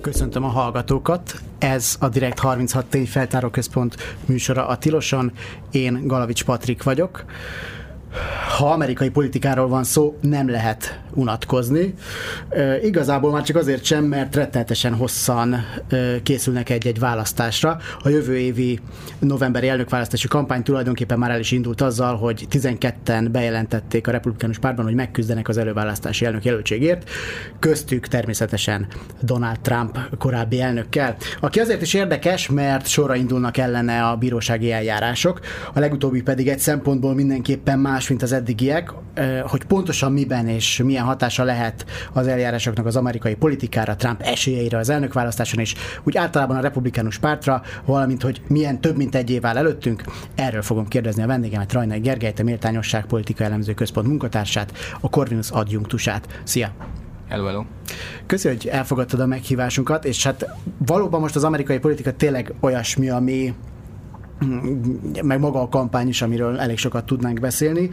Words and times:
Köszöntöm 0.00 0.44
a 0.44 0.48
hallgatókat. 0.48 1.34
Ez 1.58 1.96
a 2.00 2.08
Direkt 2.08 2.38
36 2.38 2.86
tényfeltáróközpont 2.86 4.16
műsora 4.26 4.66
a 4.66 4.78
Tiloson. 4.78 5.32
Én 5.70 6.06
Galavics 6.06 6.44
Patrik 6.44 6.82
vagyok 6.82 7.24
ha 8.58 8.72
amerikai 8.72 9.08
politikáról 9.08 9.68
van 9.68 9.84
szó, 9.84 10.16
nem 10.20 10.50
lehet 10.50 11.00
unatkozni. 11.14 11.94
Igazából 12.82 13.30
már 13.30 13.42
csak 13.42 13.56
azért 13.56 13.84
sem, 13.84 14.04
mert 14.04 14.34
rettenetesen 14.34 14.94
hosszan 14.94 15.56
készülnek 16.22 16.70
egy-egy 16.70 16.98
választásra. 16.98 17.78
A 18.02 18.08
jövő 18.08 18.36
évi 18.36 18.80
novemberi 19.18 19.68
elnökválasztási 19.68 20.28
kampány 20.28 20.62
tulajdonképpen 20.62 21.18
már 21.18 21.30
el 21.30 21.38
is 21.38 21.50
indult 21.50 21.80
azzal, 21.80 22.16
hogy 22.16 22.46
12-en 22.50 23.28
bejelentették 23.30 24.06
a 24.06 24.10
republikánus 24.10 24.58
pártban, 24.58 24.84
hogy 24.84 24.94
megküzdenek 24.94 25.48
az 25.48 25.56
előválasztási 25.56 26.24
elnök 26.24 26.44
jelöltségért, 26.44 27.10
köztük 27.58 28.06
természetesen 28.06 28.86
Donald 29.22 29.60
Trump 29.60 29.98
korábbi 30.18 30.60
elnökkel, 30.60 31.16
aki 31.40 31.60
azért 31.60 31.82
is 31.82 31.94
érdekes, 31.94 32.48
mert 32.48 32.86
sorra 32.86 33.14
indulnak 33.14 33.56
ellene 33.56 34.06
a 34.06 34.16
bírósági 34.16 34.72
eljárások, 34.72 35.40
a 35.74 35.78
legutóbbi 35.78 36.22
pedig 36.22 36.48
egy 36.48 36.58
szempontból 36.58 37.14
mindenképpen 37.14 37.78
más, 37.78 38.08
mint 38.08 38.22
az 38.22 38.32
eddigiek, 38.48 38.92
hogy 39.42 39.64
pontosan 39.64 40.12
miben 40.12 40.48
és 40.48 40.82
milyen 40.84 41.04
hatása 41.04 41.44
lehet 41.44 41.86
az 42.12 42.26
eljárásoknak 42.26 42.86
az 42.86 42.96
amerikai 42.96 43.34
politikára, 43.34 43.96
Trump 43.96 44.22
esélyeire 44.22 44.78
az 44.78 44.88
elnökválasztáson, 44.88 45.60
és 45.60 45.74
úgy 46.02 46.16
általában 46.16 46.56
a 46.56 46.60
republikánus 46.60 47.18
pártra, 47.18 47.62
valamint, 47.84 48.22
hogy 48.22 48.42
milyen 48.46 48.80
több 48.80 48.96
mint 48.96 49.14
egy 49.14 49.30
év 49.30 49.46
áll 49.46 49.56
előttünk. 49.56 50.02
Erről 50.34 50.62
fogom 50.62 50.88
kérdezni 50.88 51.22
a 51.22 51.26
vendégemet, 51.26 51.72
Rajnai 51.72 51.98
Gergelyt, 51.98 52.38
a 52.40 52.42
Méltányosság 52.42 53.06
Politika 53.06 53.44
Elemző 53.44 53.74
Központ 53.74 54.06
munkatársát, 54.06 54.72
a 55.00 55.08
Corvinus 55.08 55.50
adjunktusát. 55.50 56.40
Szia! 56.44 56.72
Hello, 57.28 57.46
hello. 57.46 57.64
Köszönjük, 58.26 58.62
hogy 58.62 58.70
elfogadtad 58.70 59.20
a 59.20 59.26
meghívásunkat, 59.26 60.04
és 60.04 60.24
hát 60.24 60.46
valóban 60.86 61.20
most 61.20 61.36
az 61.36 61.44
amerikai 61.44 61.78
politika 61.78 62.12
tényleg 62.12 62.52
olyasmi, 62.60 63.10
ami 63.10 63.54
meg 65.22 65.40
maga 65.40 65.60
a 65.60 65.68
kampány 65.68 66.08
is, 66.08 66.22
amiről 66.22 66.58
elég 66.58 66.78
sokat 66.78 67.04
tudnánk 67.06 67.40
beszélni. 67.40 67.90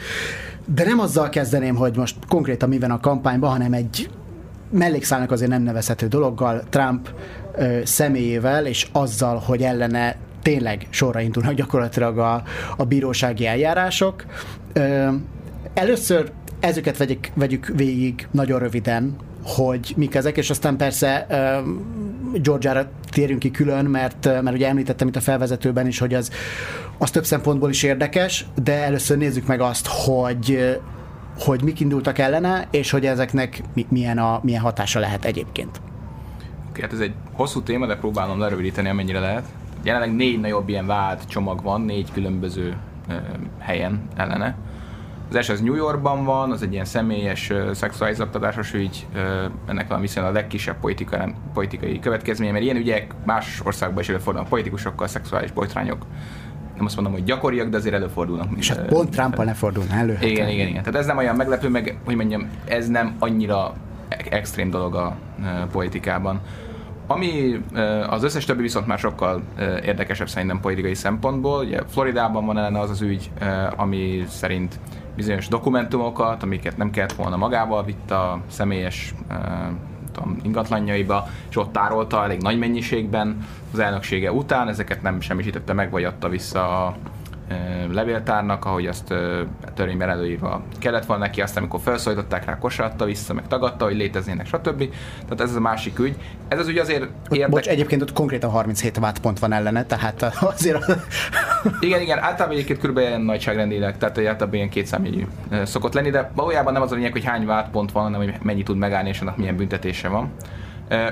De 0.66 0.84
nem 0.84 1.00
azzal 1.00 1.30
kezdeném, 1.30 1.76
hogy 1.76 1.98
most 1.98 2.16
konkrétan 2.28 2.70
mi 2.70 2.80
van 2.80 2.92
a 2.92 3.00
kampányban, 3.00 3.52
hanem 3.52 3.74
egy 3.74 4.10
mellékszálnak 4.72 5.32
azért 5.32 5.50
nem 5.50 5.62
nevezhető 5.62 6.08
dologgal, 6.08 6.64
Trump 6.70 7.10
ö, 7.56 7.80
személyével, 7.84 8.66
és 8.66 8.88
azzal, 8.92 9.38
hogy 9.38 9.62
ellene 9.62 10.16
tényleg 10.42 10.88
sorra 10.90 11.20
indulnak 11.20 11.54
gyakorlatilag 11.54 12.18
a, 12.18 12.44
a 12.78 12.84
bírósági 12.84 13.46
eljárások. 13.46 14.26
Ö, 14.74 15.08
először 15.74 16.32
ezeket 16.60 16.98
vegyük, 16.98 17.30
vegyük 17.34 17.72
végig 17.76 18.28
nagyon 18.32 18.60
röviden, 18.60 19.16
hogy 19.46 19.94
mik 19.98 20.16
ezek, 20.16 20.38
és 20.38 20.50
aztán 20.50 20.78
persze 20.78 21.28
Georgiára 22.34 22.90
térjünk 23.12 23.40
ki 23.40 23.52
külön, 23.52 23.86
mert, 23.86 24.26
mert 24.26 24.56
ugye 24.56 24.68
említettem 24.68 25.08
itt 25.08 25.16
a 25.16 25.22
felvezetőben 25.22 25.88
is, 25.88 26.00
hogy 26.00 26.14
az, 26.14 26.32
az 26.98 27.12
több 27.12 27.26
szempontból 27.26 27.70
is 27.70 27.84
érdekes, 27.84 28.46
de 28.64 28.74
először 28.74 29.18
nézzük 29.18 29.48
meg 29.48 29.62
azt, 29.62 29.88
hogy 29.88 30.78
hogy 31.40 31.64
mik 31.64 31.80
indultak 31.80 32.18
ellene, 32.18 32.68
és 32.72 32.92
hogy 32.92 33.06
ezeknek 33.06 33.62
milyen, 33.90 34.18
a, 34.18 34.40
milyen 34.44 34.62
hatása 34.62 35.00
lehet 35.00 35.26
egyébként. 35.26 35.82
Oké, 36.70 36.82
hát 36.82 36.94
ez 36.94 37.00
egy 37.00 37.14
hosszú 37.34 37.62
téma, 37.62 37.86
de 37.86 37.96
próbálom 37.96 38.40
lerövidíteni, 38.40 38.90
amennyire 38.90 39.20
lehet. 39.20 39.46
Jelenleg 39.84 40.16
négy 40.16 40.40
nagyobb 40.40 40.70
ilyen 40.70 40.86
vált 40.86 41.28
csomag 41.28 41.64
van, 41.64 41.82
négy 41.82 42.12
különböző 42.12 42.78
helyen 43.60 44.02
ellene. 44.16 44.56
Az 45.30 45.36
első 45.36 45.54
az 45.54 45.62
New 45.62 45.76
Yorkban 45.76 46.24
van, 46.24 46.52
az 46.52 46.62
egy 46.62 46.74
ilyen 46.74 46.86
személyes 46.86 47.50
uh, 47.50 47.72
szexuális 47.72 48.16
zaktatásos 48.16 48.74
ügy, 48.74 49.08
uh, 49.14 49.22
ennek 49.66 49.88
van 49.88 50.02
viszonylag 50.02 50.32
a 50.32 50.36
legkisebb 50.36 50.80
politika, 50.80 51.30
politikai 51.54 52.00
következménye, 52.00 52.52
mert 52.52 52.64
ilyen 52.64 52.76
ügyek 52.76 53.14
más 53.26 53.62
országban 53.64 54.02
is 54.02 54.10
előfordulnak, 54.10 54.50
politikusokkal, 54.50 55.08
szexuális 55.08 55.52
botrányok 55.52 56.06
nem 56.76 56.86
azt 56.86 56.96
mondom, 56.96 57.14
hogy 57.14 57.24
gyakoriak, 57.24 57.70
de 57.70 57.78
azért 57.78 57.96
előfordulnak. 57.96 58.48
És 58.58 58.70
hát 58.70 58.86
pont 58.86 59.10
trump 59.10 59.44
ne 59.44 59.54
fordulna 59.54 59.94
elő. 59.94 60.14
Hát 60.14 60.24
igen, 60.24 60.50
igen, 60.50 60.68
igen. 60.68 60.84
Tehát 60.84 61.00
ez 61.00 61.06
nem 61.06 61.18
olyan 61.18 61.36
meglepő, 61.36 61.70
meg 61.70 61.98
hogy 62.06 62.16
mondjam, 62.16 62.50
ez 62.66 62.88
nem 62.88 63.16
annyira 63.20 63.74
extrém 64.30 64.70
dolog 64.70 64.96
a 64.96 65.18
politikában. 65.72 66.42
Ami 67.08 67.62
az 68.10 68.24
összes 68.24 68.46
többi 68.46 68.62
viszont 68.62 68.88
már 68.88 69.00
sokkal 69.00 69.42
érdekesebb 69.84 70.30
szerintem 70.30 70.60
politikai 70.60 70.94
szempontból. 70.94 71.66
Ugye 71.66 71.82
Floridában 71.88 72.46
van 72.46 72.58
ellene 72.58 72.80
az 72.80 72.90
az 72.90 73.02
ügy, 73.02 73.32
ami 73.76 74.26
szerint 74.28 74.80
bizonyos 75.16 75.48
dokumentumokat, 75.48 76.44
amiket 76.44 76.78
nem 76.78 76.92
kellett 76.92 77.14
volna 77.14 77.38
magával, 77.38 77.84
vitt 77.84 78.12
a 78.12 78.42
személyes 78.48 79.14
tudom, 80.12 80.38
ingatlanjaiba, 80.44 81.28
és 81.50 81.58
ott 81.58 81.72
tárolta 81.72 82.24
elég 82.24 82.42
nagy 82.42 82.58
mennyiségben 82.58 83.46
az 83.74 83.80
elnöksége 83.80 84.32
után, 84.32 84.68
ezeket 84.68 85.02
nem 85.02 85.22
semmisítette 85.22 85.74
meg, 85.74 85.92
vagy 85.92 86.04
adta 86.04 86.30
vissza 86.30 86.86
a 86.86 86.96
levéltárnak, 87.92 88.66
ahogy 88.66 88.88
azt 88.88 89.14
törvényben 89.74 90.10
előírva 90.10 90.62
kellett 90.80 91.06
volna 91.06 91.24
neki, 91.24 91.42
aztán 91.42 91.64
amikor 91.64 91.80
felszólították 91.80 92.46
rá, 92.46 92.58
kosaratta 92.58 93.06
vissza, 93.06 93.34
meg 93.34 93.48
tagadta, 93.48 93.86
hogy 93.86 93.96
léteznének, 93.96 94.46
stb. 94.46 94.90
Tehát 95.22 95.42
ez 95.42 95.56
a 95.56 95.60
másik 95.60 96.00
ügy. 96.00 96.16
Ez 96.48 96.60
az 96.60 96.68
ügy 96.68 96.78
azért 96.78 97.02
érdekes. 97.30 97.50
Bocs, 97.50 97.68
egyébként 97.68 98.02
ott 98.02 98.14
konkrétan 98.14 98.50
37 98.50 99.00
pont 99.22 99.40
van 99.40 99.54
ellene, 99.54 99.86
tehát 99.86 100.22
azért... 100.40 100.86
igen, 101.80 102.02
igen, 102.02 102.20
általában 102.20 102.58
egyébként 102.58 102.80
kb. 102.80 102.98
ilyen 102.98 103.22
nagyságrendileg, 103.22 103.98
tehát 103.98 104.18
általában 104.18 104.54
ilyen 104.54 104.70
kétszámjegyű 104.70 105.26
szokott 105.64 105.94
lenni, 105.94 106.10
de 106.10 106.32
valójában 106.36 106.74
nem 106.74 106.82
az 106.82 106.92
a 106.92 106.96
lényeg, 106.96 107.12
hogy 107.12 107.24
hány 107.24 107.50
pont 107.72 107.92
van, 107.92 108.04
hanem 108.04 108.20
hogy 108.20 108.34
mennyi 108.42 108.64
tud 108.64 108.78
megállni, 108.78 109.10
és 109.10 109.20
annak 109.20 109.38
milyen 109.38 109.56
büntetése 109.56 110.08
van. 110.08 110.32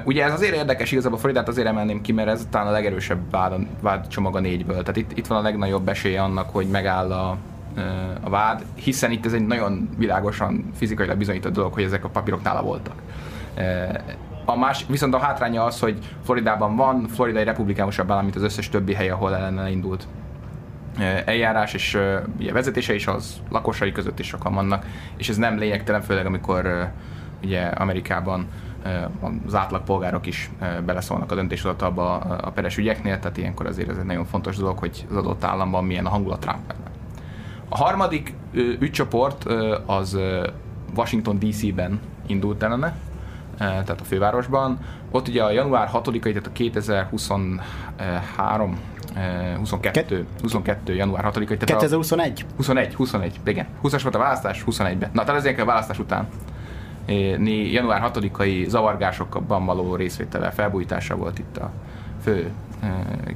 Ugye 0.03 0.23
ez 0.23 0.33
azért 0.33 0.55
érdekes, 0.55 0.91
igazából 0.91 1.17
Floridát 1.17 1.47
azért 1.47 1.67
emelném 1.67 2.01
ki, 2.01 2.11
mert 2.11 2.27
ez 2.27 2.47
talán 2.49 2.67
a 2.67 2.71
legerősebb 2.71 3.31
vád, 3.31 3.53
vád 3.81 4.07
csomag 4.07 4.35
a 4.35 4.39
négyből. 4.39 4.79
Tehát 4.79 4.97
itt, 4.97 5.17
itt 5.17 5.27
van 5.27 5.37
a 5.37 5.41
legnagyobb 5.41 5.87
esélye 5.87 6.21
annak, 6.21 6.49
hogy 6.49 6.67
megáll 6.67 7.11
a, 7.11 7.37
a 8.21 8.29
vád, 8.29 8.63
hiszen 8.75 9.11
itt 9.11 9.25
ez 9.25 9.33
egy 9.33 9.45
nagyon 9.45 9.89
világosan 9.97 10.71
fizikailag 10.75 11.17
bizonyított 11.17 11.53
dolog, 11.53 11.73
hogy 11.73 11.83
ezek 11.83 12.03
a 12.03 12.09
papírok 12.09 12.43
nála 12.43 12.61
voltak. 12.61 12.95
A 14.45 14.57
más, 14.57 14.85
viszont 14.87 15.13
a 15.13 15.19
hátránya 15.19 15.63
az, 15.63 15.79
hogy 15.79 15.97
Floridában 16.23 16.75
van, 16.75 17.07
Florida 17.07 17.39
egy 17.39 17.45
republikánusabb 17.45 18.11
állam, 18.11 18.23
mint 18.23 18.35
az 18.35 18.43
összes 18.43 18.69
többi 18.69 18.93
hely, 18.93 19.09
ahol 19.09 19.35
ellene 19.35 19.69
indult 19.69 20.07
eljárás, 21.25 21.73
és 21.73 21.99
ugye 22.39 22.51
vezetése 22.51 22.93
is 22.93 23.07
az 23.07 23.41
lakosai 23.49 23.91
között 23.91 24.19
is 24.19 24.27
sokan 24.27 24.53
vannak, 24.53 24.85
és 25.17 25.29
ez 25.29 25.37
nem 25.37 25.57
lényegtelen, 25.57 26.01
főleg 26.01 26.25
amikor 26.25 26.91
ugye 27.43 27.61
Amerikában 27.61 28.47
az 29.45 29.55
átlagpolgárok 29.55 30.25
is 30.25 30.49
beleszólnak 30.85 31.31
a 31.31 31.35
döntéshozatalba 31.35 32.17
a 32.17 32.51
peres 32.51 32.77
ügyeknél, 32.77 33.19
tehát 33.19 33.37
ilyenkor 33.37 33.65
azért 33.65 33.89
ez 33.89 33.97
egy 33.97 34.05
nagyon 34.05 34.25
fontos 34.25 34.57
dolog, 34.57 34.77
hogy 34.77 35.05
az 35.09 35.15
adott 35.15 35.43
államban 35.43 35.85
milyen 35.85 36.05
a 36.05 36.09
hangulat 36.09 36.39
Trump 36.39 36.73
A 37.69 37.77
harmadik 37.77 38.33
ügycsoport 38.79 39.45
az 39.85 40.17
Washington 40.95 41.39
DC-ben 41.39 41.99
indult 42.25 42.63
ellene, 42.63 42.95
tehát 43.57 44.01
a 44.01 44.03
fővárosban. 44.03 44.79
Ott 45.11 45.27
ugye 45.27 45.43
a 45.43 45.51
január 45.51 45.89
6-ai, 45.93 46.21
tehát 46.21 46.47
a 46.47 46.51
2023 46.51 48.79
22, 49.57 50.25
22 50.41 50.95
január 50.95 51.31
6-ai. 51.33 51.55
2021? 51.65 52.45
21, 52.55 52.95
21, 52.95 53.39
igen. 53.45 53.65
20-as 53.83 53.99
volt 54.01 54.15
a 54.15 54.19
választás, 54.19 54.63
21-ben. 54.67 55.09
Na, 55.13 55.23
tehát 55.23 55.39
ezért 55.39 55.59
a 55.59 55.65
választás 55.65 55.99
után 55.99 56.27
január 57.71 58.11
6-ai 58.13 58.67
zavargásokban 58.67 59.65
való 59.65 59.95
részvétele, 59.95 60.51
felbújtása 60.51 61.15
volt 61.15 61.39
itt 61.39 61.57
a 61.57 61.71
fő 62.23 62.51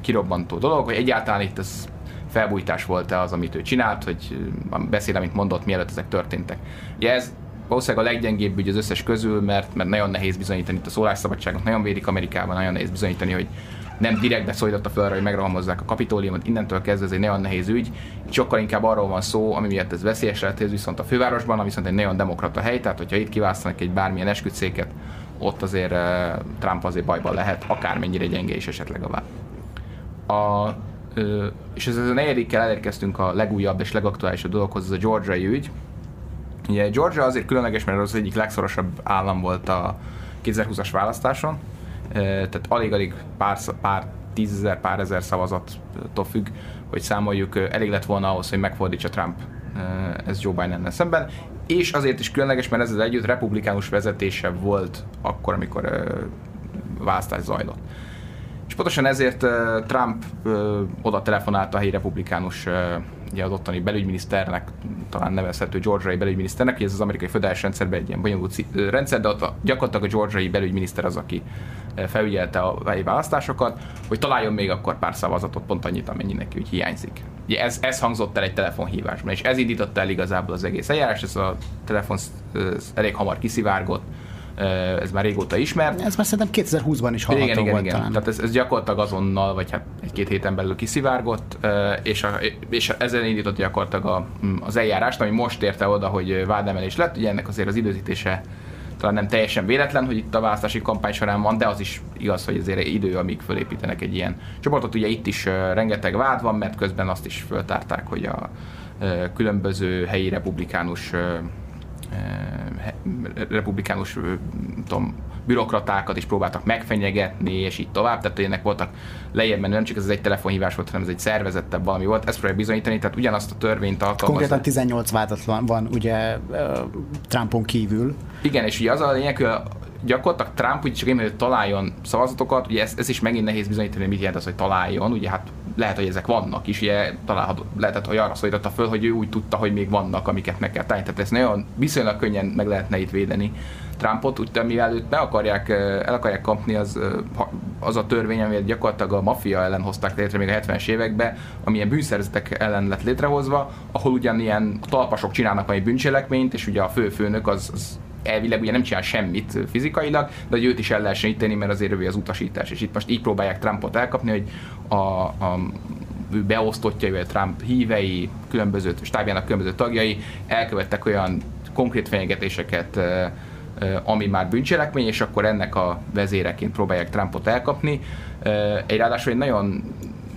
kirobbantó 0.00 0.58
dolog, 0.58 0.84
hogy 0.84 0.94
egyáltalán 0.94 1.40
itt 1.40 1.58
ez 1.58 1.88
felbújtás 2.30 2.84
volt-e 2.84 3.20
az, 3.20 3.32
amit 3.32 3.54
ő 3.54 3.62
csinált, 3.62 4.04
hogy 4.04 4.50
beszél, 4.90 5.16
amit 5.16 5.34
mondott, 5.34 5.64
mielőtt 5.64 5.90
ezek 5.90 6.08
történtek. 6.08 6.58
Ugye 6.96 7.12
ez 7.12 7.32
valószínűleg 7.68 8.06
a 8.06 8.10
leggyengébb 8.10 8.58
ügy 8.58 8.68
az 8.68 8.76
összes 8.76 9.02
közül, 9.02 9.40
mert, 9.40 9.74
mert 9.74 9.88
nagyon 9.88 10.10
nehéz 10.10 10.36
bizonyítani 10.36 10.78
itt 10.78 10.86
a 10.86 10.90
szólásszabadságot, 10.90 11.64
nagyon 11.64 11.82
védik 11.82 12.06
Amerikában, 12.06 12.56
nagyon 12.56 12.72
nehéz 12.72 12.90
bizonyítani, 12.90 13.32
hogy 13.32 13.46
nem 13.98 14.18
direktbe 14.20 14.52
szólította 14.52 14.90
fel 14.90 15.04
arra, 15.04 15.14
hogy 15.14 15.22
megrohamozzák 15.22 15.80
a 15.80 15.84
kapitóliumot, 15.84 16.46
innentől 16.46 16.80
kezdve 16.80 17.06
ez 17.06 17.12
egy 17.12 17.18
nagyon 17.18 17.40
nehéz 17.40 17.68
ügy. 17.68 17.90
Itt 18.26 18.32
sokkal 18.32 18.58
inkább 18.58 18.84
arról 18.84 19.08
van 19.08 19.20
szó, 19.20 19.54
ami 19.54 19.66
miatt 19.66 19.92
ez 19.92 20.02
veszélyes 20.02 20.40
lehet, 20.40 20.60
ez 20.60 20.70
viszont 20.70 20.98
a 20.98 21.04
fővárosban, 21.04 21.58
ami 21.58 21.68
viszont 21.68 21.86
egy 21.86 21.92
nagyon 21.92 22.16
demokrata 22.16 22.60
hely, 22.60 22.80
tehát 22.80 22.98
hogyha 22.98 23.16
itt 23.16 23.28
kiválasztanak 23.28 23.80
egy 23.80 23.90
bármilyen 23.90 24.28
esküdszéket, 24.28 24.88
ott 25.38 25.62
azért 25.62 25.92
uh, 25.92 25.98
Trump 26.58 26.84
azért 26.84 27.04
bajban 27.04 27.34
lehet, 27.34 27.64
akármennyire 27.66 28.26
gyenge 28.26 28.56
is 28.56 28.66
esetleg 28.66 29.02
a 29.02 29.08
vád. 29.08 29.22
A, 30.38 30.74
és 31.74 31.86
ez 31.86 31.96
a 31.96 32.12
negyedikkel 32.12 32.62
elérkeztünk 32.62 33.18
a 33.18 33.32
legújabb 33.32 33.80
és 33.80 33.92
legaktuálisabb 33.92 34.50
dologhoz, 34.50 34.84
ez 34.84 34.90
a 34.90 34.96
Georgiai 34.96 35.46
ügy. 35.46 35.70
Ugye 36.68 36.88
Georgia 36.88 37.24
azért 37.24 37.46
különleges, 37.46 37.84
mert 37.84 37.98
az 37.98 38.14
egyik 38.14 38.34
legszorosabb 38.34 39.00
állam 39.02 39.40
volt 39.40 39.68
a 39.68 39.96
2020-as 40.44 40.88
választáson, 40.92 41.58
tehát 42.12 42.66
alig-alig 42.68 43.14
pár, 43.38 43.58
pár 43.80 44.06
tízezer, 44.32 44.80
pár 44.80 45.00
ezer 45.00 45.22
szavazattól 45.22 46.24
függ, 46.24 46.46
hogy 46.90 47.00
számoljuk, 47.00 47.56
elég 47.56 47.90
lett 47.90 48.04
volna 48.04 48.30
ahhoz, 48.30 48.50
hogy 48.50 48.58
megfordítsa 48.58 49.08
Trump 49.08 49.38
ez 50.26 50.42
Joe 50.42 50.52
biden 50.52 50.90
szemben, 50.90 51.30
és 51.66 51.92
azért 51.92 52.20
is 52.20 52.30
különleges, 52.30 52.68
mert 52.68 52.82
ez 52.82 52.90
az 52.90 52.98
együtt 52.98 53.24
republikánus 53.24 53.88
vezetése 53.88 54.48
volt 54.50 55.04
akkor, 55.22 55.54
amikor 55.54 56.04
választás 56.98 57.42
zajlott. 57.42 57.78
És 58.68 58.74
pontosan 58.74 59.06
ezért 59.06 59.46
Trump 59.86 60.24
oda 61.02 61.22
telefonálta 61.22 61.76
a 61.76 61.80
helyi 61.80 61.90
republikánus 61.90 62.66
ugye 63.32 63.44
az 63.44 63.50
ottani 63.52 63.80
belügyminiszternek, 63.80 64.68
talán 65.08 65.32
nevezhető 65.32 65.78
georgiai 65.78 66.16
belügyminiszternek, 66.16 66.76
hogy 66.76 66.86
ez 66.86 66.92
az 66.92 67.00
amerikai 67.00 67.28
föderális 67.28 67.62
rendszerben 67.62 68.00
egy 68.00 68.08
ilyen 68.08 68.20
bonyolult 68.20 68.64
rendszer, 68.90 69.20
de 69.20 69.28
ott 69.28 69.52
gyakorlatilag 69.62 70.04
a 70.06 70.16
georgiai 70.16 70.48
belügyminiszter 70.48 71.04
az, 71.04 71.16
aki 71.16 71.42
felügyelte 72.06 72.58
a 72.58 72.78
választásokat, 73.04 73.80
hogy 74.08 74.18
találjon 74.18 74.52
még 74.52 74.70
akkor 74.70 74.98
pár 74.98 75.14
szavazatot, 75.14 75.62
pont 75.62 75.84
annyit, 75.84 76.08
amennyi 76.08 76.32
neki 76.32 76.58
úgy 76.58 76.68
hiányzik. 76.68 77.20
Ugye 77.46 77.62
ez, 77.62 77.78
ez 77.80 78.00
hangzott 78.00 78.36
el 78.36 78.42
egy 78.42 78.54
telefonhívásban, 78.54 79.32
és 79.32 79.42
ez 79.42 79.58
indította 79.58 80.00
el 80.00 80.08
igazából 80.08 80.54
az 80.54 80.64
egész 80.64 80.88
eljárás, 80.88 81.22
ez 81.22 81.36
a 81.36 81.56
telefon 81.84 82.18
elég 82.94 83.14
hamar 83.14 83.38
kiszivárgott, 83.38 84.02
ez 85.00 85.10
már 85.10 85.24
régóta 85.24 85.56
ismert. 85.56 86.00
Ez 86.00 86.16
már 86.16 86.26
szerintem 86.26 86.64
2020-ban 86.64 87.10
is 87.14 87.24
hallható 87.24 87.50
igen, 87.50 87.58
igen, 87.58 87.72
volt 87.72 87.84
igen. 87.84 87.96
talán. 87.96 88.12
Tehát 88.12 88.28
ez, 88.28 88.38
ez 88.38 88.50
gyakorlatilag 88.50 88.98
azonnal, 88.98 89.54
vagy 89.54 89.70
hát 89.70 89.84
egy-két 90.02 90.28
héten 90.28 90.54
belül 90.54 90.76
kiszivárgott, 90.76 91.58
és, 92.02 92.22
a, 92.22 92.28
és 92.68 92.88
ezzel 92.88 93.24
indított 93.24 93.56
gyakorlatilag 93.56 94.06
a, 94.06 94.26
az 94.60 94.76
eljárást, 94.76 95.20
ami 95.20 95.30
most 95.30 95.62
érte 95.62 95.88
oda, 95.88 96.06
hogy 96.06 96.46
vádemelés 96.46 96.96
lett. 96.96 97.16
Ugye 97.16 97.28
ennek 97.28 97.48
azért 97.48 97.68
az 97.68 97.76
időzítése 97.76 98.42
talán 98.98 99.14
nem 99.14 99.28
teljesen 99.28 99.66
véletlen, 99.66 100.06
hogy 100.06 100.16
itt 100.16 100.34
a 100.34 100.40
választási 100.40 100.82
kampány 100.82 101.12
során 101.12 101.42
van, 101.42 101.58
de 101.58 101.66
az 101.66 101.80
is 101.80 102.02
igaz, 102.18 102.44
hogy 102.44 102.56
azért 102.56 102.86
idő, 102.86 103.16
amíg 103.16 103.40
fölépítenek 103.40 104.00
egy 104.00 104.14
ilyen 104.14 104.36
csoportot. 104.60 104.94
Ugye 104.94 105.06
itt 105.06 105.26
is 105.26 105.44
rengeteg 105.72 106.16
vád 106.16 106.42
van, 106.42 106.54
mert 106.54 106.76
közben 106.76 107.08
azt 107.08 107.26
is 107.26 107.44
föltárták, 107.48 108.06
hogy 108.06 108.24
a 108.24 108.50
különböző 109.34 110.04
helyi 110.04 110.28
republikánus 110.28 111.12
republikánus 113.48 114.18
tudom, 114.86 115.14
bürokratákat 115.46 116.16
is 116.16 116.24
próbáltak 116.24 116.64
megfenyegetni, 116.64 117.52
és 117.52 117.78
így 117.78 117.90
tovább. 117.90 118.20
Tehát 118.20 118.38
ennek 118.38 118.62
voltak 118.62 118.90
lejjebb 119.32 119.60
menő, 119.60 119.74
nem 119.74 119.84
csak 119.84 119.96
ez 119.96 120.06
egy 120.06 120.20
telefonhívás 120.20 120.74
volt, 120.74 120.90
hanem 120.90 121.02
ez 121.02 121.12
egy 121.12 121.18
szervezettebb 121.18 121.84
valami 121.84 122.04
volt. 122.06 122.24
Ezt 122.24 122.36
próbálja 122.36 122.56
bizonyítani, 122.56 122.98
tehát 122.98 123.16
ugyanazt 123.16 123.50
a 123.50 123.54
törvényt 123.58 124.02
alkalmazza. 124.02 124.26
Konkrétan 124.26 124.62
18 124.62 125.10
vádatlan 125.10 125.66
van 125.66 125.88
ugye 125.92 126.36
Trumpon 127.28 127.62
kívül. 127.62 128.14
Igen, 128.42 128.64
és 128.64 128.80
ugye 128.80 128.92
az 128.92 129.00
a 129.00 129.12
lényeg, 129.12 129.36
hogy 129.36 129.46
gyakorlatilag 130.04 130.52
Trump 130.54 130.84
úgy 130.84 130.94
csak 130.94 131.08
én, 131.08 131.18
hogy 131.18 131.36
találjon 131.36 131.92
szavazatokat, 132.04 132.66
ugye 132.66 132.82
ez, 132.82 132.94
ez 132.96 133.08
is 133.08 133.20
megint 133.20 133.44
nehéz 133.44 133.68
bizonyítani, 133.68 134.06
mit 134.06 134.18
jelent 134.18 134.36
az, 134.36 134.44
hogy 134.44 134.54
találjon, 134.54 135.12
ugye 135.12 135.30
hát 135.30 135.48
lehet, 135.76 135.96
hogy 135.96 136.06
ezek 136.06 136.26
vannak 136.26 136.66
is, 136.66 136.80
ugye 136.80 137.12
található, 137.26 137.64
lehetett, 137.76 138.06
hogy 138.06 138.16
arra 138.16 138.34
szólította 138.34 138.70
föl, 138.70 138.88
hogy 138.88 139.04
ő 139.04 139.10
úgy 139.10 139.28
tudta, 139.28 139.56
hogy 139.56 139.72
még 139.72 139.90
vannak, 139.90 140.28
amiket 140.28 140.60
meg 140.60 140.70
kell 140.70 140.84
találni. 140.84 141.04
Tehát 141.04 141.20
ezt 141.20 141.30
nagyon 141.30 141.66
viszonylag 141.74 142.16
könnyen 142.16 142.46
meg 142.46 142.66
lehetne 142.66 142.98
itt 142.98 143.10
védeni. 143.10 143.52
Trumpot, 143.96 144.38
úgy, 144.38 144.50
mivel 144.66 144.94
őt 144.94 145.08
be 145.08 145.16
akarják, 145.16 145.68
el 145.68 146.14
akarják 146.14 146.40
kapni, 146.40 146.74
az, 146.74 146.98
az 147.80 147.96
a 147.96 148.06
törvény, 148.06 148.42
amit 148.42 148.64
gyakorlatilag 148.64 149.12
a 149.12 149.22
maffia 149.22 149.62
ellen 149.62 149.82
hozták 149.82 150.16
létre 150.16 150.38
még 150.38 150.48
a 150.48 150.52
70-es 150.52 150.88
években, 150.88 151.36
amilyen 151.64 151.88
bűnszerzetek 151.88 152.60
ellen 152.60 152.88
lett 152.88 153.02
létrehozva, 153.02 153.70
ahol 153.92 154.12
ugyanilyen 154.12 154.78
talpasok 154.88 155.30
csinálnak 155.30 155.66
valami 155.66 155.84
bűncselekményt, 155.84 156.54
és 156.54 156.66
ugye 156.66 156.82
a 156.82 156.88
főfőnök 156.88 157.48
az, 157.48 157.70
az 157.74 157.98
elvileg 158.22 158.60
ugye 158.60 158.72
nem 158.72 158.82
csinál 158.82 159.02
semmit 159.02 159.58
fizikailag, 159.70 160.28
de 160.28 160.56
hogy 160.56 160.64
őt 160.64 160.78
is 160.78 160.90
el 160.90 161.00
lehessen 161.00 161.30
íteni, 161.30 161.54
mert 161.54 161.70
azért 161.70 161.92
ő 161.92 162.06
az 162.06 162.16
utasítás. 162.16 162.70
És 162.70 162.80
itt 162.80 162.94
most 162.94 163.10
így 163.10 163.20
próbálják 163.20 163.58
Trumpot 163.58 163.96
elkapni, 163.96 164.30
hogy 164.30 164.48
a, 164.88 164.94
a 164.94 165.58
ő 166.32 166.42
beosztottjai, 166.42 167.10
vagy 167.10 167.26
Trump 167.26 167.62
hívei, 167.62 168.28
különböző 168.50 168.94
stábjának 169.02 169.44
különböző 169.44 169.74
tagjai 169.74 170.18
elkövettek 170.46 171.06
olyan 171.06 171.42
konkrét 171.74 172.08
fenyegetéseket, 172.08 173.00
ami 174.04 174.26
már 174.26 174.48
bűncselekmény, 174.48 175.06
és 175.06 175.20
akkor 175.20 175.44
ennek 175.44 175.74
a 175.74 176.00
vezéreként 176.14 176.72
próbálják 176.72 177.10
Trumpot 177.10 177.46
elkapni. 177.46 178.00
Egy 178.86 178.96
ráadásul 178.96 179.32
egy 179.32 179.38
nagyon 179.38 179.82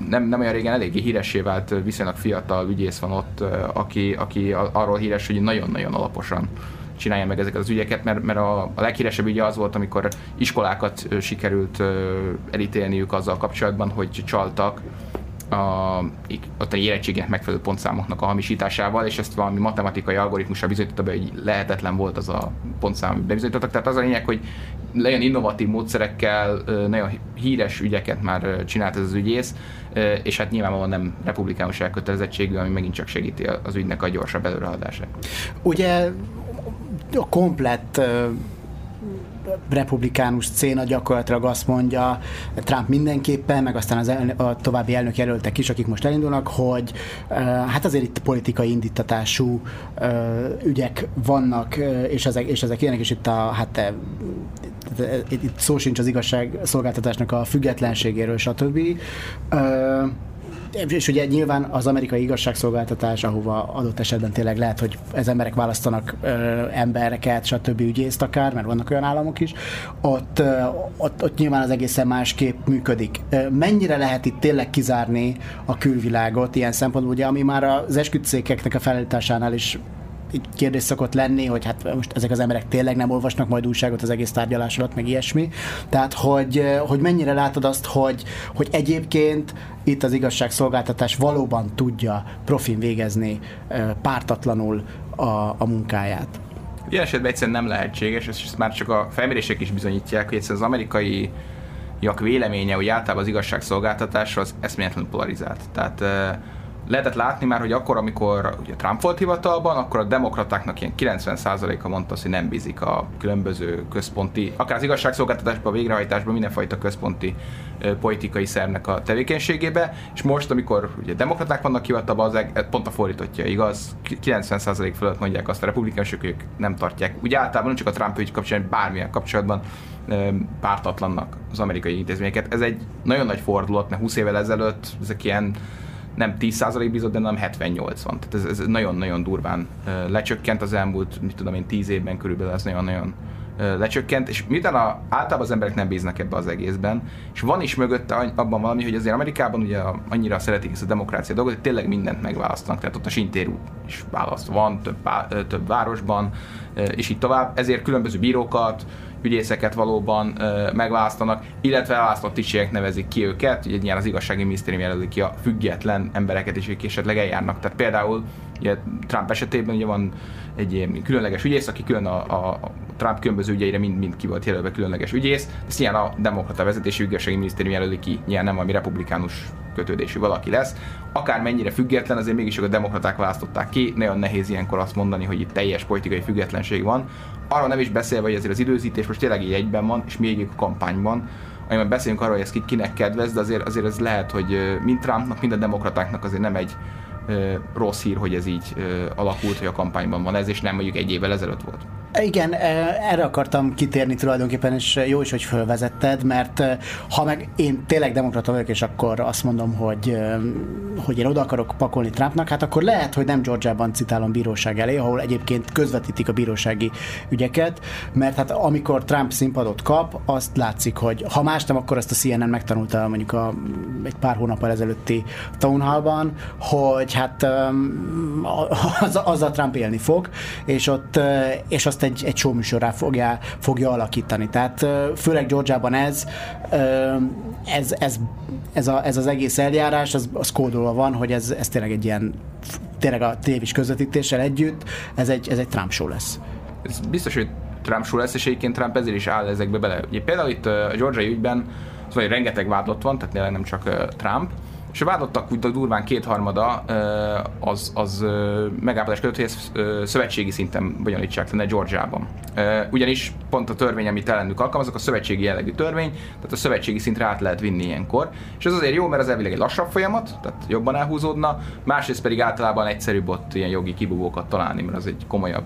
nem, 0.09 0.23
nem 0.23 0.39
olyan 0.39 0.53
régen 0.53 0.73
eléggé 0.73 0.99
híressé 0.99 1.41
vált 1.41 1.75
viszonylag 1.83 2.15
fiatal 2.15 2.69
ügyész 2.69 2.99
van 2.99 3.11
ott, 3.11 3.43
aki, 3.73 4.13
aki 4.13 4.51
arról 4.71 4.97
híres, 4.97 5.27
hogy 5.27 5.41
nagyon-nagyon 5.41 5.93
alaposan 5.93 6.49
csinálja 7.01 7.25
meg 7.25 7.39
ezeket 7.39 7.59
az 7.59 7.69
ügyeket, 7.69 8.03
mert, 8.03 8.23
mert 8.23 8.39
a, 8.39 8.61
a 8.61 8.81
leghíresebb 8.81 9.25
ügye 9.25 9.43
az 9.43 9.55
volt, 9.55 9.75
amikor 9.75 10.07
iskolákat 10.37 11.07
sikerült 11.19 11.83
elítélniük 12.51 13.13
azzal 13.13 13.37
kapcsolatban, 13.37 13.89
hogy 13.89 14.23
csaltak 14.25 14.81
a, 15.49 16.03
ott 16.59 16.73
a 16.73 16.77
érettségének 16.77 17.29
megfelelő 17.29 17.61
pontszámoknak 17.61 18.21
a 18.21 18.25
hamisításával, 18.25 19.05
és 19.05 19.17
ezt 19.17 19.33
valami 19.33 19.59
matematikai 19.59 20.15
algoritmusra 20.15 20.67
bizonyította 20.67 21.03
be, 21.03 21.11
hogy 21.11 21.31
lehetetlen 21.43 21.95
volt 21.95 22.17
az 22.17 22.29
a 22.29 22.51
pontszám, 22.79 23.11
amit 23.11 23.23
bebizonyítottak. 23.23 23.71
Tehát 23.71 23.87
az 23.87 23.95
a 23.95 23.99
lényeg, 23.99 24.25
hogy 24.25 24.39
nagyon 24.91 25.21
innovatív 25.21 25.67
módszerekkel 25.67 26.63
nagyon 26.87 27.09
híres 27.33 27.81
ügyeket 27.81 28.21
már 28.21 28.65
csinált 28.65 28.95
ez 28.95 29.01
az 29.01 29.13
ügyész, 29.13 29.55
és 30.23 30.37
hát 30.37 30.51
nyilvánvalóan 30.51 30.89
nem 30.89 31.13
republikánus 31.23 31.79
elkötelezettségű, 31.79 32.55
ami 32.55 32.69
megint 32.69 32.93
csak 32.93 33.07
segíti 33.07 33.47
az 33.63 33.75
ügynek 33.75 34.03
a 34.03 34.09
gyorsabb 34.09 34.45
előreadását. 34.45 35.07
Ugye 35.61 36.11
a 37.15 37.27
komplett 37.29 38.01
republikánus 39.69 40.45
széna 40.45 40.83
gyakorlatilag 40.83 41.45
azt 41.45 41.67
mondja, 41.67 42.19
Trump 42.55 42.87
mindenképpen, 42.87 43.63
meg 43.63 43.75
aztán 43.75 43.97
az 43.97 44.07
el, 44.07 44.33
a 44.37 44.55
további 44.55 44.95
elnök 44.95 45.17
jelöltek 45.17 45.57
is, 45.57 45.69
akik 45.69 45.87
most 45.87 46.05
elindulnak, 46.05 46.47
hogy 46.47 46.91
hát 47.67 47.85
azért 47.85 48.03
itt 48.03 48.19
politikai 48.19 48.71
indítatású 48.71 49.61
ügyek 50.63 51.07
vannak, 51.25 51.75
és 52.09 52.25
ezek, 52.25 52.45
és 52.45 52.63
ezek 52.63 52.81
ilyenek, 52.81 52.99
és 52.99 53.09
itt 53.09 53.27
a, 53.27 53.31
hát 53.31 53.93
itt 55.29 55.59
szó 55.59 55.77
sincs 55.77 55.99
az 55.99 56.07
igazság 56.07 56.59
szolgáltatásnak 56.63 57.31
a 57.31 57.43
függetlenségéről, 57.43 58.37
stb 58.37 58.79
és 60.87 61.07
ugye 61.07 61.25
nyilván 61.25 61.63
az 61.63 61.87
amerikai 61.87 62.21
igazságszolgáltatás, 62.21 63.23
ahova 63.23 63.63
adott 63.63 63.99
esetben 63.99 64.31
tényleg 64.31 64.57
lehet, 64.57 64.79
hogy 64.79 64.97
ez 65.13 65.27
emberek 65.27 65.55
választanak 65.55 66.15
ö, 66.21 66.27
embereket, 66.71 67.45
stb. 67.45 67.79
ügyészt 67.79 68.21
akár, 68.21 68.53
mert 68.53 68.65
vannak 68.65 68.89
olyan 68.89 69.03
államok 69.03 69.39
is, 69.39 69.53
ott, 70.01 70.39
ö, 70.39 70.63
ott, 70.97 71.23
ott 71.23 71.37
nyilván 71.37 71.61
az 71.61 71.69
egészen 71.69 72.07
másképp 72.07 72.67
működik. 72.67 73.19
Mennyire 73.49 73.97
lehet 73.97 74.25
itt 74.25 74.39
tényleg 74.39 74.69
kizárni 74.69 75.35
a 75.65 75.77
külvilágot 75.77 76.55
ilyen 76.55 76.71
szempontból, 76.71 77.13
ugye, 77.13 77.25
ami 77.25 77.41
már 77.41 77.63
az 77.63 77.97
esküdszékeknek 77.97 78.73
a 78.73 78.79
felállításánál 78.79 79.53
is 79.53 79.79
így 80.31 80.45
kérdés 80.55 80.83
szokott 80.83 81.13
lenni, 81.13 81.45
hogy 81.45 81.65
hát 81.65 81.95
most 81.95 82.11
ezek 82.15 82.31
az 82.31 82.39
emberek 82.39 82.67
tényleg 82.67 82.95
nem 82.95 83.09
olvasnak 83.09 83.47
majd 83.47 83.67
újságot 83.67 84.01
az 84.01 84.09
egész 84.09 84.31
tárgyalás 84.31 84.77
alatt, 84.77 84.95
meg 84.95 85.07
ilyesmi. 85.07 85.49
Tehát, 85.89 86.13
hogy, 86.13 86.63
hogy 86.87 86.99
mennyire 86.99 87.33
látod 87.33 87.65
azt, 87.65 87.85
hogy, 87.85 88.23
hogy 88.55 88.67
egyébként 88.71 89.53
itt 89.83 90.03
az 90.03 90.13
igazságszolgáltatás 90.13 91.15
valóban 91.15 91.75
tudja 91.75 92.23
profin 92.45 92.79
végezni 92.79 93.39
pártatlanul 94.01 94.83
a, 95.15 95.23
a 95.57 95.65
munkáját. 95.65 96.39
Ilyen 96.89 97.03
esetben 97.03 97.31
egyszerűen 97.31 97.61
nem 97.61 97.67
lehetséges, 97.67 98.27
és 98.27 98.43
ezt 98.43 98.57
már 98.57 98.73
csak 98.73 98.89
a 98.89 99.07
felmérések 99.11 99.59
is 99.59 99.71
bizonyítják, 99.71 100.27
hogy 100.27 100.37
egyszerűen 100.37 100.61
az 100.61 100.67
amerikai 100.67 101.29
véleménye, 102.21 102.75
hogy 102.75 102.87
általában 102.87 103.23
az 103.23 103.29
igazságszolgáltatás 103.29 104.37
az 104.37 104.55
eszméletlenül 104.59 105.09
polarizált. 105.09 105.61
Tehát 105.73 106.03
lehetett 106.87 107.13
látni 107.13 107.45
már, 107.45 107.59
hogy 107.59 107.71
akkor, 107.71 107.97
amikor 107.97 108.55
ugye 108.59 108.75
Trump 108.75 109.01
volt 109.01 109.17
hivatalban, 109.17 109.77
akkor 109.77 109.99
a 109.99 110.03
demokratáknak 110.03 110.81
ilyen 110.81 110.93
90%-a 110.97 111.87
mondta 111.87 112.13
azt, 112.13 112.21
hogy 112.21 112.31
nem 112.31 112.49
bízik 112.49 112.81
a 112.81 113.07
különböző 113.19 113.85
központi, 113.89 114.53
akár 114.57 114.77
az 114.77 114.83
igazságszolgáltatásban, 114.83 115.73
a 115.73 115.75
végrehajtásban, 115.75 116.33
mindenfajta 116.33 116.77
központi 116.77 117.35
politikai 117.99 118.45
szervnek 118.45 118.87
a 118.87 119.01
tevékenységébe, 119.01 119.93
és 120.13 120.21
most, 120.21 120.51
amikor 120.51 120.89
ugye 121.01 121.13
demokraták 121.13 121.61
vannak 121.61 121.85
hivatalban, 121.85 122.35
az 122.35 122.45
pont 122.69 122.87
a 122.87 122.91
fordítottja 122.91 123.45
igaz, 123.45 123.95
90% 124.23 124.93
fölött 124.95 125.19
mondják 125.19 125.47
azt 125.47 125.63
a 125.63 125.65
republikánusok, 125.65 126.23
ők 126.23 126.41
nem 126.57 126.75
tartják. 126.75 127.15
Ugye 127.23 127.39
általában 127.39 127.75
csak 127.75 127.87
a 127.87 127.91
Trump 127.91 128.19
ügy 128.19 128.31
kapcsolatban, 128.31 128.79
bármilyen 128.79 129.11
kapcsolatban 129.11 129.61
pártatlannak 130.59 131.37
az 131.51 131.59
amerikai 131.59 131.97
intézményeket. 131.97 132.53
Ez 132.53 132.61
egy 132.61 132.81
nagyon 133.03 133.25
nagy 133.25 133.39
fordulat, 133.39 133.89
mert 133.89 134.01
20 134.01 134.15
évvel 134.15 134.37
ezelőtt 134.37 134.87
ezek 135.01 135.23
ilyen 135.23 135.55
nem 136.15 136.35
10% 136.39 136.89
bízott, 136.91 137.11
de 137.11 137.19
nem 137.19 137.37
78 137.37 138.01
van. 138.01 138.19
Tehát 138.19 138.49
ez, 138.49 138.59
ez 138.59 138.67
nagyon-nagyon 138.67 139.23
durván 139.23 139.67
lecsökkent 140.07 140.61
az 140.61 140.73
elmúlt, 140.73 141.21
mit 141.21 141.35
tudom 141.35 141.53
én, 141.53 141.65
10 141.65 141.89
évben 141.89 142.17
körülbelül 142.17 142.53
ez 142.53 142.63
nagyon-nagyon 142.63 143.13
lecsökkent, 143.57 144.29
és 144.29 144.43
miután 144.47 144.75
a, 144.75 144.99
általában 145.09 145.41
az 145.41 145.51
emberek 145.51 145.75
nem 145.75 145.87
bíznak 145.87 146.19
ebbe 146.19 146.35
az 146.35 146.47
egészben, 146.47 147.03
és 147.33 147.41
van 147.41 147.61
is 147.61 147.75
mögötte 147.75 148.15
abban 148.35 148.61
valami, 148.61 148.83
hogy 148.83 148.95
azért 148.95 149.13
Amerikában 149.13 149.61
ugye 149.61 149.79
annyira 150.09 150.39
szeretik 150.39 150.71
ezt 150.71 150.83
a 150.83 150.85
demokrácia 150.85 151.35
dolgot, 151.35 151.53
hogy 151.53 151.61
tényleg 151.61 151.87
mindent 151.87 152.21
megválasztanak, 152.21 152.79
tehát 152.79 152.95
ott 152.95 153.05
a 153.05 153.09
sintérú 153.09 153.59
is 153.87 154.03
választ 154.11 154.47
van 154.47 154.81
több, 154.81 154.97
több 155.47 155.67
városban, 155.67 156.29
és 156.95 157.09
így 157.09 157.19
tovább, 157.19 157.59
ezért 157.59 157.81
különböző 157.81 158.19
bírókat, 158.19 158.85
ügyészeket 159.21 159.73
valóban 159.73 160.33
megválasztanak, 160.73 161.43
illetve 161.61 161.95
választott 161.95 162.33
tisztségek 162.33 162.71
nevezik 162.71 163.07
ki 163.07 163.25
őket, 163.25 163.65
ugye 163.65 163.77
nyilván 163.77 163.97
az 163.97 164.05
igazsági 164.05 164.43
minisztérium 164.43 164.81
jelöli 164.81 165.07
ki 165.07 165.21
a 165.21 165.33
független 165.41 166.09
embereket 166.13 166.55
is, 166.55 166.65
akik 166.65 166.85
esetleg 166.85 167.17
eljárnak. 167.17 167.59
Tehát 167.59 167.77
például 167.77 168.23
ugye 168.61 168.77
Trump 169.07 169.31
esetében 169.31 169.75
ugye 169.75 169.85
van 169.85 170.11
egy 170.55 170.73
ilyen 170.73 171.01
különleges 171.03 171.43
ügyész, 171.43 171.67
aki 171.67 171.83
külön 171.83 172.05
a, 172.05 172.49
a 172.49 172.59
Trump 172.97 173.19
különböző 173.19 173.53
ügyeire 173.53 173.77
mind-mind 173.77 174.15
ki 174.15 174.27
volt 174.27 174.45
jelölve 174.45 174.71
különleges 174.71 175.13
ügyész, 175.13 175.47
ezt 175.67 175.79
ilyen 175.79 175.95
a 175.95 176.13
demokrata 176.17 176.63
vezetési 176.63 177.03
ügyészségi 177.03 177.35
minisztérium 177.35 177.73
jelöli 177.73 177.99
ki, 177.99 178.19
ilyen 178.27 178.43
nem 178.43 178.59
ami 178.59 178.71
republikánus 178.71 179.45
kötődésű 179.75 180.19
valaki 180.19 180.49
lesz. 180.49 180.75
Akár 181.13 181.41
mennyire 181.41 181.71
független, 181.71 182.17
azért 182.17 182.35
mégis 182.35 182.57
a 182.57 182.67
demokraták 182.67 183.15
választották 183.15 183.69
ki, 183.69 183.93
nagyon 183.95 184.19
nehéz 184.19 184.49
ilyenkor 184.49 184.79
azt 184.79 184.95
mondani, 184.95 185.25
hogy 185.25 185.39
itt 185.39 185.51
teljes 185.51 185.83
politikai 185.83 186.21
függetlenség 186.21 186.83
van. 186.83 187.05
Arról 187.47 187.67
nem 187.67 187.79
is 187.79 187.89
beszélve, 187.89 188.27
hogy 188.27 188.35
azért 188.35 188.51
az 188.51 188.59
időzítés 188.59 189.07
most 189.07 189.19
tényleg 189.19 189.43
így 189.43 189.53
egyben 189.53 189.87
van, 189.87 190.03
és 190.07 190.17
még 190.17 190.47
a 190.51 190.55
kampányban, 190.55 191.29
amiben 191.67 191.89
beszélünk 191.89 192.21
arról, 192.21 192.33
hogy 192.33 192.41
ez 192.41 192.65
kinek 192.65 192.93
kedvez, 192.93 193.33
de 193.33 193.39
azért, 193.39 193.67
azért 193.67 193.85
ez 193.85 193.99
lehet, 193.99 194.31
hogy 194.31 194.77
mind 194.83 194.99
Trumpnak, 194.99 195.41
mind 195.41 195.53
a 195.53 195.55
demokratáknak 195.55 196.23
azért 196.23 196.41
nem 196.41 196.55
egy 196.55 196.75
rossz 197.73 198.03
hír, 198.03 198.17
hogy 198.17 198.35
ez 198.35 198.45
így 198.45 198.75
alakult, 199.15 199.57
hogy 199.57 199.67
a 199.67 199.71
kampányban 199.71 200.23
van 200.23 200.35
ez, 200.35 200.47
és 200.47 200.61
nem 200.61 200.75
mondjuk 200.75 200.95
egy 200.95 201.11
évvel 201.11 201.31
ezelőtt 201.31 201.61
volt. 201.61 201.81
Igen, 202.19 202.53
erre 202.53 203.23
akartam 203.23 203.73
kitérni 203.73 204.15
tulajdonképpen, 204.15 204.73
és 204.73 204.99
jó 205.07 205.21
is, 205.21 205.31
hogy 205.31 205.43
fölvezetted, 205.43 206.23
mert 206.23 206.63
ha 207.09 207.23
meg 207.23 207.49
én 207.55 207.85
tényleg 207.85 208.13
demokrata 208.13 208.51
vagyok, 208.51 208.69
és 208.69 208.81
akkor 208.81 209.19
azt 209.19 209.43
mondom, 209.43 209.75
hogy, 209.75 210.17
hogy 211.05 211.17
én 211.17 211.25
oda 211.25 211.41
akarok 211.41 211.73
pakolni 211.77 212.09
Trumpnak, 212.09 212.49
hát 212.49 212.61
akkor 212.61 212.81
lehet, 212.81 213.13
hogy 213.13 213.25
nem 213.25 213.41
Georgiában 213.41 213.93
citálom 213.93 214.31
bíróság 214.31 214.79
elé, 214.79 214.97
ahol 214.97 215.21
egyébként 215.21 215.71
közvetítik 215.71 216.29
a 216.29 216.33
bírósági 216.33 216.91
ügyeket, 217.29 217.79
mert 218.13 218.35
hát 218.35 218.51
amikor 218.51 219.03
Trump 219.03 219.31
színpadot 219.31 219.81
kap, 219.81 220.19
azt 220.25 220.57
látszik, 220.57 220.97
hogy 220.97 221.25
ha 221.33 221.43
más 221.43 221.65
nem, 221.65 221.77
akkor 221.77 221.97
ezt 221.97 222.11
a 222.11 222.15
CNN 222.15 222.49
megtanulta 222.49 223.07
mondjuk 223.07 223.33
a, 223.33 223.53
egy 224.03 224.15
pár 224.15 224.35
hónappal 224.35 224.69
ezelőtti 224.69 225.23
Town 225.57 225.81
Hall-ban, 225.81 226.33
hogy 226.59 227.13
hát 227.13 227.45
az, 228.99 229.19
az 229.25 229.41
a 229.41 229.51
Trump 229.51 229.75
élni 229.75 229.97
fog, 229.97 230.29
és 230.65 230.87
ott, 230.87 231.19
és 231.67 231.85
azt 231.85 232.00
egy, 232.03 232.23
egy 232.25 232.37
show 232.37 232.53
műsorrá 232.53 232.91
fogja, 232.91 233.39
fogja 233.59 233.91
alakítani. 233.91 234.49
Tehát 234.49 234.85
főleg 235.15 235.45
Georgiában 235.45 235.93
ez, 235.93 236.27
ez, 237.65 237.95
ez, 237.99 238.19
ez, 238.73 238.87
a, 238.87 239.05
ez 239.05 239.17
az 239.17 239.27
egész 239.27 239.57
eljárás, 239.57 240.13
az, 240.13 240.29
az 240.33 240.51
kódolva 240.51 240.93
van, 240.93 241.13
hogy 241.13 241.31
ez, 241.31 241.55
ez 241.59 241.69
tényleg 241.69 241.91
egy 241.91 242.05
ilyen 242.05 242.33
tényleg 242.99 243.21
a 243.21 243.37
tévés 243.39 243.71
közvetítéssel 243.71 244.39
együtt, 244.39 244.89
ez 245.15 245.29
egy, 245.29 245.49
ez 245.49 245.57
egy 245.57 245.67
Trump 245.67 245.91
show 245.91 246.07
lesz. 246.07 246.39
Ez 246.83 246.99
biztos, 246.99 247.33
hogy 247.33 247.49
Trump 247.81 248.05
show 248.05 248.19
lesz, 248.19 248.33
és 248.33 248.45
egyébként 248.45 248.75
Trump 248.75 248.97
ezért 248.97 249.15
is 249.15 249.27
áll 249.27 249.47
ezekbe 249.47 249.77
bele. 249.77 249.99
Ugye 250.09 250.21
például 250.21 250.49
itt 250.49 250.65
a 250.65 250.93
Georgia 250.97 251.27
ügyben, 251.27 251.65
szóval 252.07 252.27
rengeteg 252.27 252.67
vádlott 252.67 253.01
van, 253.01 253.17
tehát 253.17 253.51
nem 253.51 253.63
csak 253.63 254.13
Trump, 254.15 254.51
és 254.93 255.01
a 255.01 255.05
vádottak 255.05 255.51
úgy 255.51 255.59
durván 255.59 256.03
kétharmada 256.03 256.83
az, 257.59 257.91
az 257.95 258.25
megállapodás 258.79 259.19
között, 259.19 259.35
hogy 259.35 259.45
ezt 259.45 259.71
szövetségi 260.09 260.51
szinten 260.51 260.95
bonyolítsák 261.03 261.51
lenne 261.51 261.65
Georgiában. 261.65 262.27
Ugyanis 262.91 263.33
pont 263.49 263.69
a 263.69 263.75
törvény, 263.75 264.07
amit 264.07 264.29
ellenük 264.29 264.59
alkalmazok, 264.59 264.95
a 264.95 264.99
szövetségi 264.99 265.43
jellegű 265.43 265.71
törvény, 265.71 266.11
tehát 266.11 266.51
a 266.51 266.55
szövetségi 266.55 266.99
szintre 266.99 267.25
át 267.25 267.41
lehet 267.41 267.59
vinni 267.59 267.83
ilyenkor. 267.83 268.29
És 268.59 268.65
ez 268.65 268.73
azért 268.73 268.93
jó, 268.93 269.07
mert 269.07 269.21
az 269.21 269.29
elvileg 269.29 269.51
egy 269.51 269.57
lassabb 269.57 269.91
folyamat, 269.91 270.37
tehát 270.41 270.63
jobban 270.67 270.95
elhúzódna, 270.95 271.59
másrészt 271.83 272.21
pedig 272.21 272.41
általában 272.41 272.87
egyszerűbb 272.87 273.29
ott 273.29 273.53
ilyen 273.53 273.69
jogi 273.69 273.93
kibúvókat 273.93 274.49
találni, 274.49 274.81
mert 274.81 274.97
az 274.97 275.07
egy 275.07 275.25
komolyabb 275.27 275.65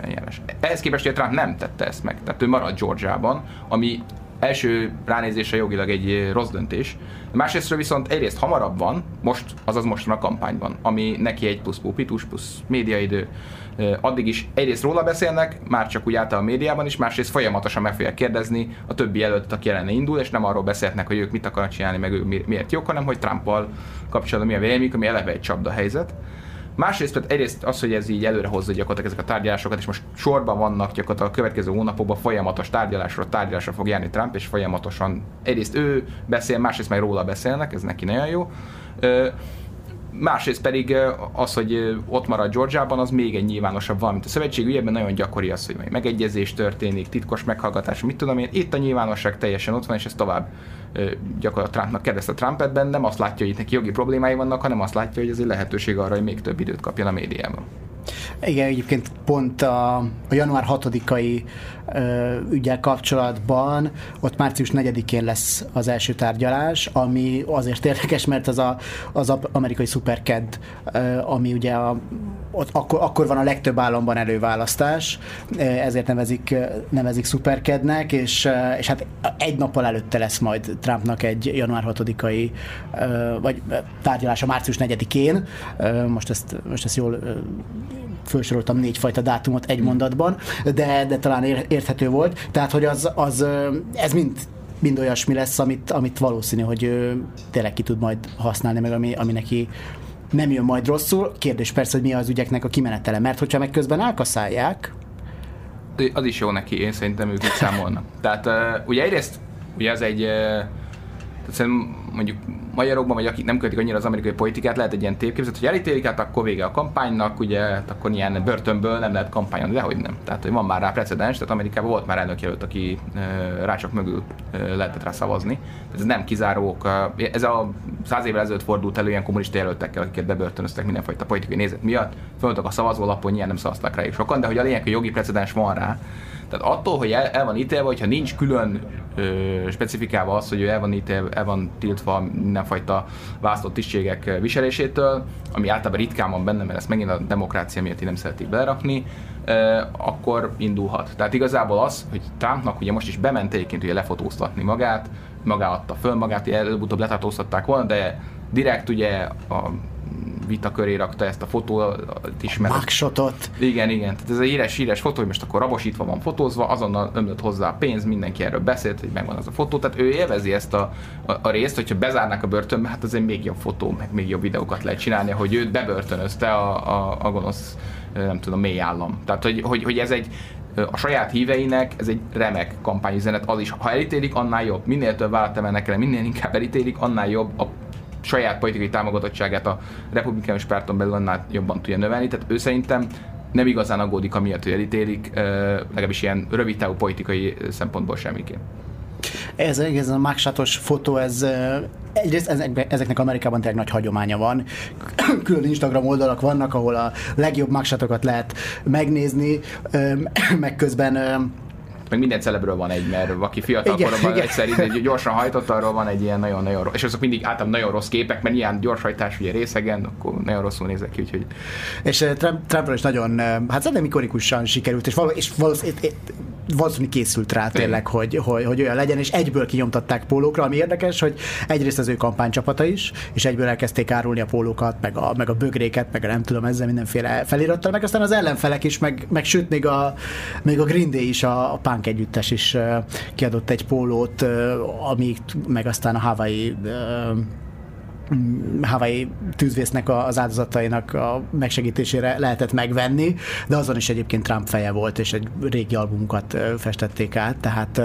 eljárás. 0.00 0.40
Ehhez 0.60 0.80
képest, 0.80 1.04
hogy 1.04 1.14
Trump 1.14 1.32
nem 1.32 1.56
tette 1.56 1.86
ezt 1.86 2.04
meg, 2.04 2.22
tehát 2.24 2.42
ő 2.42 2.48
maradt 2.48 2.78
Georgiában, 2.78 3.42
ami 3.68 4.02
első 4.42 4.92
ránézésre 5.04 5.56
jogilag 5.56 5.90
egy 5.90 6.30
rossz 6.32 6.50
döntés. 6.50 6.96
Másrésztről 7.32 7.78
viszont 7.78 8.08
egyrészt 8.08 8.38
hamarabb 8.38 8.78
van, 8.78 9.04
most, 9.20 9.44
azaz 9.64 9.84
most 9.84 10.06
van 10.06 10.16
a 10.16 10.20
kampányban, 10.20 10.76
ami 10.82 11.16
neki 11.18 11.46
egy 11.46 11.60
plusz 11.60 11.78
púpitus, 11.78 12.24
plusz 12.24 12.58
médiaidő, 12.66 13.28
addig 14.00 14.26
is 14.26 14.48
egyrészt 14.54 14.82
róla 14.82 15.02
beszélnek, 15.02 15.68
már 15.68 15.88
csak 15.88 16.06
úgy 16.06 16.14
által 16.14 16.38
a 16.38 16.42
médiában 16.42 16.86
is, 16.86 16.96
másrészt 16.96 17.30
folyamatosan 17.30 17.82
meg 17.82 17.94
fogják 17.94 18.14
kérdezni 18.14 18.76
a 18.86 18.94
többi 18.94 19.18
jelöltet, 19.18 19.52
aki 19.52 19.70
ellene 19.70 19.90
indul, 19.90 20.18
és 20.18 20.30
nem 20.30 20.44
arról 20.44 20.62
beszélnek, 20.62 21.06
hogy 21.06 21.18
ők 21.18 21.30
mit 21.30 21.46
akarnak 21.46 21.72
csinálni, 21.72 21.98
meg 21.98 22.12
ők 22.12 22.46
miért 22.46 22.72
jók, 22.72 22.86
hanem 22.86 23.04
hogy 23.04 23.18
Trumpal 23.18 23.68
kapcsolatban 24.10 24.52
mi 24.52 24.58
a 24.58 24.66
véleményük, 24.66 24.94
ami 24.94 25.06
eleve 25.06 25.30
egy 25.30 25.40
csapda 25.40 25.70
helyzet. 25.70 26.14
Másrészt 26.74 27.12
pedig 27.12 27.30
egyrészt 27.30 27.64
az, 27.64 27.80
hogy 27.80 27.92
ez 27.92 28.08
így 28.08 28.24
előre 28.24 28.48
hozza 28.48 28.72
gyakorlatilag 28.72 29.12
ezek 29.12 29.24
a 29.24 29.32
tárgyalásokat, 29.32 29.78
és 29.78 29.86
most 29.86 30.02
sorban 30.14 30.58
vannak 30.58 30.92
gyakorlatilag 30.92 31.30
a 31.30 31.34
következő 31.34 31.70
hónapokban 31.70 32.16
folyamatos 32.16 32.70
tárgyalásra, 32.70 33.28
tárgyalásra 33.28 33.72
fog 33.72 33.88
járni 33.88 34.10
Trump, 34.10 34.34
és 34.34 34.46
folyamatosan 34.46 35.22
egyrészt 35.42 35.74
ő 35.74 36.04
beszél, 36.26 36.58
másrészt 36.58 36.88
meg 36.88 36.98
róla 36.98 37.24
beszélnek, 37.24 37.72
ez 37.72 37.82
neki 37.82 38.04
nagyon 38.04 38.26
jó. 38.26 38.50
Másrészt 40.18 40.62
pedig 40.62 40.96
az, 41.32 41.54
hogy 41.54 41.96
ott 42.08 42.26
marad 42.26 42.52
Georgiában, 42.52 42.98
az 42.98 43.10
még 43.10 43.34
egy 43.36 43.44
nyilvánosabb 43.44 44.00
valamint 44.00 44.24
a 44.24 44.28
szövetség 44.28 44.66
ügyében 44.66 44.92
nagyon 44.92 45.14
gyakori 45.14 45.50
az, 45.50 45.66
hogy 45.66 45.76
megegyezés 45.90 46.54
történik, 46.54 47.08
titkos 47.08 47.44
meghallgatás, 47.44 48.02
mit 48.02 48.16
tudom 48.16 48.38
én. 48.38 48.48
Itt 48.52 48.74
a 48.74 48.76
nyilvánosság 48.76 49.38
teljesen 49.38 49.74
ott 49.74 49.86
van, 49.86 49.96
és 49.96 50.04
ez 50.04 50.14
tovább 50.14 50.48
gyakorlatilag 51.40 51.70
Trumpnak 51.70 52.02
kérdezte 52.02 52.34
Trumpet 52.34 52.90
nem 52.90 53.04
azt 53.04 53.18
látja, 53.18 53.46
hogy 53.46 53.48
itt 53.48 53.58
neki 53.58 53.74
jogi 53.74 53.90
problémái 53.90 54.34
vannak, 54.34 54.60
hanem 54.62 54.80
azt 54.80 54.94
látja, 54.94 55.22
hogy 55.22 55.30
ez 55.30 55.38
egy 55.38 55.46
lehetőség 55.46 55.98
arra, 55.98 56.14
hogy 56.14 56.24
még 56.24 56.40
több 56.40 56.60
időt 56.60 56.80
kapjon 56.80 57.06
a 57.06 57.12
médiában. 57.12 57.64
Igen, 58.44 58.66
egyébként 58.66 59.10
pont 59.24 59.62
a, 59.62 59.96
a 60.28 60.34
január 60.34 60.64
6-ai 60.68 61.42
ügyel 62.50 62.80
kapcsolatban 62.80 63.90
ott 64.20 64.36
március 64.36 64.70
4-én 64.72 65.24
lesz 65.24 65.64
az 65.72 65.88
első 65.88 66.14
tárgyalás, 66.14 66.90
ami 66.92 67.44
azért 67.46 67.84
érdekes, 67.84 68.24
mert 68.24 68.48
az 68.48 68.58
a, 68.58 68.76
az 69.12 69.32
amerikai 69.52 69.86
szuperked, 69.86 70.58
ami 71.24 71.52
ugye 71.52 71.72
a, 71.72 71.98
ott 72.52 72.68
akkor, 72.72 73.00
akkor 73.02 73.26
van 73.26 73.36
a 73.36 73.42
legtöbb 73.42 73.78
államban 73.78 74.16
előválasztás, 74.16 75.18
ezért 75.58 76.06
nevezik, 76.06 76.54
nevezik 76.88 77.24
szuperkednek, 77.24 78.12
és, 78.12 78.48
és 78.78 78.86
hát 78.86 79.06
egy 79.38 79.58
nappal 79.58 79.84
előtte 79.84 80.18
lesz 80.18 80.38
majd 80.38 80.76
Trumpnak 80.80 81.22
egy 81.22 81.50
január 81.54 81.84
6-ai 81.86 82.50
vagy 83.40 83.62
tárgyalása 84.02 84.46
március 84.46 84.76
4-én. 84.80 85.44
Most 86.06 86.30
ezt, 86.30 86.56
most 86.68 86.84
ezt 86.84 86.96
jól 86.96 87.18
felsoroltam 88.24 88.76
négyfajta 88.76 89.20
dátumot 89.20 89.64
egy 89.64 89.80
mondatban, 89.80 90.36
de, 90.74 91.04
de 91.08 91.18
talán 91.18 91.44
érthető 91.68 92.08
volt. 92.08 92.48
Tehát, 92.50 92.70
hogy 92.70 92.84
az, 92.84 93.10
az 93.14 93.46
ez 93.94 94.12
mind 94.12 94.38
mind 94.78 94.98
olyasmi 94.98 95.34
lesz, 95.34 95.58
amit, 95.58 95.90
amit 95.90 96.18
valószínű, 96.18 96.62
hogy 96.62 96.82
ő 96.82 97.22
tényleg 97.50 97.72
ki 97.72 97.82
tud 97.82 97.98
majd 97.98 98.18
használni, 98.36 98.80
meg 98.80 98.92
ami, 98.92 99.12
ami 99.14 99.32
neki 99.32 99.68
nem 100.32 100.50
jön 100.50 100.64
majd 100.64 100.86
rosszul. 100.86 101.32
Kérdés 101.38 101.72
persze, 101.72 101.98
hogy 101.98 102.06
mi 102.06 102.14
az 102.14 102.28
ügyeknek 102.28 102.64
a 102.64 102.68
kimenetele, 102.68 103.18
mert 103.18 103.38
hogyha 103.38 103.58
meg 103.58 103.70
közben 103.70 104.00
elkaszálják, 104.00 104.92
az 106.12 106.24
is 106.24 106.38
jó 106.38 106.50
neki, 106.50 106.80
én 106.80 106.92
szerintem 106.92 107.28
ők 107.28 107.44
így 107.44 107.50
számolnak. 107.50 108.04
Tehát 108.20 108.48
ugye 108.86 109.02
egyrészt, 109.02 109.34
ugye 109.76 109.90
ez 109.90 110.00
egy, 110.00 110.22
uh, 110.22 110.28
tehát 111.50 111.72
mondjuk 112.12 112.36
magyarokban, 112.74 113.16
vagy 113.16 113.26
akik 113.26 113.44
nem 113.44 113.58
követik 113.58 113.78
annyira 113.78 113.96
az 113.96 114.04
amerikai 114.04 114.32
politikát, 114.32 114.76
lehet 114.76 114.92
egy 114.92 115.00
ilyen 115.00 115.16
tépképzet, 115.16 115.58
hogy 115.58 115.68
elítélik, 115.68 116.06
hát 116.06 116.20
akkor 116.20 116.42
vége 116.42 116.64
a 116.64 116.70
kampánynak, 116.70 117.40
ugye, 117.40 117.60
hát 117.60 117.90
akkor 117.90 118.10
ilyen 118.10 118.42
börtönből 118.44 118.98
nem 118.98 119.12
lehet 119.12 119.28
kampányon, 119.28 119.72
de 119.72 119.80
hogy 119.80 119.96
nem. 119.96 120.16
Tehát, 120.24 120.42
hogy 120.42 120.52
van 120.52 120.64
már 120.64 120.80
rá 120.80 120.90
precedens, 120.90 121.38
tehát 121.38 121.52
Amerikában 121.52 121.90
volt 121.90 122.06
már 122.06 122.36
jelölt, 122.40 122.62
aki 122.62 122.98
rácsok 123.64 123.92
mögül 123.92 124.22
lehetett 124.52 125.02
rá 125.02 125.10
szavazni. 125.10 125.58
Ez 125.94 126.04
nem 126.04 126.24
kizárók, 126.24 126.88
ez 127.32 127.42
a 127.42 127.70
száz 128.06 128.24
évvel 128.24 128.40
ezelőtt 128.40 128.62
fordult 128.62 128.98
elő 128.98 129.08
ilyen 129.08 129.22
kommunista 129.22 129.58
jelöltekkel, 129.58 130.02
akiket 130.02 130.26
bebörtönöztek 130.26 130.84
mindenfajta 130.84 131.24
politikai 131.24 131.56
nézet 131.56 131.82
miatt, 131.82 132.12
fölmondtak 132.38 132.66
a 132.66 132.70
szavazólapon, 132.70 133.30
nyilván 133.30 133.48
nem 133.48 133.56
szavaztak 133.56 133.96
rá 133.96 134.10
sokan, 134.10 134.40
de 134.40 134.46
hogy 134.46 134.58
a 134.58 134.62
lényeg, 134.62 134.82
hogy 134.82 134.92
jogi 134.92 135.10
precedens 135.10 135.52
van 135.52 135.74
rá, 135.74 135.98
tehát 136.52 136.78
attól, 136.78 136.98
hogy 136.98 137.12
el, 137.12 137.26
el 137.26 137.44
van 137.44 137.56
ítélve, 137.56 137.84
hogyha 137.86 138.06
nincs 138.06 138.34
külön 138.34 138.80
ö, 139.14 139.70
specifikálva 139.70 140.36
az, 140.36 140.48
hogy 140.48 140.60
ő 140.60 140.68
el 140.68 140.80
van, 140.80 140.92
ítélve, 140.92 141.28
el 141.30 141.44
van 141.44 141.70
tiltva 141.78 142.20
mindenfajta 142.32 143.04
választott 143.40 143.74
tisztségek 143.74 144.38
viselésétől, 144.40 145.24
ami 145.52 145.68
általában 145.68 145.98
ritkán 145.98 146.30
van 146.30 146.44
benne, 146.44 146.64
mert 146.64 146.78
ezt 146.78 146.88
megint 146.88 147.10
a 147.10 147.18
demokrácia 147.18 147.82
miatt 147.82 148.04
nem 148.04 148.14
szeretik 148.14 148.48
belerakni, 148.48 149.04
ö, 149.44 149.80
akkor 149.98 150.52
indulhat. 150.56 151.10
Tehát 151.16 151.34
igazából 151.34 151.78
az, 151.78 152.06
hogy 152.10 152.20
Trumpnak 152.38 152.80
ugye 152.80 152.92
most 152.92 153.08
is 153.08 153.16
bement 153.16 153.54
egyébként 153.54 153.82
ugye 153.82 153.92
lefotóztatni 153.92 154.62
magát, 154.62 155.10
magá 155.44 155.68
adta 155.68 155.94
föl 155.94 156.14
magát, 156.14 156.48
előbb-utóbb 156.48 156.98
letartóztatták 156.98 157.66
volna, 157.66 157.84
de 157.84 158.20
direkt 158.50 158.88
ugye 158.88 159.28
a 159.48 159.70
vita 160.46 160.72
köré 160.72 160.94
rakta 160.94 161.24
ezt 161.24 161.42
a 161.42 161.46
fotót 161.46 161.96
is. 162.40 162.58
Mert 162.58 162.74
Magshotot. 162.74 163.50
Igen, 163.58 163.90
igen. 163.90 164.16
Tehát 164.16 164.30
ez 164.30 164.38
egy 164.38 164.48
híres, 164.48 164.76
híres 164.76 165.00
fotó, 165.00 165.16
hogy 165.16 165.26
most 165.26 165.42
akkor 165.42 165.60
rabosítva 165.60 166.04
van 166.04 166.20
fotózva, 166.20 166.66
azonnal 166.66 167.10
ömlött 167.14 167.40
hozzá 167.40 167.68
a 167.68 167.76
pénz, 167.78 168.04
mindenki 168.04 168.44
erről 168.44 168.60
beszélt, 168.60 169.00
hogy 169.00 169.10
megvan 169.12 169.36
az 169.36 169.46
a 169.46 169.50
fotó. 169.50 169.78
Tehát 169.78 169.98
ő 169.98 170.10
élvezi 170.10 170.52
ezt 170.52 170.74
a, 170.74 170.92
a, 171.26 171.32
a 171.42 171.50
részt, 171.50 171.74
hogyha 171.74 171.98
bezárnák 171.98 172.42
a 172.42 172.46
börtönbe, 172.46 172.88
hát 172.88 173.02
azért 173.02 173.24
még 173.24 173.44
jobb 173.44 173.56
fotó, 173.58 173.94
meg 173.98 174.08
még 174.12 174.28
jobb 174.28 174.40
videókat 174.40 174.82
lehet 174.82 175.00
csinálni, 175.00 175.30
hogy 175.30 175.54
őt 175.54 175.70
bebörtönözte 175.70 176.52
a, 176.52 176.88
a, 176.88 177.16
a 177.22 177.30
gonosz, 177.30 177.76
nem 178.14 178.40
tudom, 178.40 178.60
mély 178.60 178.80
állam. 178.80 179.18
Tehát, 179.24 179.42
hogy, 179.42 179.60
hogy, 179.62 179.82
hogy 179.82 179.98
ez 179.98 180.10
egy, 180.10 180.26
a 180.90 180.96
saját 180.96 181.30
híveinek 181.30 181.92
ez 181.96 182.08
egy 182.08 182.20
remek 182.32 182.74
kampányüzenet, 182.82 183.42
az 183.46 183.60
is, 183.60 183.70
ha 183.70 183.90
elítélik, 183.90 184.34
annál 184.34 184.64
jobb. 184.64 184.86
Minél 184.86 185.14
több 185.14 185.30
vállalat 185.30 185.56
emelnek 185.56 185.88
el, 185.88 185.98
minél 185.98 186.24
inkább 186.24 186.54
elítélik, 186.54 186.96
annál 186.98 187.28
jobb 187.28 187.60
a 187.60 187.66
saját 188.22 188.58
politikai 188.58 188.88
támogatottságát 188.88 189.66
a 189.66 189.80
republikánus 190.12 190.64
párton 190.64 190.98
belül 190.98 191.12
annál 191.12 191.46
jobban 191.50 191.76
tudja 191.76 191.98
növelni. 191.98 192.28
Tehát 192.28 192.46
ő 192.48 192.56
szerintem 192.56 193.06
nem 193.52 193.66
igazán 193.66 194.00
aggódik 194.00 194.34
amiatt, 194.34 194.62
hogy 194.62 194.72
elítélik, 194.72 195.30
legalábbis 195.88 196.22
ilyen 196.22 196.46
rövid 196.50 196.76
távú 196.76 196.94
politikai 196.94 197.56
szempontból 197.70 198.16
semmiképp. 198.16 198.60
Ez, 199.56 199.78
ez 199.78 200.08
a 200.08 200.18
mágsátos 200.18 200.76
fotó, 200.76 201.16
ez 201.16 201.46
egyrészt 202.12 202.48
ezeknek 202.88 203.18
Amerikában 203.18 203.60
tényleg 203.60 203.78
nagy 203.78 203.90
hagyománya 203.90 204.38
van. 204.38 204.64
Külön 205.44 205.64
Instagram 205.64 206.06
oldalak 206.06 206.40
vannak, 206.40 206.74
ahol 206.74 206.94
a 206.94 207.12
legjobb 207.34 207.70
mágsátokat 207.70 208.24
lehet 208.24 208.54
megnézni, 208.82 209.60
meg 210.60 210.76
közben 210.76 211.16
meg 212.12 212.20
minden 212.20 212.40
celebről 212.40 212.76
van 212.76 212.90
egy, 212.90 213.08
mert 213.08 213.30
aki 213.38 213.60
fiatal 213.60 213.94
igen, 213.94 214.08
koromban 214.08 214.32
igen. 214.32 214.42
egyszer 214.42 214.68
így, 214.68 215.02
gyorsan 215.02 215.32
hajtott, 215.32 215.70
arról 215.70 215.92
van 215.92 216.08
egy 216.08 216.22
ilyen 216.22 216.40
nagyon-nagyon 216.40 216.82
rossz, 216.82 216.94
és 216.94 217.04
azok 217.04 217.20
mindig 217.20 217.44
általában 217.44 217.70
nagyon 217.70 217.90
rossz 217.90 218.08
képek, 218.08 218.42
mert 218.42 218.54
ilyen 218.54 218.80
gyorshajtás 218.80 219.40
ugye 219.40 219.50
részegen, 219.50 220.04
akkor 220.04 220.34
nagyon 220.44 220.62
rosszul 220.62 220.86
nézek 220.86 221.10
ki, 221.10 221.20
úgyhogy... 221.20 221.46
És 222.02 222.16
Trump, 222.36 222.66
Trumpról 222.66 222.94
is 222.94 223.00
nagyon, 223.00 223.38
hát 223.38 223.82
szerintem 223.82 224.04
ikonikusan 224.04 224.64
sikerült, 224.64 225.06
és, 225.06 225.14
való, 225.14 225.30
és 225.30 225.50
valószínűleg 225.56 226.12
valószínűleg 226.76 227.10
készült 227.10 227.52
rá 227.52 227.68
tényleg, 227.68 228.06
hogy, 228.06 228.36
hogy, 228.36 228.64
hogy 228.64 228.80
olyan 228.80 228.94
legyen, 228.94 229.18
és 229.18 229.30
egyből 229.30 229.66
kinyomtatták 229.66 230.24
pólókra, 230.24 230.62
ami 230.62 230.76
érdekes, 230.76 231.20
hogy 231.20 231.34
egyrészt 231.68 231.98
az 231.98 232.08
ő 232.08 232.16
kampánycsapata 232.16 232.84
is, 232.84 233.12
és 233.32 233.44
egyből 233.44 233.66
elkezdték 233.66 234.10
árulni 234.10 234.40
a 234.40 234.44
pólókat, 234.44 234.96
meg 235.00 235.16
a, 235.16 235.34
meg 235.36 235.50
a 235.50 235.54
bögréket, 235.54 236.06
meg 236.12 236.24
a 236.24 236.26
nem 236.26 236.42
tudom, 236.42 236.64
ezzel 236.64 236.86
mindenféle 236.86 237.44
felirattal, 237.44 237.90
meg 237.90 238.02
aztán 238.02 238.22
az 238.22 238.32
ellenfelek 238.32 238.84
is, 238.84 238.98
meg, 238.98 239.26
meg 239.30 239.44
sőt, 239.44 239.68
még 239.68 239.86
a, 239.86 240.14
még 240.62 240.80
a 240.80 240.84
Green 240.84 241.10
Day 241.10 241.28
is, 241.28 241.42
a, 241.42 241.72
a 241.72 241.76
punk 241.76 242.06
együttes 242.06 242.50
is 242.50 242.76
kiadott 243.34 243.70
egy 243.70 243.84
pólót, 243.86 244.46
amíg 245.10 245.36
meg 245.66 245.86
aztán 245.86 246.14
a 246.14 246.18
Hawaii 246.18 246.76
Hawaii 248.82 249.30
tűzvésznek 249.56 250.08
az 250.08 250.38
áldozatainak 250.38 251.14
a 251.14 251.42
megsegítésére 251.50 252.38
lehetett 252.38 252.72
megvenni, 252.72 253.34
de 253.68 253.76
azon 253.76 253.96
is 253.96 254.08
egyébként 254.08 254.42
Trump 254.42 254.68
feje 254.68 254.90
volt, 254.90 255.18
és 255.18 255.32
egy 255.32 255.48
régi 255.60 255.94
albumukat 255.94 256.56
festették 256.78 257.36
át, 257.36 257.56
tehát 257.56 258.00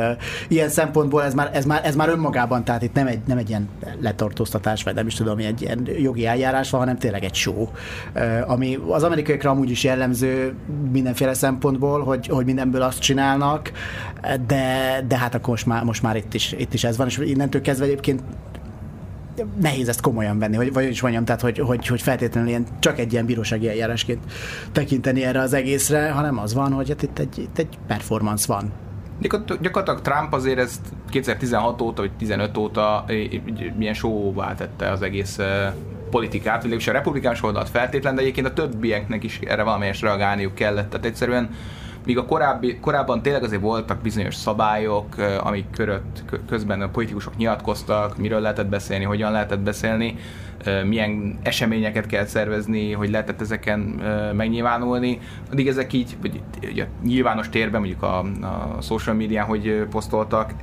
ilyen 0.48 0.70
szempontból 0.70 1.24
ez 1.24 1.34
már, 1.34 1.50
ez 1.54 1.66
már, 1.66 1.86
ez 1.86 1.96
már 1.96 2.10
önmagában, 2.10 2.64
tehát 2.64 2.82
itt 2.82 2.94
nem 2.94 3.08
egy, 3.08 3.20
nem 3.26 3.38
egy 3.38 3.50
ilyen 3.50 3.70
letartóztatás, 4.00 4.84
vagy 4.84 4.94
nem 4.94 5.08
is 5.08 5.14
tudom, 5.14 5.38
egy 5.38 5.62
ilyen 5.62 5.88
jogi 6.00 6.26
eljárás 6.26 6.70
van, 6.70 6.80
hanem 6.80 6.98
tényleg 6.98 7.24
egy 7.24 7.36
show, 7.36 7.68
ami 8.48 8.80
az 8.88 9.04
amerikaiakra 9.04 9.50
amúgy 9.50 9.70
is 9.70 9.84
jellemző 9.84 10.54
mindenféle 10.92 11.34
szempontból, 11.34 12.04
hogy, 12.04 12.28
hogy 12.28 12.46
mindenből 12.46 12.82
azt 12.82 13.00
csinálnak, 13.00 13.72
de, 14.48 15.04
de 15.08 15.18
hát 15.18 15.36
akkor 15.36 15.50
most 15.50 15.66
már, 15.66 15.84
most 15.84 16.02
már 16.02 16.16
itt, 16.16 16.34
is, 16.34 16.56
itt 16.58 16.74
is 16.74 16.84
ez 16.84 16.98
van, 16.98 17.08
és 17.08 17.18
innentől 17.18 17.62
kezdve 17.62 17.86
egyébként 17.86 18.22
nehéz 19.62 19.88
ezt 19.88 20.02
komolyan 20.02 20.40
venni, 20.40 20.56
hogy, 20.56 20.74
vagy 20.74 20.90
is 20.90 21.02
mondjam, 21.02 21.26
tehát 21.26 21.42
hogy, 21.42 21.60
hogy, 21.60 21.88
hogy 21.88 22.02
feltétlenül 22.02 22.50
ilyen, 22.50 22.66
csak 22.80 23.00
egy 23.00 23.12
ilyen 23.12 23.26
bírósági 23.26 23.70
eljárásként 23.70 24.24
tekinteni 24.72 25.24
erre 25.24 25.40
az 25.40 25.54
egészre, 25.54 26.12
hanem 26.12 26.40
az 26.40 26.54
van, 26.54 26.72
hogy 26.72 26.90
hát 26.90 27.04
itt 27.04 27.20
egy, 27.20 27.38
itt 27.38 27.58
egy 27.58 27.78
performance 27.88 28.54
van. 28.54 28.72
Gyakorlatilag 29.62 30.02
Trump 30.02 30.34
azért 30.34 30.60
ezt 30.60 30.82
2016 31.10 31.82
óta, 31.82 32.02
vagy 32.02 32.12
15 32.18 32.58
óta 32.58 33.06
milyen 33.78 33.94
show 33.94 34.34
tette 34.56 34.92
az 34.92 35.02
egész 35.02 35.40
politikát, 36.10 36.54
vagy 36.54 36.64
legalábbis 36.64 36.88
a 36.88 36.92
republikánus 36.92 37.44
oldalt 37.44 37.70
feltétlen, 37.70 38.16
de 38.16 38.22
egyébként 38.22 38.48
a 38.48 38.54
többieknek 38.54 39.24
is 39.24 39.40
erre 39.40 39.64
valamelyest 39.64 40.02
reagálniuk 40.02 40.56
kellett. 40.56 40.90
Tehát 40.90 41.06
egyszerűen 41.06 41.50
míg 42.08 42.18
a 42.18 42.26
korábbi, 42.26 42.80
korábban 42.80 43.22
tényleg 43.22 43.44
azért 43.44 43.62
voltak 43.62 44.02
bizonyos 44.02 44.36
szabályok, 44.36 45.16
amik 45.40 45.66
körött, 45.70 46.24
közben 46.48 46.82
a 46.82 46.90
politikusok 46.90 47.38
nyilatkoztak, 47.38 48.18
miről 48.18 48.40
lehetett 48.40 48.68
beszélni, 48.68 49.04
hogyan 49.04 49.32
lehetett 49.32 49.60
beszélni, 49.60 50.16
milyen 50.86 51.40
eseményeket 51.44 52.06
kell 52.06 52.26
szervezni, 52.26 52.92
hogy 52.92 53.10
lehetett 53.10 53.42
ezeken 53.42 53.80
megnyilvánulni. 54.36 55.20
Addig 55.52 55.68
ezek 55.68 55.94
így, 55.94 56.18
vagy 56.22 56.42
ugye, 56.72 56.88
nyilvános 57.04 57.50
térben, 57.50 57.80
mondjuk 57.80 58.04
a, 58.04 58.20
a 58.78 58.82
social 58.82 59.16
médián, 59.16 59.46
hogy 59.46 59.86
posztoltak, 59.90 60.54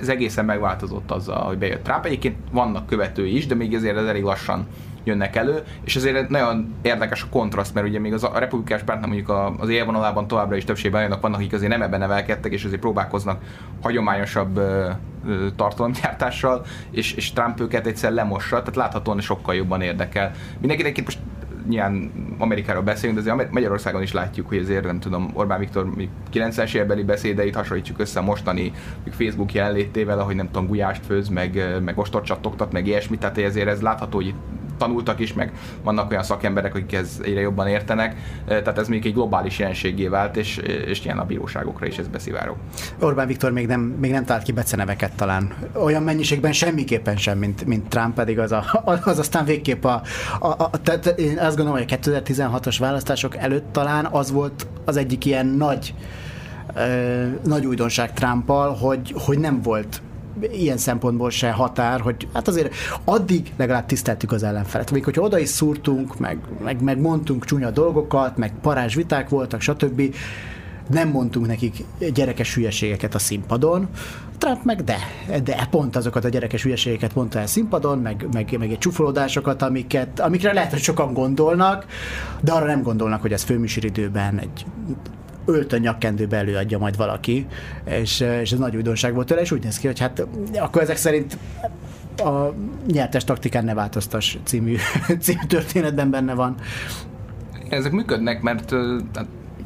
ez 0.00 0.08
egészen 0.08 0.44
megváltozott 0.44 1.10
azzal, 1.10 1.42
hogy 1.42 1.58
bejött 1.58 1.84
Trump. 1.84 2.04
Egyébként 2.04 2.36
vannak 2.52 2.86
követői 2.86 3.36
is, 3.36 3.46
de 3.46 3.54
még 3.54 3.74
ezért 3.74 3.96
ez 3.96 4.06
elég 4.06 4.22
lassan 4.22 4.66
jönnek 5.04 5.36
elő, 5.36 5.62
és 5.84 5.96
ezért 5.96 6.28
nagyon 6.28 6.74
érdekes 6.82 7.22
a 7.22 7.26
kontraszt, 7.30 7.74
mert 7.74 7.86
ugye 7.86 7.98
még 7.98 8.12
az 8.12 8.24
a 8.24 8.38
republikás 8.38 8.82
pártnak 8.82 9.08
mondjuk 9.08 9.32
az 9.58 9.68
élvonalában 9.68 10.26
továbbra 10.26 10.56
is 10.56 10.64
többségben 10.64 11.00
olyanok 11.00 11.20
vannak, 11.20 11.38
akik 11.38 11.52
azért 11.52 11.70
nem 11.70 11.82
ebben 11.82 11.98
nevelkedtek, 11.98 12.52
és 12.52 12.64
azért 12.64 12.80
próbálkoznak 12.80 13.42
hagyományosabb 13.82 14.60
tartalomgyártással, 15.56 16.64
és, 16.90 17.12
és 17.12 17.32
Trump 17.32 17.60
őket 17.60 17.86
egyszer 17.86 18.12
lemossa, 18.12 18.58
tehát 18.58 18.76
láthatóan 18.76 19.20
sokkal 19.20 19.54
jobban 19.54 19.80
érdekel. 19.80 20.30
Mindenki 20.58 20.82
egyébként 20.82 21.06
most 21.06 21.18
nyilván 21.68 22.12
Amerikáról 22.38 22.82
beszélünk, 22.82 23.20
de 23.20 23.32
azért 23.32 23.52
Magyarországon 23.52 24.02
is 24.02 24.12
látjuk, 24.12 24.48
hogy 24.48 24.58
azért 24.58 24.84
nem 24.84 25.00
tudom, 25.00 25.30
Orbán 25.32 25.58
Viktor 25.58 25.90
90-es 26.32 26.74
évbeli 26.74 27.02
beszédeit 27.02 27.54
hasonlítsuk 27.54 27.98
össze 27.98 28.20
mostani 28.20 28.72
Facebook 29.10 29.52
jelenlétével, 29.52 30.18
ahogy 30.18 30.34
nem 30.34 30.46
tudom, 30.46 30.66
gulyást 30.66 31.06
főz, 31.06 31.28
meg, 31.28 31.80
meg 31.84 31.98
ostort 31.98 32.24
csattogtat, 32.24 32.72
meg 32.72 32.86
ilyesmit, 32.86 33.20
tehát 33.20 33.38
ezért 33.38 33.68
ez 33.68 33.80
látható, 33.80 34.16
hogy 34.16 34.34
tanultak 34.78 35.20
is, 35.20 35.32
meg 35.32 35.52
vannak 35.82 36.10
olyan 36.10 36.22
szakemberek, 36.22 36.74
akik 36.74 36.92
ez 36.92 37.20
egyre 37.22 37.40
jobban 37.40 37.66
értenek, 37.66 38.16
tehát 38.46 38.78
ez 38.78 38.88
még 38.88 39.06
egy 39.06 39.12
globális 39.12 39.58
jelenségé 39.58 40.06
vált, 40.06 40.36
és, 40.36 40.56
és 40.86 41.04
ilyen 41.04 41.18
a 41.18 41.24
bíróságokra 41.24 41.86
is 41.86 41.98
ez 41.98 42.08
beszivárog. 42.08 42.56
Gondolom 42.98 43.26
Viktor 43.26 43.52
még 43.52 43.66
nem, 43.66 43.80
még 43.80 44.10
nem 44.10 44.24
talált 44.24 44.44
ki 44.44 44.52
beceneveket 44.52 45.12
talán. 45.16 45.54
Olyan 45.72 46.02
mennyiségben 46.02 46.52
semmiképpen 46.52 47.16
sem, 47.16 47.38
mint, 47.38 47.64
mint 47.64 47.88
Trump, 47.88 48.14
pedig 48.14 48.38
az, 48.38 48.52
a, 48.52 48.64
az 49.04 49.18
aztán 49.18 49.44
végképp 49.44 49.84
a, 49.84 50.02
a, 50.40 50.46
a 50.46 50.70
tehát 50.82 51.06
én 51.06 51.38
azt 51.38 51.56
gondolom, 51.56 51.80
hogy 51.80 51.92
a 51.92 51.96
2016-os 51.96 52.76
választások 52.78 53.36
előtt 53.36 53.72
talán 53.72 54.06
az 54.10 54.30
volt 54.30 54.66
az 54.84 54.96
egyik 54.96 55.24
ilyen 55.24 55.46
nagy 55.46 55.94
nagy 57.44 57.66
újdonság 57.66 58.12
Trumpal, 58.12 58.74
hogy, 58.74 59.14
hogy 59.24 59.38
nem 59.38 59.62
volt 59.62 60.02
ilyen 60.52 60.76
szempontból 60.76 61.30
se 61.30 61.50
határ, 61.50 62.00
hogy 62.00 62.28
hát 62.32 62.48
azért 62.48 62.74
addig 63.04 63.52
legalább 63.56 63.86
tiszteltük 63.86 64.32
az 64.32 64.42
ellenfelet. 64.42 64.90
Még 64.90 65.04
hogyha 65.04 65.22
oda 65.22 65.38
is 65.38 65.48
szúrtunk, 65.48 66.18
meg, 66.18 66.38
meg, 66.62 66.82
meg 66.82 67.00
mondtunk 67.00 67.44
csúnya 67.44 67.70
dolgokat, 67.70 68.36
meg 68.36 68.52
parázs 68.62 68.94
viták 68.94 69.28
voltak, 69.28 69.60
stb., 69.60 70.14
nem 70.90 71.08
mondtunk 71.08 71.46
nekik 71.46 71.84
gyerekes 72.14 72.54
hülyeségeket 72.54 73.14
a 73.14 73.18
színpadon, 73.18 73.88
Trump 74.38 74.64
meg 74.64 74.84
de, 74.84 74.98
de 75.44 75.66
pont 75.70 75.96
azokat 75.96 76.24
a 76.24 76.28
gyerekes 76.28 76.62
hülyeségeket 76.62 77.14
mondta 77.14 77.38
el 77.38 77.46
színpadon, 77.46 77.98
meg, 77.98 78.26
meg, 78.32 78.56
meg 78.58 78.70
egy 78.70 78.78
csúfolódásokat, 78.78 79.62
amiket, 79.62 80.20
amikre 80.20 80.52
lehet, 80.52 80.70
hogy 80.70 80.80
sokan 80.80 81.12
gondolnak, 81.12 81.86
de 82.40 82.52
arra 82.52 82.66
nem 82.66 82.82
gondolnak, 82.82 83.20
hogy 83.20 83.32
ez 83.32 83.42
főműsoridőben 83.42 84.38
egy 84.38 84.66
öltön 85.44 85.80
nyakkendőbe 85.80 86.36
előadja 86.36 86.78
majd 86.78 86.96
valaki, 86.96 87.46
és, 87.84 88.20
és 88.20 88.52
ez 88.52 88.58
nagy 88.58 88.76
újdonság 88.76 89.14
volt 89.14 89.26
tőle, 89.26 89.40
és 89.40 89.50
úgy 89.50 89.62
néz 89.62 89.78
ki, 89.78 89.86
hogy 89.86 89.98
hát 89.98 90.26
akkor 90.58 90.82
ezek 90.82 90.96
szerint 90.96 91.38
a 92.16 92.54
nyertes 92.86 93.24
taktikán 93.24 93.64
ne 93.64 93.74
változtas 93.74 94.38
című, 94.44 94.76
című 95.24 95.46
történetben 95.48 96.10
benne 96.10 96.34
van. 96.34 96.54
Ezek 97.68 97.92
működnek, 97.92 98.42
mert 98.42 98.74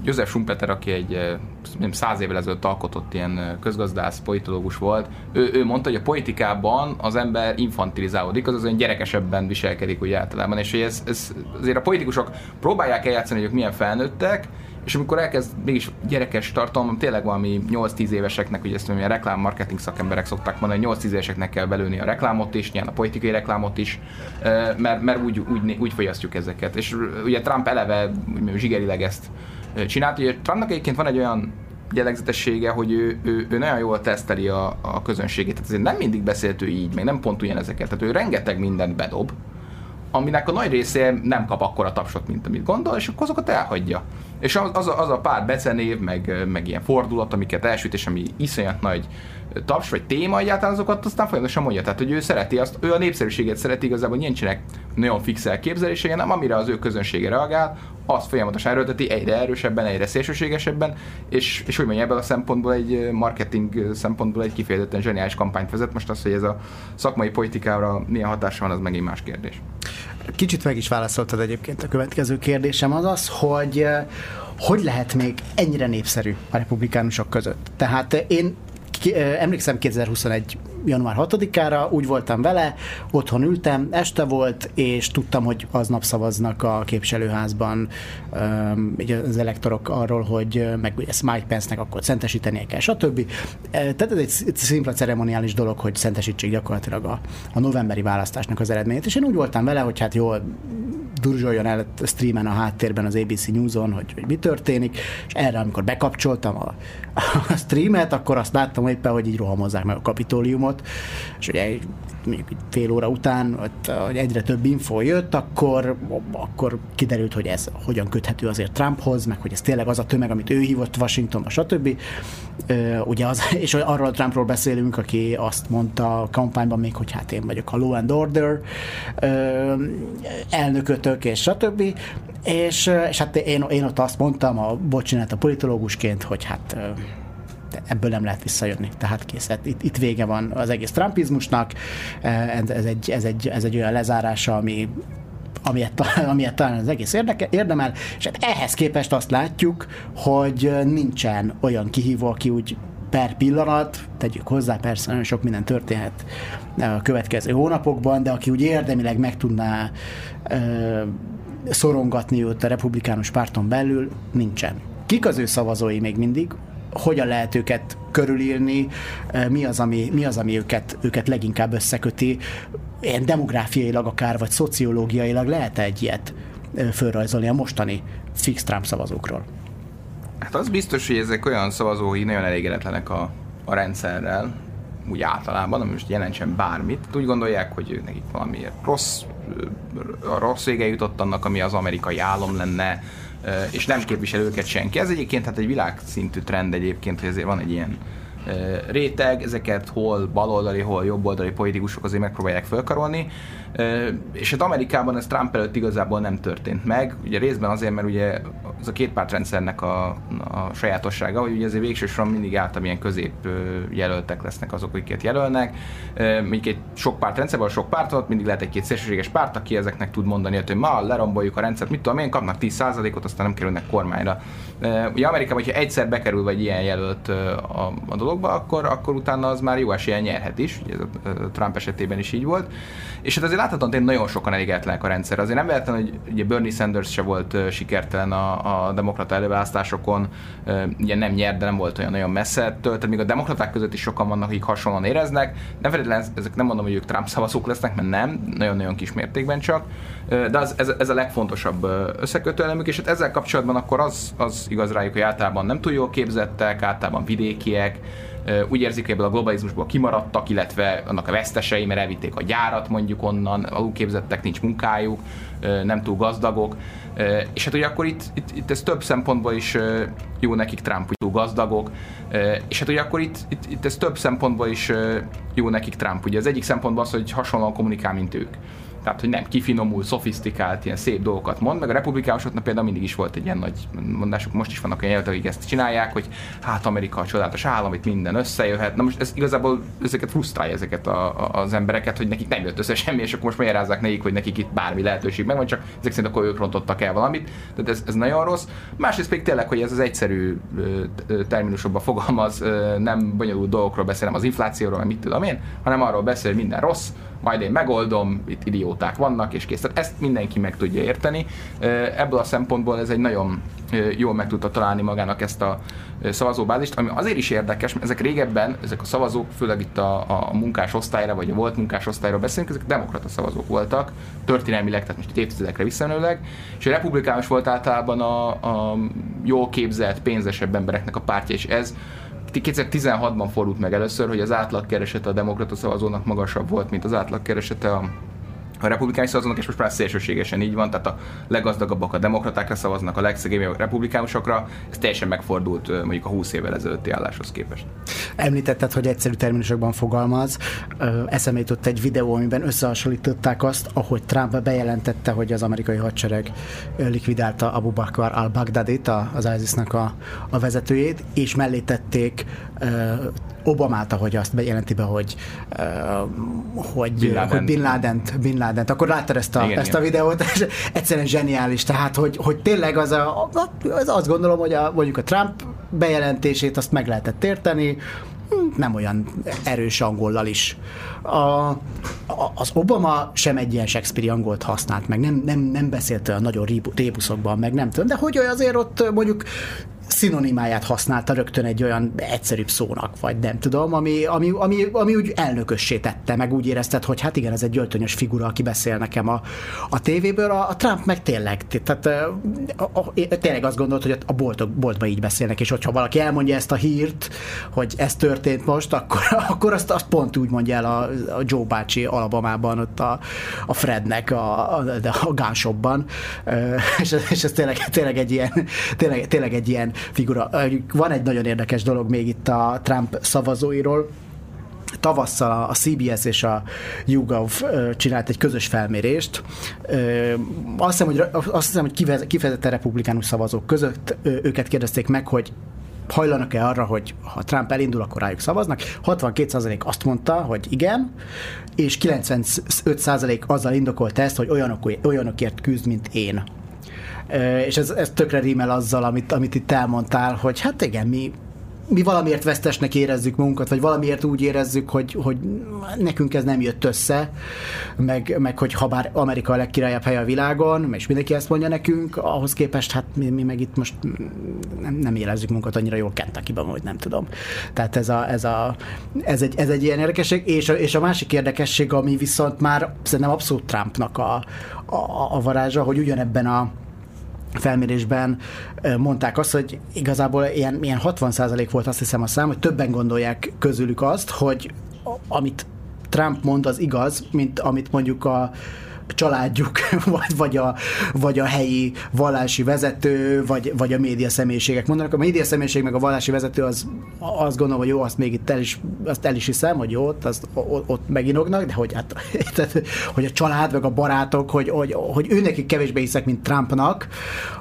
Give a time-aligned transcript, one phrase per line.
[0.03, 1.39] József Schumpeter, aki egy
[1.79, 6.97] nem száz évvel ezelőtt alkotott ilyen közgazdász, politológus volt, ő, ő mondta, hogy a politikában
[6.99, 11.81] az ember infantilizálódik, azaz olyan gyerekesebben viselkedik úgy általában, és hogy ez, ez, azért a
[11.81, 14.49] politikusok próbálják eljátszani, hogy ők milyen felnőttek,
[14.85, 19.79] és amikor elkezd mégis gyerekes tartalom, tényleg valami 8-10 éveseknek, ugye ezt a reklám marketing
[19.79, 23.79] szakemberek szokták mondani, hogy 8-10 éveseknek kell belőni a reklámot is, nyilván a politikai reklámot
[23.79, 24.01] is,
[24.77, 26.77] mert, mert úgy, úgy, úgy fogyasztjuk ezeket.
[26.77, 28.11] És ugye Trump eleve
[28.55, 29.27] zsigerileg ezt
[29.87, 30.19] csinált.
[30.19, 31.53] Ugye Trumpnak egyébként van egy olyan
[31.93, 35.53] jellegzetessége, hogy ő, ő, ő nagyon jól teszteli a, a közönségét.
[35.55, 37.89] Tehát azért nem mindig beszélt ő így, meg nem pont ugyanezeket.
[37.89, 39.33] Tehát ő rengeteg mindent bedob,
[40.11, 44.03] aminek a nagy része nem kap akkora tapsot, mint amit gondol, és akkor azokat elhagyja.
[44.41, 48.07] És az, az, a, az a pár becenév, meg, meg ilyen fordulat, amiket elsüt, és
[48.07, 49.09] ami iszonyat nagy
[49.65, 51.83] taps vagy téma egyáltalán azokat aztán folyamatosan mondja.
[51.83, 54.61] Tehát, hogy ő szereti azt, ő a népszerűséget szereti igazából, nincsenek
[54.95, 60.07] nagyon fix elképzelései, hanem amire az ő közönsége reagál, azt folyamatosan erőlteti egyre erősebben, egyre
[60.07, 60.95] szélsőségesebben,
[61.29, 65.93] és, és hogy mondja, ebből a szempontból egy marketing szempontból egy kifejezetten zseniális kampányt vezet.
[65.93, 66.59] Most az, hogy ez a
[66.95, 69.61] szakmai politikára milyen hatása van, az megint más kérdés.
[70.37, 73.87] Kicsit meg is válaszoltad egyébként a következő kérdésem az az, hogy
[74.59, 77.71] hogy lehet még ennyire népszerű a republikánusok között?
[77.77, 78.57] Tehát én
[79.39, 82.75] emlékszem 2021 január 6-ára, úgy voltam vele,
[83.11, 87.89] otthon ültem, este volt, és tudtam, hogy aznap szavaznak a képviselőházban
[89.29, 93.31] az elektorok arról, hogy meg ezt Mike Pence-nek akkor szentesítenie kell, stb.
[93.71, 97.21] Tehát ez egy szimpla ceremoniális dolog, hogy szentesítsék gyakorlatilag a,
[97.55, 100.43] a novemberi választásnak az eredményét, és én úgy voltam vele, hogy hát jól
[101.21, 105.85] durzsoljon el streamen a háttérben az ABC News-on, hogy, hogy mi történik, és erre, amikor
[105.85, 106.75] bekapcsoltam a,
[107.49, 110.68] a streamet, akkor azt láttam éppen, hogy így rohamozzák meg a kapitóliumot,
[111.39, 111.79] és ugye
[112.25, 113.71] mondjuk fél óra után,
[114.07, 115.97] hogy egyre több info jött, akkor,
[116.33, 120.31] akkor kiderült, hogy ez hogyan köthető azért Trumphoz, meg hogy ez tényleg az a tömeg,
[120.31, 121.99] amit ő hívott Washingtonba, stb.
[123.05, 127.33] Ugye az, és arról a Trumpról beszélünk, aki azt mondta a kampányban még, hogy hát
[127.33, 128.61] én vagyok a law and order
[130.51, 131.83] elnökötök, és stb.
[132.45, 136.77] És, és hát én, én ott azt mondtam, a bocsánat, a politológusként, hogy hát
[137.87, 138.89] ebből nem lehet visszajönni.
[138.99, 141.73] Tehát kész, hát itt, itt vége van az egész trumpizmusnak,
[142.67, 144.89] ez egy, ez egy, ez egy olyan lezárása, ami
[145.63, 151.55] amilyet, amilyet talán az egész érdeke, érdemel, és hát ehhez képest azt látjuk, hogy nincsen
[151.61, 152.77] olyan kihívó, aki úgy
[153.11, 156.25] per pillanat, tegyük hozzá, persze nagyon sok minden történhet
[156.79, 159.91] a következő hónapokban, de aki úgy érdemileg meg tudná
[160.49, 161.03] ö,
[161.71, 164.75] szorongatni őt a republikánus párton belül, nincsen.
[165.07, 166.53] Kik az ő szavazói még mindig?
[166.93, 168.89] Hogyan lehet őket körülírni,
[169.49, 172.39] mi az, ami, mi az, ami őket, őket leginkább összeköti,
[173.01, 176.35] ilyen demográfiailag akár, vagy szociológiailag lehet egy ilyet
[176.93, 178.03] fölrajzolni a mostani
[178.35, 179.45] fix Trump szavazókról?
[180.39, 183.31] Hát az biztos, hogy ezek olyan szavazói nagyon elégedetlenek a,
[183.65, 184.55] a rendszerrel,
[185.11, 189.23] úgy általában, ami most jelentsen bármit, úgy gondolják, hogy nekik valami rossz,
[190.21, 193.03] a rossz vége jutott annak, ami az amerikai állam lenne,
[193.71, 194.99] és nem képvisel őket senki.
[194.99, 197.99] Ez egyébként hát egy világszintű trend egyébként, hogy ezért van egy ilyen
[198.91, 203.27] réteg, ezeket hol baloldali, hol jobboldali politikusok azért megpróbálják felkarolni,
[204.33, 208.41] és hát Amerikában ez Trump előtt igazából nem történt meg, ugye részben azért, mert ugye
[208.81, 210.07] az a két pártrendszernek a,
[210.51, 213.33] a sajátossága, hogy ugye azért végső soron mindig általában ilyen közép
[213.91, 215.77] jelöltek lesznek azok, akiket jelölnek.
[216.19, 220.25] Mondjuk egy sok pártrendszerben, sok párt ott mindig lehet egy-két szélsőséges párt, aki ezeknek tud
[220.25, 224.41] mondani, hogy ma leromboljuk a rendszert, mit tudom én, kapnak 10%-ot, aztán nem kerülnek kormányra.
[225.13, 229.61] Ugye Amerikában, hogyha egyszer bekerül vagy ilyen jelölt a, a dologba, akkor, akkor utána az
[229.61, 231.01] már jó esélyen nyerhet is, ugye ez
[231.31, 232.73] a Trump esetében is így volt.
[233.23, 235.39] És hát azért láthatóan tényleg nagyon sokan elégedetlenek a rendszer.
[235.39, 240.29] Azért nem véletlen, hogy ugye Bernie Sanders se volt sikertelen a, a demokrata előválasztásokon,
[241.01, 243.93] ugye nem nyert, de nem volt olyan nagyon messze ettől, tehát még a demokraták között
[243.93, 245.57] is sokan vannak, akik hasonlóan éreznek.
[245.81, 249.61] Nem feltétlenül ezek nem mondom, hogy ők Trump szavazók lesznek, mert nem, nagyon-nagyon kis mértékben
[249.61, 249.85] csak,
[250.29, 251.85] de az, ez, ez a legfontosabb
[252.21, 255.93] összekötő elemük, és hát ezzel kapcsolatban akkor az, az igaz rájuk, hogy általában nem túl
[255.93, 257.99] jól képzettek, általában vidékiek,
[258.69, 262.89] úgy érzik, hogy ebből a globalizmusból kimaradtak, illetve annak a vesztesei, mert elvitték a gyárat
[262.89, 265.21] mondjuk onnan, alulképzettek, nincs munkájuk,
[265.85, 266.77] nem túl gazdagok.
[267.53, 269.77] És hát ugye akkor itt, itt, itt ez több szempontból is
[270.41, 271.91] jó nekik Trump, hogy túl gazdagok.
[272.69, 274.93] És hát ugye akkor itt, itt, itt ez több szempontból is
[275.55, 276.25] jó nekik Trump.
[276.27, 278.55] Ugye az egyik szempontból az, hogy hasonlóan kommunikál, mint ők
[279.03, 283.15] tehát hogy nem kifinomul, szofisztikált, ilyen szép dolgokat mond, meg a republikánusoknak például mindig is
[283.15, 286.29] volt egy ilyen nagy mondásuk, most is vannak olyan jelöltek, akik ezt csinálják, hogy
[286.61, 288.97] hát Amerika a csodálatos állam, itt minden összejöhet.
[288.97, 292.79] Na most ez igazából ezeket frusztrálja ezeket a, a, az embereket, hogy nekik nem jött
[292.79, 295.83] össze semmi, és akkor most magyarázzák nekik, hogy nekik itt bármi lehetőség meg van, csak
[296.01, 297.51] ezek szerint akkor ők rontottak el valamit.
[297.75, 298.65] Tehát ez, ez nagyon rossz.
[298.97, 300.57] Másrészt pedig tényleg, hogy ez az egyszerű
[301.49, 302.65] terminusokban fogalmaz,
[302.99, 307.09] nem bonyolult dolgokról beszélem, az inflációról, mit tudom én, hanem arról beszél, hogy minden rossz,
[307.41, 309.81] majd én megoldom, itt idióták vannak, és kész.
[309.81, 311.47] Tehát ezt mindenki meg tudja érteni.
[312.17, 313.63] Ebből a szempontból ez egy nagyon
[314.17, 315.79] jól meg tudta találni magának ezt a
[316.31, 320.51] szavazóbázist, ami azért is érdekes, mert ezek régebben, ezek a szavazók, főleg itt a, a
[320.53, 324.13] munkás osztályra, vagy a volt munkás osztályra beszélünk, ezek demokrata szavazók voltak,
[324.45, 326.41] történelmileg, tehát most évtizedekre visszamenőleg,
[326.79, 328.97] és a republikánus volt általában a, a
[329.45, 331.95] jól képzett, pénzesebb embereknek a pártja, és ez
[332.53, 337.93] 2016-ban fordult meg először, hogy az átlagkeresete a demokrata szavazónak magasabb volt, mint az átlagkeresete
[337.93, 338.11] a
[338.81, 343.17] a republikánus szavazók, és most már szélsőségesen így van, tehát a leggazdagabbak a demokratákra szavaznak,
[343.17, 347.87] a legszegényebbek a republikánusokra, ez teljesen megfordult mondjuk a 20 évvel ezelőtti álláshoz képest.
[348.37, 350.59] Említetted, hogy egyszerű terminusokban fogalmaz.
[351.27, 356.53] Eszembe jutott egy videó, amiben összehasonlították azt, ahogy Trump bejelentette, hogy az amerikai hadsereg
[356.97, 360.15] likvidálta Abu Bakr al-Baghdadit, az ISIS-nak a,
[360.51, 362.47] a vezetőjét, és mellé tették
[363.69, 365.37] Obamát, ahogy azt bejelenti be, hogy,
[365.79, 365.85] uh,
[366.75, 367.49] hogy, Bin Laden.
[367.49, 368.23] hogy Bin laden
[368.69, 370.01] Bin laden Akkor láttad ezt a, igen, ezt igen.
[370.01, 371.85] a videót, és egyszerűen zseniális.
[371.85, 373.49] Tehát, hogy, hogy tényleg az, a,
[373.83, 377.97] az azt gondolom, hogy a, mondjuk a Trump bejelentését azt meg lehetett érteni,
[378.77, 379.27] nem olyan
[379.65, 380.77] erős angollal is.
[381.23, 381.79] A, a,
[382.55, 386.67] az Obama sem egy ilyen Shakespeare angolt használt meg, nem, nem, nem beszélt olyan nagyon
[386.95, 389.43] rébuszokban, meg nem tudom, de hogy azért ott mondjuk
[390.09, 395.33] szinonimáját használta rögtön egy olyan egyszerűbb szónak, vagy nem tudom, ami, ami, ami, ami úgy
[395.37, 399.29] elnökössé tette, meg úgy érezted, hogy hát igen, ez egy öltönyös figura, aki beszél nekem
[399.29, 399.41] a,
[399.91, 402.07] a tévéből, a, a Trump meg tényleg, tehát
[402.77, 406.55] a, a, tényleg azt gondolt, hogy a boltok, boltba így beszélnek, és hogyha valaki elmondja
[406.55, 407.31] ezt a hírt,
[407.71, 410.99] hogy ez történt most, akkor, akkor azt, azt pont úgy mondja el a,
[411.39, 413.19] a Joe bácsi Alabamában, ott a,
[413.67, 414.85] a Frednek a, a,
[415.21, 416.05] a gunshopban,
[417.03, 418.67] és, és ez tényleg, tényleg egy ilyen,
[418.97, 420.51] tényleg, tényleg egy ilyen figura.
[420.93, 424.09] Van egy nagyon érdekes dolog még itt a Trump szavazóiról,
[425.01, 426.63] tavasszal a CBS és a
[427.07, 427.63] YouGov
[427.97, 429.43] csinált egy közös felmérést.
[430.77, 435.53] Azt hiszem, hogy, azt hiszem, hogy kifejezetten republikánus szavazók között őket kérdezték meg, hogy
[436.09, 438.81] hajlanak-e arra, hogy ha Trump elindul, akkor rájuk szavaznak.
[439.05, 441.13] 62% azt mondta, hogy igen,
[441.77, 446.43] és 95% azzal indokolta ezt, hogy olyanok, olyanokért küzd, mint én
[447.67, 451.33] és ez, ez tökre rímel azzal, amit, amit itt elmondtál, hogy hát igen, mi
[451.89, 455.37] mi valamiért vesztesnek érezzük magunkat, vagy valamiért úgy érezzük, hogy, hogy
[455.99, 457.31] nekünk ez nem jött össze,
[457.97, 461.69] meg, meg hogy ha bár Amerika a legkirályabb hely a világon, és mindenki ezt mondja
[461.69, 463.95] nekünk, ahhoz képest hát mi, mi meg itt most
[464.81, 467.29] nem, nem érezzük magunkat annyira jól Kentucky-ban, vagy nem tudom.
[467.73, 468.77] Tehát ez, a, ez, a,
[469.23, 472.95] ez, egy, ez egy ilyen érdekesség, és a, és a másik érdekesség, ami viszont már
[473.03, 474.45] szerintem abszolút Trumpnak a,
[474.87, 476.71] a, a varázsa, hogy ugyanebben a
[477.53, 478.39] felmérésben
[478.97, 483.53] mondták azt, hogy igazából ilyen, ilyen 60% volt azt hiszem a szám, hogy többen gondolják
[483.59, 484.73] közülük azt, hogy
[485.29, 485.67] amit
[486.09, 488.51] Trump mond, az igaz, mint amit mondjuk a
[489.15, 489.71] családjuk,
[490.05, 490.75] vagy, vagy, a,
[491.13, 495.13] vagy a helyi vallási vezető, vagy, vagy a média személyiségek mondanak.
[495.13, 496.87] A média személyiség meg a vallási vezető az
[497.19, 500.07] azt gondolom, hogy jó, azt még itt el is, azt el is hiszem, hogy jó,
[500.07, 500.49] ott, azt,
[500.87, 502.15] ott meginognak, de hogy, hát,
[502.55, 502.83] tehát,
[503.15, 507.09] hogy a család, meg a barátok, hogy, hogy, hogy őnek kevésbé hiszek, mint Trumpnak,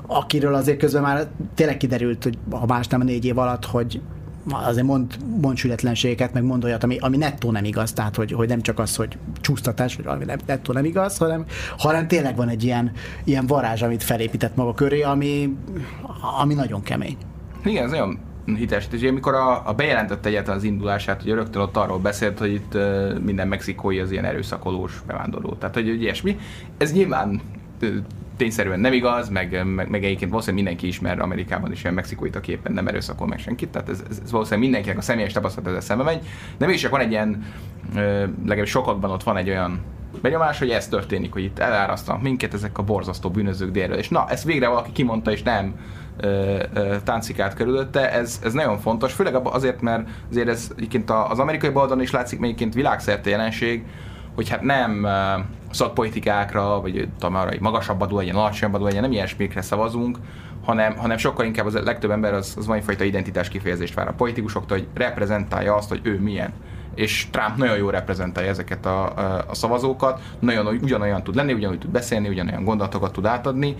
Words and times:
akiről 0.08 0.54
azért 0.54 0.78
közben 0.78 1.02
már 1.02 1.28
tényleg 1.56 1.78
kiderült, 1.78 2.24
hogy 2.24 2.38
ha 2.52 2.66
más 2.66 2.88
nem 2.88 3.02
a 3.02 3.04
négy 3.04 3.26
év 3.26 3.38
alatt, 3.38 3.66
hogy 3.66 4.02
azért 4.50 4.86
mond, 4.86 5.18
mond 5.42 5.58
sületlenségeket, 5.58 6.34
meg 6.34 6.44
mond 6.44 6.64
olyat, 6.64 6.84
ami, 6.84 6.98
ami 6.98 7.18
nettó 7.18 7.52
nem 7.52 7.66
igaz, 7.66 7.94
tehát 7.94 8.16
hogy, 8.16 8.32
hogy 8.32 8.48
nem 8.48 8.62
csak 8.62 8.80
az, 8.80 8.96
hogy 8.96 9.18
csúsztatás, 9.42 9.96
vagy 9.96 10.06
valami 10.06 10.26
nem, 10.26 10.38
nettó 10.46 10.74
nem 10.74 10.86
igaz, 10.86 11.18
hanem, 11.18 11.46
hanem 11.78 12.08
tényleg 12.08 12.36
van 12.36 12.50
egy 12.50 12.64
ilyen, 12.64 12.92
ilyen 13.24 13.48
varázs, 13.48 13.82
amit 13.82 14.04
felépített 14.04 14.56
maga 14.56 14.74
köré, 14.74 15.02
ami, 15.02 15.58
ami 16.40 16.54
nagyon 16.54 16.82
kemény. 16.82 17.18
Igen, 17.64 17.84
ez 17.84 17.92
nagyon 17.92 18.20
hiteles. 18.46 18.88
És 18.92 19.04
amikor 19.04 19.34
a, 19.34 19.68
a 19.68 19.74
bejelentett 19.74 20.26
egyáltalán 20.26 20.58
az 20.58 20.64
indulását, 20.64 21.22
hogy 21.22 21.32
rögtön 21.32 21.62
ott 21.62 21.78
arról 21.78 22.00
beszélt, 22.00 22.40
hogy 22.40 22.54
itt 22.54 22.78
minden 23.24 23.48
mexikói 23.48 24.00
az 24.00 24.12
ilyen 24.12 24.26
erőszakolós 24.26 25.02
bevándorló. 25.08 25.54
Tehát, 25.54 25.76
hogy, 25.76 25.88
hogy 25.88 26.02
ilyesmi. 26.02 26.38
Ez 26.78 26.94
nyilván 26.94 27.42
tényszerűen 28.38 28.80
nem 28.80 28.94
igaz, 28.94 29.30
meg, 29.30 29.66
meg, 29.66 29.90
meg 29.90 30.04
egyébként 30.04 30.30
valószínűleg 30.32 30.64
mindenki 30.64 30.88
ismer 30.88 31.20
Amerikában 31.20 31.72
is 31.72 31.82
ilyen 31.82 31.94
mexikóit, 31.94 32.36
aki 32.36 32.52
éppen 32.52 32.74
nem 32.74 32.88
erőszakol 32.88 33.28
meg 33.28 33.40
senkit, 33.40 33.70
tehát 33.70 33.90
ez, 33.90 34.04
ez, 34.10 34.20
ez 34.24 34.32
valószínűleg 34.32 34.64
mindenkinek 34.64 34.98
a 34.98 35.02
személyes 35.02 35.34
tapasztalat 35.34 35.70
ezzel 35.70 35.82
szembe 35.82 36.04
megy, 36.04 36.28
de 36.58 36.66
mégis 36.66 36.88
van 36.88 37.00
egy 37.00 37.12
ilyen, 37.12 37.46
legalábbis 38.46 38.70
sokakban 38.70 39.12
ott 39.12 39.24
van 39.24 39.38
egy 39.38 39.50
olyan 39.50 39.82
benyomás, 40.22 40.60
hogy 40.60 40.70
ez 40.70 40.88
történik, 40.88 41.34
hogy 41.34 41.44
itt 41.44 41.60
elárasztanak 41.60 42.22
minket 42.22 42.54
ezek 42.54 42.78
a 42.78 42.84
borzasztó 42.84 43.30
bűnözők 43.30 43.72
délről. 43.72 43.98
És 43.98 44.10
na, 44.10 44.26
ezt 44.30 44.44
végre 44.44 44.68
valaki 44.68 44.92
kimondta, 44.92 45.32
és 45.32 45.44
nem 45.44 45.76
ö, 46.18 46.64
ö, 46.74 46.96
táncikát 47.04 47.54
körülötte, 47.54 48.12
ez, 48.12 48.40
ez 48.44 48.54
nagyon 48.54 48.78
fontos, 48.78 49.14
főleg 49.14 49.36
azért, 49.36 49.82
mert 49.82 50.10
azért 50.30 50.48
ez 50.48 50.72
egyébként 50.76 51.10
az 51.10 51.40
amerikai 51.40 51.70
baloldalon 51.70 52.04
is 52.04 52.12
látszik, 52.12 52.42
egyébként 52.42 52.74
világszerte 52.74 53.30
jelenség, 53.30 53.86
hogy 54.36 54.50
hát 54.50 54.62
nem 54.62 55.08
szakpolitikákra, 55.72 56.82
vagy 56.82 57.08
tudom, 57.20 57.36
arra, 57.36 57.50
hogy 57.50 57.60
magasabb 57.60 58.02
adó 58.02 58.18
legyen, 58.18 58.36
alacsonyabb 58.36 58.74
adó 58.76 58.84
legyen, 58.84 59.02
nem 59.02 59.12
ilyesmikre 59.12 59.62
szavazunk, 59.62 60.18
hanem, 60.66 60.96
hanem 60.96 61.18
sokkal 61.18 61.46
inkább 61.46 61.66
az 61.66 61.74
legtöbb 61.74 62.12
ember 62.12 62.34
az, 62.34 62.54
az 62.58 62.66
valamifajta 62.66 63.04
identitás 63.04 63.50
kifejezést 63.50 63.94
vár 63.94 64.08
a 64.08 64.14
politikusoktól, 64.14 64.78
hogy 64.78 64.88
reprezentálja 64.94 65.76
azt, 65.76 65.90
hogy 65.90 66.00
ő 66.04 66.20
milyen 66.20 66.54
és 66.98 67.28
Trump 67.32 67.58
nagyon 67.58 67.78
jól 67.78 67.92
reprezentálja 67.92 68.50
ezeket 68.50 68.86
a, 68.86 69.06
a, 69.48 69.54
szavazókat, 69.54 70.22
nagyon 70.40 70.66
ugyanolyan 70.66 71.24
tud 71.24 71.36
lenni, 71.36 71.54
ugyanúgy 71.54 71.80
tud 71.80 71.90
beszélni, 71.90 72.28
ugyanolyan 72.28 72.64
gondolatokat 72.64 73.12
tud 73.12 73.26
átadni, 73.26 73.76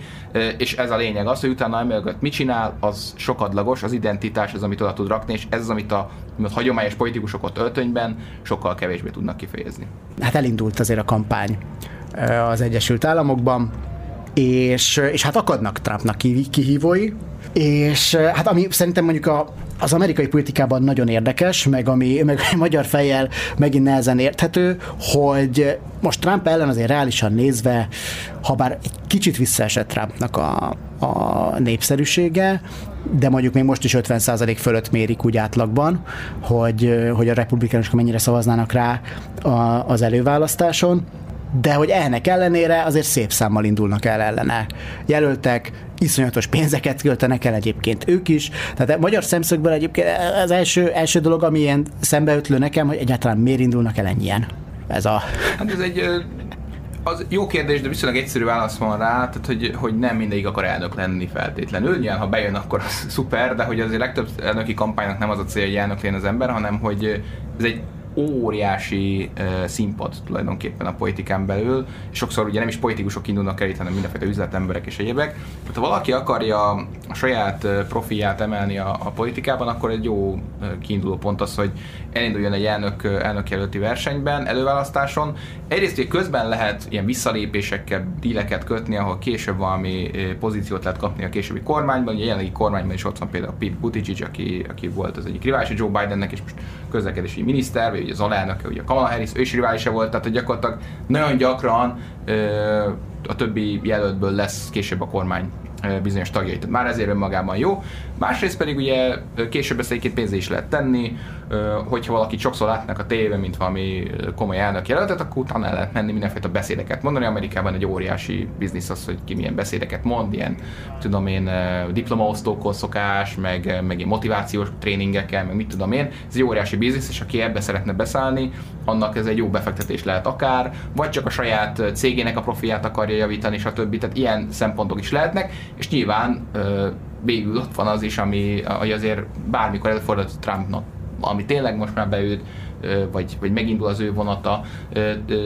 és 0.58 0.76
ez 0.76 0.90
a 0.90 0.96
lényeg 0.96 1.26
az, 1.26 1.40
hogy 1.40 1.50
utána 1.50 1.78
emögött 1.78 2.20
mit 2.20 2.32
csinál, 2.32 2.76
az 2.80 3.14
sokadlagos, 3.16 3.82
az 3.82 3.92
identitás 3.92 4.54
az, 4.54 4.62
amit 4.62 4.80
oda 4.80 4.92
tud 4.92 5.08
rakni, 5.08 5.32
és 5.32 5.46
ez 5.50 5.60
az, 5.60 5.70
amit 5.70 5.92
a, 5.92 6.10
a 6.42 6.50
hagyományos 6.52 6.94
politikusok 6.94 7.44
ott 7.44 7.58
öltönyben 7.58 8.16
sokkal 8.42 8.74
kevésbé 8.74 9.10
tudnak 9.10 9.36
kifejezni. 9.36 9.86
Hát 10.20 10.34
elindult 10.34 10.80
azért 10.80 11.00
a 11.00 11.04
kampány 11.04 11.58
az 12.50 12.60
Egyesült 12.60 13.04
Államokban, 13.04 13.70
és, 14.34 14.96
és 14.96 15.22
hát 15.22 15.36
akadnak 15.36 15.78
Trumpnak 15.78 16.16
kihívói, 16.50 17.12
és 17.52 18.14
hát 18.14 18.46
ami 18.46 18.66
szerintem 18.70 19.04
mondjuk 19.04 19.26
a, 19.26 19.52
az 19.80 19.92
amerikai 19.92 20.26
politikában 20.26 20.82
nagyon 20.82 21.08
érdekes, 21.08 21.66
meg 21.66 21.88
ami 21.88 22.22
meg 22.22 22.38
a 22.52 22.56
magyar 22.64 22.84
fejjel 22.84 23.28
megint 23.56 23.84
nehezen 23.84 24.18
érthető, 24.18 24.76
hogy 24.98 25.78
most 26.00 26.20
Trump 26.20 26.46
ellen 26.46 26.68
azért 26.68 26.88
reálisan 26.88 27.32
nézve, 27.32 27.88
ha 28.42 28.54
bár 28.54 28.78
egy 28.82 28.90
kicsit 29.06 29.36
visszaesett 29.36 29.88
Trumpnak 29.88 30.36
a, 30.36 30.76
a 30.98 31.58
népszerűsége, 31.58 32.60
de 33.18 33.28
mondjuk 33.28 33.54
még 33.54 33.64
most 33.64 33.84
is 33.84 33.96
50% 33.98 34.56
fölött 34.58 34.90
mérik 34.90 35.24
úgy 35.24 35.36
átlagban, 35.36 36.02
hogy, 36.40 37.10
hogy 37.14 37.28
a 37.28 37.34
republikánusok 37.34 37.94
mennyire 37.94 38.18
szavaznának 38.18 38.72
rá 38.72 39.00
a, 39.42 39.48
az 39.88 40.02
előválasztáson 40.02 41.04
de 41.60 41.74
hogy 41.74 41.88
ennek 41.88 42.26
ellenére 42.26 42.82
azért 42.82 43.06
szép 43.06 43.32
számmal 43.32 43.64
indulnak 43.64 44.04
el 44.04 44.20
ellene. 44.20 44.66
Jelöltek, 45.06 45.72
iszonyatos 45.98 46.46
pénzeket 46.46 47.02
költenek 47.02 47.44
el 47.44 47.54
egyébként 47.54 48.08
ők 48.08 48.28
is. 48.28 48.50
Tehát 48.74 48.96
a 48.96 48.98
magyar 49.00 49.24
szemszögből 49.24 49.72
egyébként 49.72 50.06
az 50.42 50.50
első, 50.50 50.90
első 50.90 51.20
dolog, 51.20 51.42
ami 51.42 51.58
ilyen 51.58 51.86
szembeötlő 52.00 52.58
nekem, 52.58 52.86
hogy 52.86 52.96
egyáltalán 52.96 53.38
miért 53.38 53.60
indulnak 53.60 53.98
el 53.98 54.06
ennyien. 54.06 54.46
Ez 54.86 55.04
a... 55.04 55.22
Hát 55.58 55.72
ez 55.72 55.80
egy 55.80 56.02
az 57.02 57.24
jó 57.28 57.46
kérdés, 57.46 57.80
de 57.80 57.88
viszonylag 57.88 58.22
egyszerű 58.22 58.44
válasz 58.44 58.76
van 58.76 58.98
rá, 58.98 59.28
tehát 59.28 59.46
hogy, 59.46 59.72
hogy 59.74 59.98
nem 59.98 60.16
mindig 60.16 60.46
akar 60.46 60.64
elnök 60.64 60.94
lenni 60.94 61.28
feltétlenül. 61.34 61.98
Nyilván, 61.98 62.18
ha 62.18 62.26
bejön, 62.26 62.54
akkor 62.54 62.82
az 62.84 63.06
szuper, 63.14 63.54
de 63.54 63.64
hogy 63.64 63.80
azért 63.80 64.00
legtöbb 64.00 64.28
elnöki 64.42 64.74
kampánynak 64.74 65.18
nem 65.18 65.30
az 65.30 65.38
a 65.38 65.44
célja, 65.44 65.68
hogy 65.68 65.76
elnök 65.76 65.96
legyen 65.96 66.14
az 66.14 66.24
ember, 66.24 66.50
hanem 66.50 66.78
hogy 66.78 67.22
ez 67.58 67.64
egy 67.64 67.82
óriási 68.18 69.30
uh, 69.38 69.64
színpad 69.64 70.14
tulajdonképpen 70.26 70.86
a 70.86 70.94
politikán 70.94 71.46
belül, 71.46 71.86
sokszor 72.10 72.46
ugye 72.46 72.58
nem 72.58 72.68
is 72.68 72.76
politikusok 72.76 73.28
indulnak 73.28 73.60
el 73.60 73.68
itt, 73.68 73.76
hanem 73.76 73.92
mindenféle 73.92 74.24
üzletemberek 74.24 74.86
és 74.86 74.98
egyébek. 74.98 75.32
Tehát 75.32 75.74
ha 75.74 75.80
valaki 75.80 76.12
akarja 76.12 76.70
a 77.08 77.14
saját 77.14 77.66
profiát 77.88 78.40
emelni 78.40 78.78
a, 78.78 78.96
a 79.04 79.10
politikában, 79.10 79.68
akkor 79.68 79.90
egy 79.90 80.04
jó 80.04 80.38
kiinduló 80.80 81.16
pont 81.16 81.40
az, 81.40 81.54
hogy 81.54 81.70
elinduljon 82.18 82.52
egy 82.52 82.64
elnök, 82.64 83.04
elnökjelölti 83.04 83.78
versenyben, 83.78 84.46
előválasztáson. 84.46 85.36
Egyrészt 85.68 85.96
hogy 85.96 86.08
közben 86.08 86.48
lehet 86.48 86.86
ilyen 86.88 87.04
visszalépésekkel 87.04 88.14
díleket 88.20 88.64
kötni, 88.64 88.96
ahol 88.96 89.18
később 89.18 89.56
valami 89.56 90.10
pozíciót 90.40 90.84
lehet 90.84 90.98
kapni 90.98 91.24
a 91.24 91.28
későbbi 91.28 91.60
kormányban. 91.60 92.14
Ugye 92.14 92.22
a 92.22 92.26
jelenlegi 92.26 92.52
kormányban 92.52 92.94
is 92.94 93.04
ott 93.04 93.18
van 93.18 93.30
például 93.30 93.54
Pete 93.58 93.76
Buttigieg, 93.80 94.28
aki, 94.28 94.66
aki 94.68 94.88
volt 94.88 95.16
az 95.16 95.26
egyik 95.26 95.42
rivális 95.42 95.68
Joe 95.74 95.88
Bidennek, 95.88 96.32
és 96.32 96.42
most 96.42 96.56
közlekedési 96.90 97.42
miniszter, 97.42 97.90
vagy 97.90 98.02
ugye 98.02 98.12
az 98.12 98.20
alelnöke, 98.20 98.68
ugye 98.68 98.82
Kamala 98.84 99.06
Harris, 99.08 99.30
ő 99.34 99.40
is 99.40 99.52
riválisa 99.52 99.90
volt, 99.90 100.10
tehát 100.10 100.24
hogy 100.24 100.34
gyakorlatilag 100.34 100.78
nagyon 101.06 101.36
gyakran 101.36 101.98
a 103.28 103.34
többi 103.36 103.80
jelöltből 103.82 104.30
lesz 104.32 104.70
később 104.70 105.00
a 105.00 105.06
kormány 105.06 105.50
bizonyos 106.02 106.30
tagjai. 106.30 106.58
Tehát 106.58 106.70
már 106.70 106.86
ezért 106.86 107.08
önmagában 107.08 107.56
jó. 107.56 107.82
Másrészt 108.18 108.58
pedig 108.58 108.76
ugye 108.76 109.14
később 109.50 109.78
ezt 109.78 109.90
egyébként 109.90 110.14
pénzé 110.14 110.36
is 110.36 110.48
lehet 110.48 110.66
tenni, 110.66 111.16
hogyha 111.88 112.12
valaki 112.12 112.38
sokszor 112.38 112.68
látnak 112.68 112.98
a 112.98 113.06
tévében, 113.06 113.40
mint 113.40 113.56
valami 113.56 114.10
komoly 114.36 114.58
elnök 114.58 114.88
jelöltet, 114.88 115.20
akkor 115.20 115.42
utána 115.42 115.66
el 115.66 115.72
lehet 115.72 115.92
menni 115.92 116.12
mindenféle 116.12 116.48
beszédeket 116.48 117.02
mondani. 117.02 117.24
Amerikában 117.24 117.74
egy 117.74 117.86
óriási 117.86 118.48
biznisz 118.58 118.90
az, 118.90 119.04
hogy 119.04 119.18
ki 119.24 119.34
milyen 119.34 119.54
beszédeket 119.54 120.04
mond, 120.04 120.32
ilyen, 120.32 120.56
tudom 121.00 121.26
én, 121.26 121.50
diplomaosztókon 121.92 122.72
szokás, 122.72 123.34
meg, 123.34 123.82
meg 123.86 123.96
ilyen 123.96 124.08
motivációs 124.08 124.68
tréningekkel, 124.78 125.44
meg 125.44 125.54
mit 125.54 125.68
tudom 125.68 125.92
én. 125.92 126.08
Ez 126.28 126.34
egy 126.34 126.42
óriási 126.42 126.76
biznisz, 126.76 127.08
és 127.08 127.20
aki 127.20 127.40
ebbe 127.40 127.60
szeretne 127.60 127.92
beszállni, 127.92 128.50
annak 128.84 129.16
ez 129.16 129.26
egy 129.26 129.36
jó 129.36 129.48
befektetés 129.48 130.04
lehet 130.04 130.26
akár, 130.26 130.72
vagy 130.96 131.10
csak 131.10 131.26
a 131.26 131.30
saját 131.30 131.82
cégének 131.94 132.36
a 132.36 132.40
profiát 132.40 132.84
akarja 132.84 133.16
javítani, 133.16 133.58
stb. 133.58 133.98
Tehát 133.98 134.16
ilyen 134.16 134.46
szempontok 134.50 135.00
is 135.00 135.12
lehetnek, 135.12 135.52
és 135.76 135.88
nyilván 135.88 136.46
végül 137.20 137.56
ott 137.56 137.74
van 137.74 137.86
az 137.86 138.02
is, 138.02 138.18
ami, 138.18 138.62
ami 138.62 138.92
azért 138.92 139.22
bármikor 139.50 139.90
előfordult 139.90 140.40
Trumpnak, 140.40 140.84
ami 141.20 141.44
tényleg 141.44 141.76
most 141.76 141.94
már 141.94 142.08
beült, 142.08 142.42
vagy, 143.12 143.36
vagy 143.40 143.52
megindul 143.52 143.86
az 143.86 144.00
ő 144.00 144.12
vonata, 144.12 144.60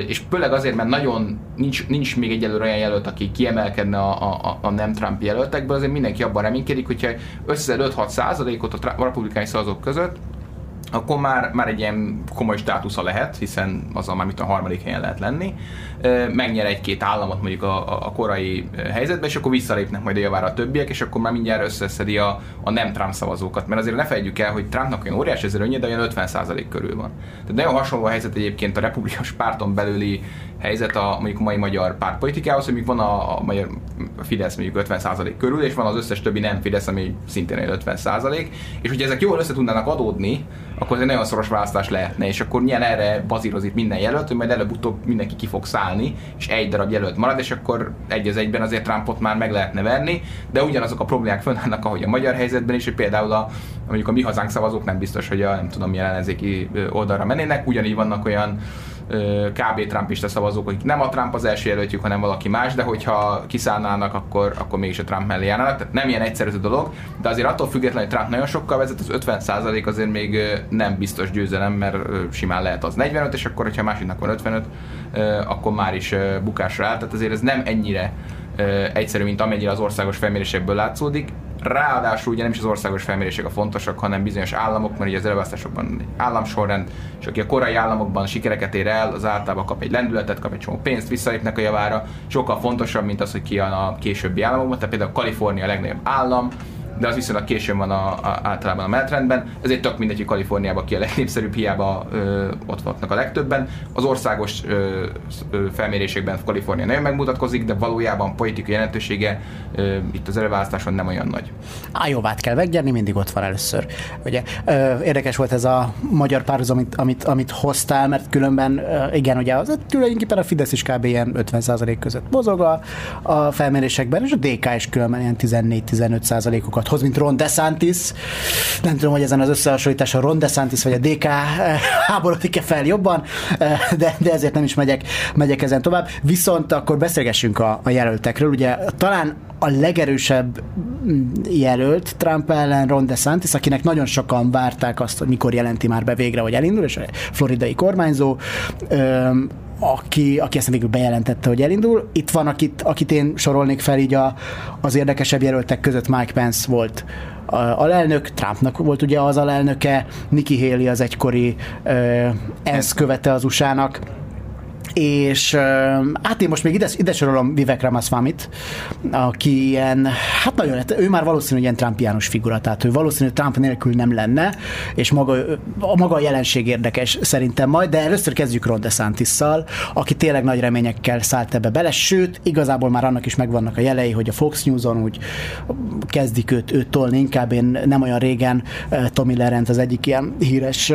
és 0.07 0.23
főleg 0.31 0.53
azért, 0.53 0.77
mert 0.77 0.89
nagyon 0.89 1.39
nincs, 1.57 1.89
nincs 1.89 2.17
még 2.17 2.31
egyelőre 2.31 2.65
olyan 2.65 2.79
jelölt, 2.79 3.07
aki 3.07 3.31
kiemelkedne 3.31 3.99
a, 3.99 4.39
a, 4.43 4.59
a 4.61 4.71
nem 4.71 4.93
Trump 4.93 5.23
jelöltekből, 5.23 5.77
azért 5.77 5.93
mindenki 5.93 6.23
abban 6.23 6.43
reménykedik, 6.43 6.87
hogyha 6.87 7.09
össze 7.47 7.77
5-6 7.79 8.09
százalékot 8.09 8.75
a 8.75 9.03
republikáni 9.03 9.47
szavazók 9.47 9.81
között, 9.81 10.17
akkor 10.93 11.21
már, 11.21 11.51
már 11.53 11.69
egy 11.69 11.79
ilyen 11.79 12.23
komoly 12.35 12.57
státusza 12.57 13.03
lehet, 13.03 13.37
hiszen 13.37 13.87
azzal 13.93 14.15
már 14.15 14.27
mit 14.27 14.41
a 14.41 14.45
harmadik 14.45 14.83
helyen 14.83 15.01
lehet 15.01 15.21
lenni. 15.21 15.55
Megnyer 16.33 16.67
egy-két 16.67 17.03
államot 17.03 17.41
mondjuk 17.41 17.63
a, 17.63 18.07
a 18.07 18.13
korai 18.13 18.69
helyzetben, 18.93 19.29
és 19.29 19.37
akkor 19.37 19.51
visszalépnek 19.51 20.03
majd 20.03 20.17
a 20.17 20.21
javára 20.21 20.47
a 20.47 20.55
többiek, 20.55 20.89
és 20.89 21.01
akkor 21.01 21.21
már 21.21 21.33
mindjárt 21.33 21.65
összeszedi 21.65 22.19
a, 22.19 22.41
a 22.63 22.71
nem 22.71 22.93
Trump 22.93 23.13
szavazókat. 23.13 23.67
Mert 23.67 23.81
azért 23.81 23.97
ne 23.97 24.05
felejtjük 24.05 24.39
el, 24.39 24.53
hogy 24.53 24.69
Trumpnak 24.69 25.05
olyan 25.05 25.19
óriási 25.19 25.47
ezerőnye, 25.47 25.79
de 25.79 25.87
olyan 25.87 26.09
50% 26.15 26.65
körül 26.69 26.97
van. 26.97 27.11
Tehát 27.41 27.55
nagyon 27.55 27.75
hasonló 27.75 28.05
a 28.05 28.09
helyzet 28.09 28.37
egyébként 28.37 28.77
a 28.77 28.81
republikás 28.81 29.33
párton 29.33 29.75
belüli 29.75 30.23
helyzet 30.59 30.97
a 30.97 31.17
mondjuk 31.21 31.41
a 31.41 31.43
mai 31.43 31.57
magyar 31.57 31.99
pártpolitikához, 31.99 32.65
hogy 32.65 32.85
van 32.85 32.99
a, 32.99 33.39
a 33.39 33.43
magyar 33.43 33.69
Fidesz 34.23 34.57
mondjuk 34.57 34.87
50% 34.89 35.33
körül, 35.39 35.63
és 35.63 35.75
van 35.75 35.87
az 35.87 35.97
összes 35.97 36.21
többi 36.21 36.41
nem 36.41 36.61
Fidesz, 36.61 36.87
ami 36.87 37.15
szintén 37.29 37.59
50%, 37.85 38.47
és 38.83 38.91
hogy 38.91 39.03
ezek 39.03 39.21
jól 39.21 39.39
össze 39.39 39.53
tudnának 39.53 39.87
adódni, 39.87 40.45
akkor 40.83 40.97
ez 40.97 41.03
egy 41.03 41.09
nagyon 41.09 41.25
szoros 41.25 41.49
választás 41.49 41.89
lehetne, 41.89 42.27
és 42.27 42.41
akkor 42.41 42.63
milyen 42.63 42.83
erre 42.83 43.25
bazírozik 43.27 43.75
minden 43.75 43.99
jelölt, 43.99 44.29
hogy 44.29 44.37
majd 44.37 44.51
előbb-utóbb 44.51 45.05
mindenki 45.05 45.37
ki 45.37 45.47
fog 45.47 45.65
szállni, 45.65 46.15
és 46.39 46.49
egy 46.49 46.69
darab 46.69 46.91
jelölt 46.91 47.17
marad, 47.17 47.39
és 47.39 47.51
akkor 47.51 47.93
egy 48.09 48.29
az 48.29 48.37
egyben 48.37 48.63
azért 48.63 48.83
Trumpot 48.83 49.21
már 49.21 49.37
meg 49.37 49.51
lehetne 49.51 49.83
verni, 49.83 50.23
de 50.51 50.63
ugyanazok 50.63 51.01
a 51.01 51.05
problémák 51.05 51.43
fönnállnak, 51.43 51.85
ahogy 51.85 52.03
a 52.03 52.09
magyar 52.09 52.35
helyzetben 52.35 52.77
is, 52.77 52.85
hogy 52.85 52.95
például 52.95 53.33
a, 53.33 53.49
mondjuk 53.87 54.09
a 54.09 54.13
mi 54.13 54.23
hazánk 54.23 54.51
szavazók 54.51 54.85
nem 54.85 54.99
biztos, 54.99 55.29
hogy 55.29 55.43
a 55.43 55.55
nem 55.55 55.69
tudom 55.69 55.91
milyen 55.91 56.07
ellenzéki 56.07 56.71
oldalra 56.91 57.25
mennének, 57.25 57.67
ugyanígy 57.67 57.95
vannak 57.95 58.25
olyan 58.25 58.59
kb. 59.53 59.87
Trumpista 59.89 60.29
szavazók, 60.29 60.69
akik 60.69 60.83
nem 60.83 61.01
a 61.01 61.09
Trump 61.09 61.35
az 61.35 61.45
első 61.45 61.69
jelöltjük, 61.69 62.03
hanem 62.03 62.21
valaki 62.21 62.49
más, 62.49 62.75
de 62.75 62.83
hogyha 62.83 63.45
kiszállnának, 63.47 64.15
akkor, 64.15 64.53
akkor 64.59 64.79
mégis 64.79 64.99
a 64.99 65.05
Trump 65.05 65.27
mellé 65.27 65.47
járnának. 65.47 65.77
Tehát 65.77 65.93
nem 65.93 66.09
ilyen 66.09 66.23
egyszerű 66.23 66.51
dolog, 66.51 66.93
de 67.23 67.29
azért 67.29 67.49
attól 67.49 67.69
függetlenül, 67.69 68.09
hogy 68.09 68.17
Trump 68.17 68.31
nagyon 68.31 68.47
sokkal 68.47 68.79
vezet, 68.79 69.01
az 69.01 69.19
50% 69.27 69.87
azért 69.87 70.11
még 70.11 70.39
nem 70.69 70.97
biztos 70.99 71.31
győzelem, 71.31 71.73
mert 71.73 71.97
simán 72.33 72.63
lehet 72.63 72.85
az 72.85 72.95
45, 72.95 73.35
és 73.35 73.45
akkor, 73.45 73.65
hogyha 73.65 73.83
másiknak 73.83 74.19
van 74.19 74.31
55, 74.31 74.65
akkor 75.47 75.73
már 75.73 75.95
is 75.95 76.15
bukásra 76.45 76.87
áll. 76.87 76.97
Tehát 76.97 77.15
azért 77.15 77.33
ez 77.33 77.41
nem 77.41 77.63
ennyire 77.65 78.13
egyszerű, 78.93 79.25
mint 79.25 79.41
amennyire 79.41 79.71
az 79.71 79.81
országos 79.81 80.17
felmérésekből 80.17 80.75
látszódik. 80.75 81.29
Ráadásul 81.63 82.33
ugye 82.33 82.43
nem 82.43 82.53
is 82.53 82.59
az 82.59 82.65
országos 82.65 83.03
felmérések 83.03 83.45
a 83.45 83.51
fontosak, 83.51 83.99
hanem 83.99 84.23
bizonyos 84.23 84.53
államok, 84.53 84.91
mert 84.91 85.11
ugye 85.11 85.19
az 85.19 85.25
előválasztásokban 85.25 86.07
államsorrend, 86.17 86.91
és 87.21 87.27
aki 87.27 87.41
a 87.41 87.47
korai 87.47 87.75
államokban 87.75 88.27
sikereket 88.27 88.75
ér 88.75 88.87
el, 88.87 89.13
az 89.13 89.25
általában 89.25 89.67
kap 89.67 89.83
egy 89.83 89.91
lendületet, 89.91 90.39
kap 90.39 90.53
egy 90.53 90.59
csomó 90.59 90.81
pénzt, 90.83 91.09
visszalépnek 91.09 91.59
a 91.59 91.61
javára, 91.61 92.05
sokkal 92.27 92.61
fontosabb, 92.61 93.05
mint 93.05 93.21
az, 93.21 93.33
hogy 93.33 93.43
ki 93.43 93.59
a 93.59 93.97
későbbi 94.01 94.43
államokban. 94.43 94.75
Tehát 94.79 94.91
például 94.91 95.13
Kalifornia 95.13 95.65
a 95.65 95.67
legnagyobb 95.67 96.01
állam, 96.03 96.49
de 96.99 97.09
az 97.09 97.15
viszonylag 97.15 97.45
későn 97.45 97.77
van 97.77 97.91
a, 97.91 98.13
a, 98.13 98.41
általában 98.43 98.85
a 98.85 98.89
menetrendben, 98.89 99.45
ezért 99.63 99.81
tök 99.83 99.99
mindegy, 99.99 100.17
hogy 100.17 100.27
Kaliforniában 100.27 100.85
ki 100.85 100.95
a 100.95 100.99
legnépszerűbb, 100.99 101.55
hiába 101.55 102.07
ö, 102.13 102.51
ott 102.67 102.83
vannak 102.83 103.11
a 103.11 103.15
legtöbben. 103.15 103.69
Az 103.93 104.05
országos 104.05 104.65
ö, 104.67 105.07
ö, 105.51 105.67
felmérésekben 105.73 106.39
Kalifornia 106.45 106.87
nagyon 106.87 107.03
megmutatkozik, 107.03 107.65
de 107.65 107.75
valójában 107.75 108.37
politikai 108.37 108.73
jelentősége 108.73 109.41
ö, 109.75 109.97
itt 110.13 110.29
az 110.29 110.37
előválasztáson 110.37 110.95
nem 110.95 111.07
olyan 111.07 111.27
nagy. 111.27 111.53
Ájóvát 111.93 112.41
kell 112.41 112.55
meggyerni, 112.55 112.91
mindig 112.91 113.17
ott 113.17 113.31
van 113.31 113.45
először. 113.45 113.87
Ugye, 114.25 114.43
ö, 114.65 115.03
érdekes 115.03 115.37
volt 115.37 115.53
ez 115.53 115.65
a 115.65 115.93
magyar 116.11 116.43
párhuzam, 116.43 116.77
amit, 116.77 116.95
amit, 116.95 117.25
amit 117.25 117.51
hoztál, 117.51 118.09
mert 118.09 118.31
különben 118.31 118.79
ö, 118.79 119.15
igen, 119.15 119.37
ugye 119.37 119.55
az 119.55 119.79
tulajdonképpen 119.89 120.39
a 120.39 120.43
Fidesz 120.43 120.73
is 120.73 120.83
kb. 120.83 121.05
ilyen 121.05 121.35
50% 121.37 121.97
között 122.01 122.31
mozog 122.31 122.61
a, 122.61 122.81
a 123.23 123.53
felmérésekben, 123.53 124.25
és 124.25 124.33
a 124.33 124.37
DK 124.37 124.75
is 124.75 124.89
különben 124.89 125.21
ilyen 125.21 125.37
14-15%-okat 125.39 126.82
hoz, 126.89 127.03
mint 127.03 127.17
Ron 127.17 127.37
DeSantis. 127.37 128.13
Nem 128.83 128.97
tudom, 128.97 129.13
hogy 129.13 129.23
ezen 129.23 129.41
az 129.41 129.49
összehasonlítás 129.49 130.15
a 130.15 130.21
Ron 130.21 130.39
DeSantis 130.39 130.83
vagy 130.85 130.93
a 130.93 130.99
DK 130.99 131.25
háborodik-e 132.09 132.61
fel 132.61 132.85
jobban, 132.85 133.23
eh, 133.59 133.81
de, 133.97 134.17
de 134.19 134.33
ezért 134.33 134.55
nem 134.55 134.65
is 134.65 134.75
megyek, 134.75 135.03
megyek 135.35 135.63
ezen 135.63 135.83
tovább. 135.83 136.09
Viszont 136.23 136.73
akkor 136.73 136.99
beszélgessünk 136.99 137.59
a, 137.59 137.81
a 137.85 137.91
jelöltekről. 137.91 138.51
Ugye 138.51 138.77
talán 138.97 139.37
a 139.59 139.71
legerősebb 139.71 140.63
jelölt 141.51 142.17
Trump 142.17 142.51
ellen 142.51 142.87
Ron 142.87 143.07
DeSantis, 143.07 143.55
akinek 143.55 143.83
nagyon 143.83 144.07
sokan 144.07 144.51
várták 144.51 145.01
azt, 145.01 145.19
hogy 145.19 145.29
mikor 145.29 145.55
jelenti 145.55 145.89
már 145.89 146.05
be 146.05 146.15
végre, 146.15 146.41
hogy 146.41 146.53
elindul, 146.53 146.85
és 146.85 146.97
a 146.97 147.03
floridai 147.13 147.75
kormányzó 147.75 148.37
aki, 149.83 150.39
aki 150.39 150.59
ezt 150.59 150.69
végül 150.69 150.89
bejelentette, 150.89 151.49
hogy 151.49 151.63
elindul. 151.63 152.09
Itt 152.13 152.31
van, 152.31 152.47
akit, 152.47 152.83
akit 152.83 153.13
én 153.13 153.33
sorolnék 153.37 153.81
fel 153.81 153.99
így 153.99 154.15
a, 154.15 154.35
az 154.81 154.95
érdekesebb 154.95 155.43
jelöltek 155.43 155.81
között 155.81 156.09
Mike 156.09 156.33
Pence 156.33 156.71
volt 156.71 157.05
alelnök, 157.77 158.31
Trumpnak 158.31 158.79
volt 158.79 159.03
ugye 159.03 159.21
az 159.21 159.37
alelnöke, 159.37 160.07
Nikki 160.29 160.69
Haley 160.71 160.89
az 160.89 161.01
egykori 161.01 161.57
uh, 161.85 162.29
ENSZ 162.63 162.93
követe 162.93 163.33
az 163.33 163.45
USA-nak, 163.45 163.99
és 164.95 165.55
hát 166.23 166.43
én 166.43 166.49
most 166.49 166.65
még 166.65 166.75
ide, 166.75 166.89
ide 166.97 167.13
sorolom 167.13 167.55
Vivek 167.55 167.83
Ramaswamit, 167.83 168.49
aki 169.11 169.69
ilyen, 169.69 170.09
hát 170.45 170.55
nagyon, 170.55 170.79
ő 170.99 171.09
már 171.09 171.25
valószínű 171.25 171.61
ilyen 171.61 171.77
Trumpiánus 171.77 172.27
figura, 172.27 172.61
tehát 172.61 172.85
ő 172.85 172.91
valószínű 172.91 173.31
Trump 173.31 173.57
nélkül 173.57 173.93
nem 173.93 174.15
lenne, 174.15 174.55
és 174.95 175.11
maga, 175.11 175.35
a 175.79 175.97
maga 175.97 176.15
a 176.15 176.21
jelenség 176.21 176.67
érdekes 176.67 177.19
szerintem 177.21 177.71
majd, 177.71 177.91
de 177.91 178.01
először 178.01 178.33
kezdjük 178.33 178.67
Ron 178.67 178.81
desantis 178.81 179.29
aki 179.95 180.15
tényleg 180.15 180.45
nagy 180.45 180.61
reményekkel 180.61 181.21
szállt 181.21 181.55
ebbe 181.55 181.71
bele, 181.71 181.91
sőt, 181.91 182.41
igazából 182.43 182.91
már 182.91 183.05
annak 183.05 183.27
is 183.27 183.37
megvannak 183.37 183.77
a 183.77 183.81
jelei, 183.81 184.11
hogy 184.11 184.29
a 184.29 184.33
Fox 184.33 184.65
News-on 184.65 185.03
úgy 185.03 185.19
kezdik 186.07 186.51
őt, 186.51 186.73
őt 186.73 186.89
tolni, 186.89 187.19
inkább 187.19 187.53
én 187.53 187.79
nem 187.85 188.03
olyan 188.03 188.19
régen 188.19 188.63
Tommy 189.13 189.37
Lerent, 189.37 189.69
az 189.69 189.79
egyik 189.79 190.07
ilyen 190.07 190.35
híres 190.39 190.93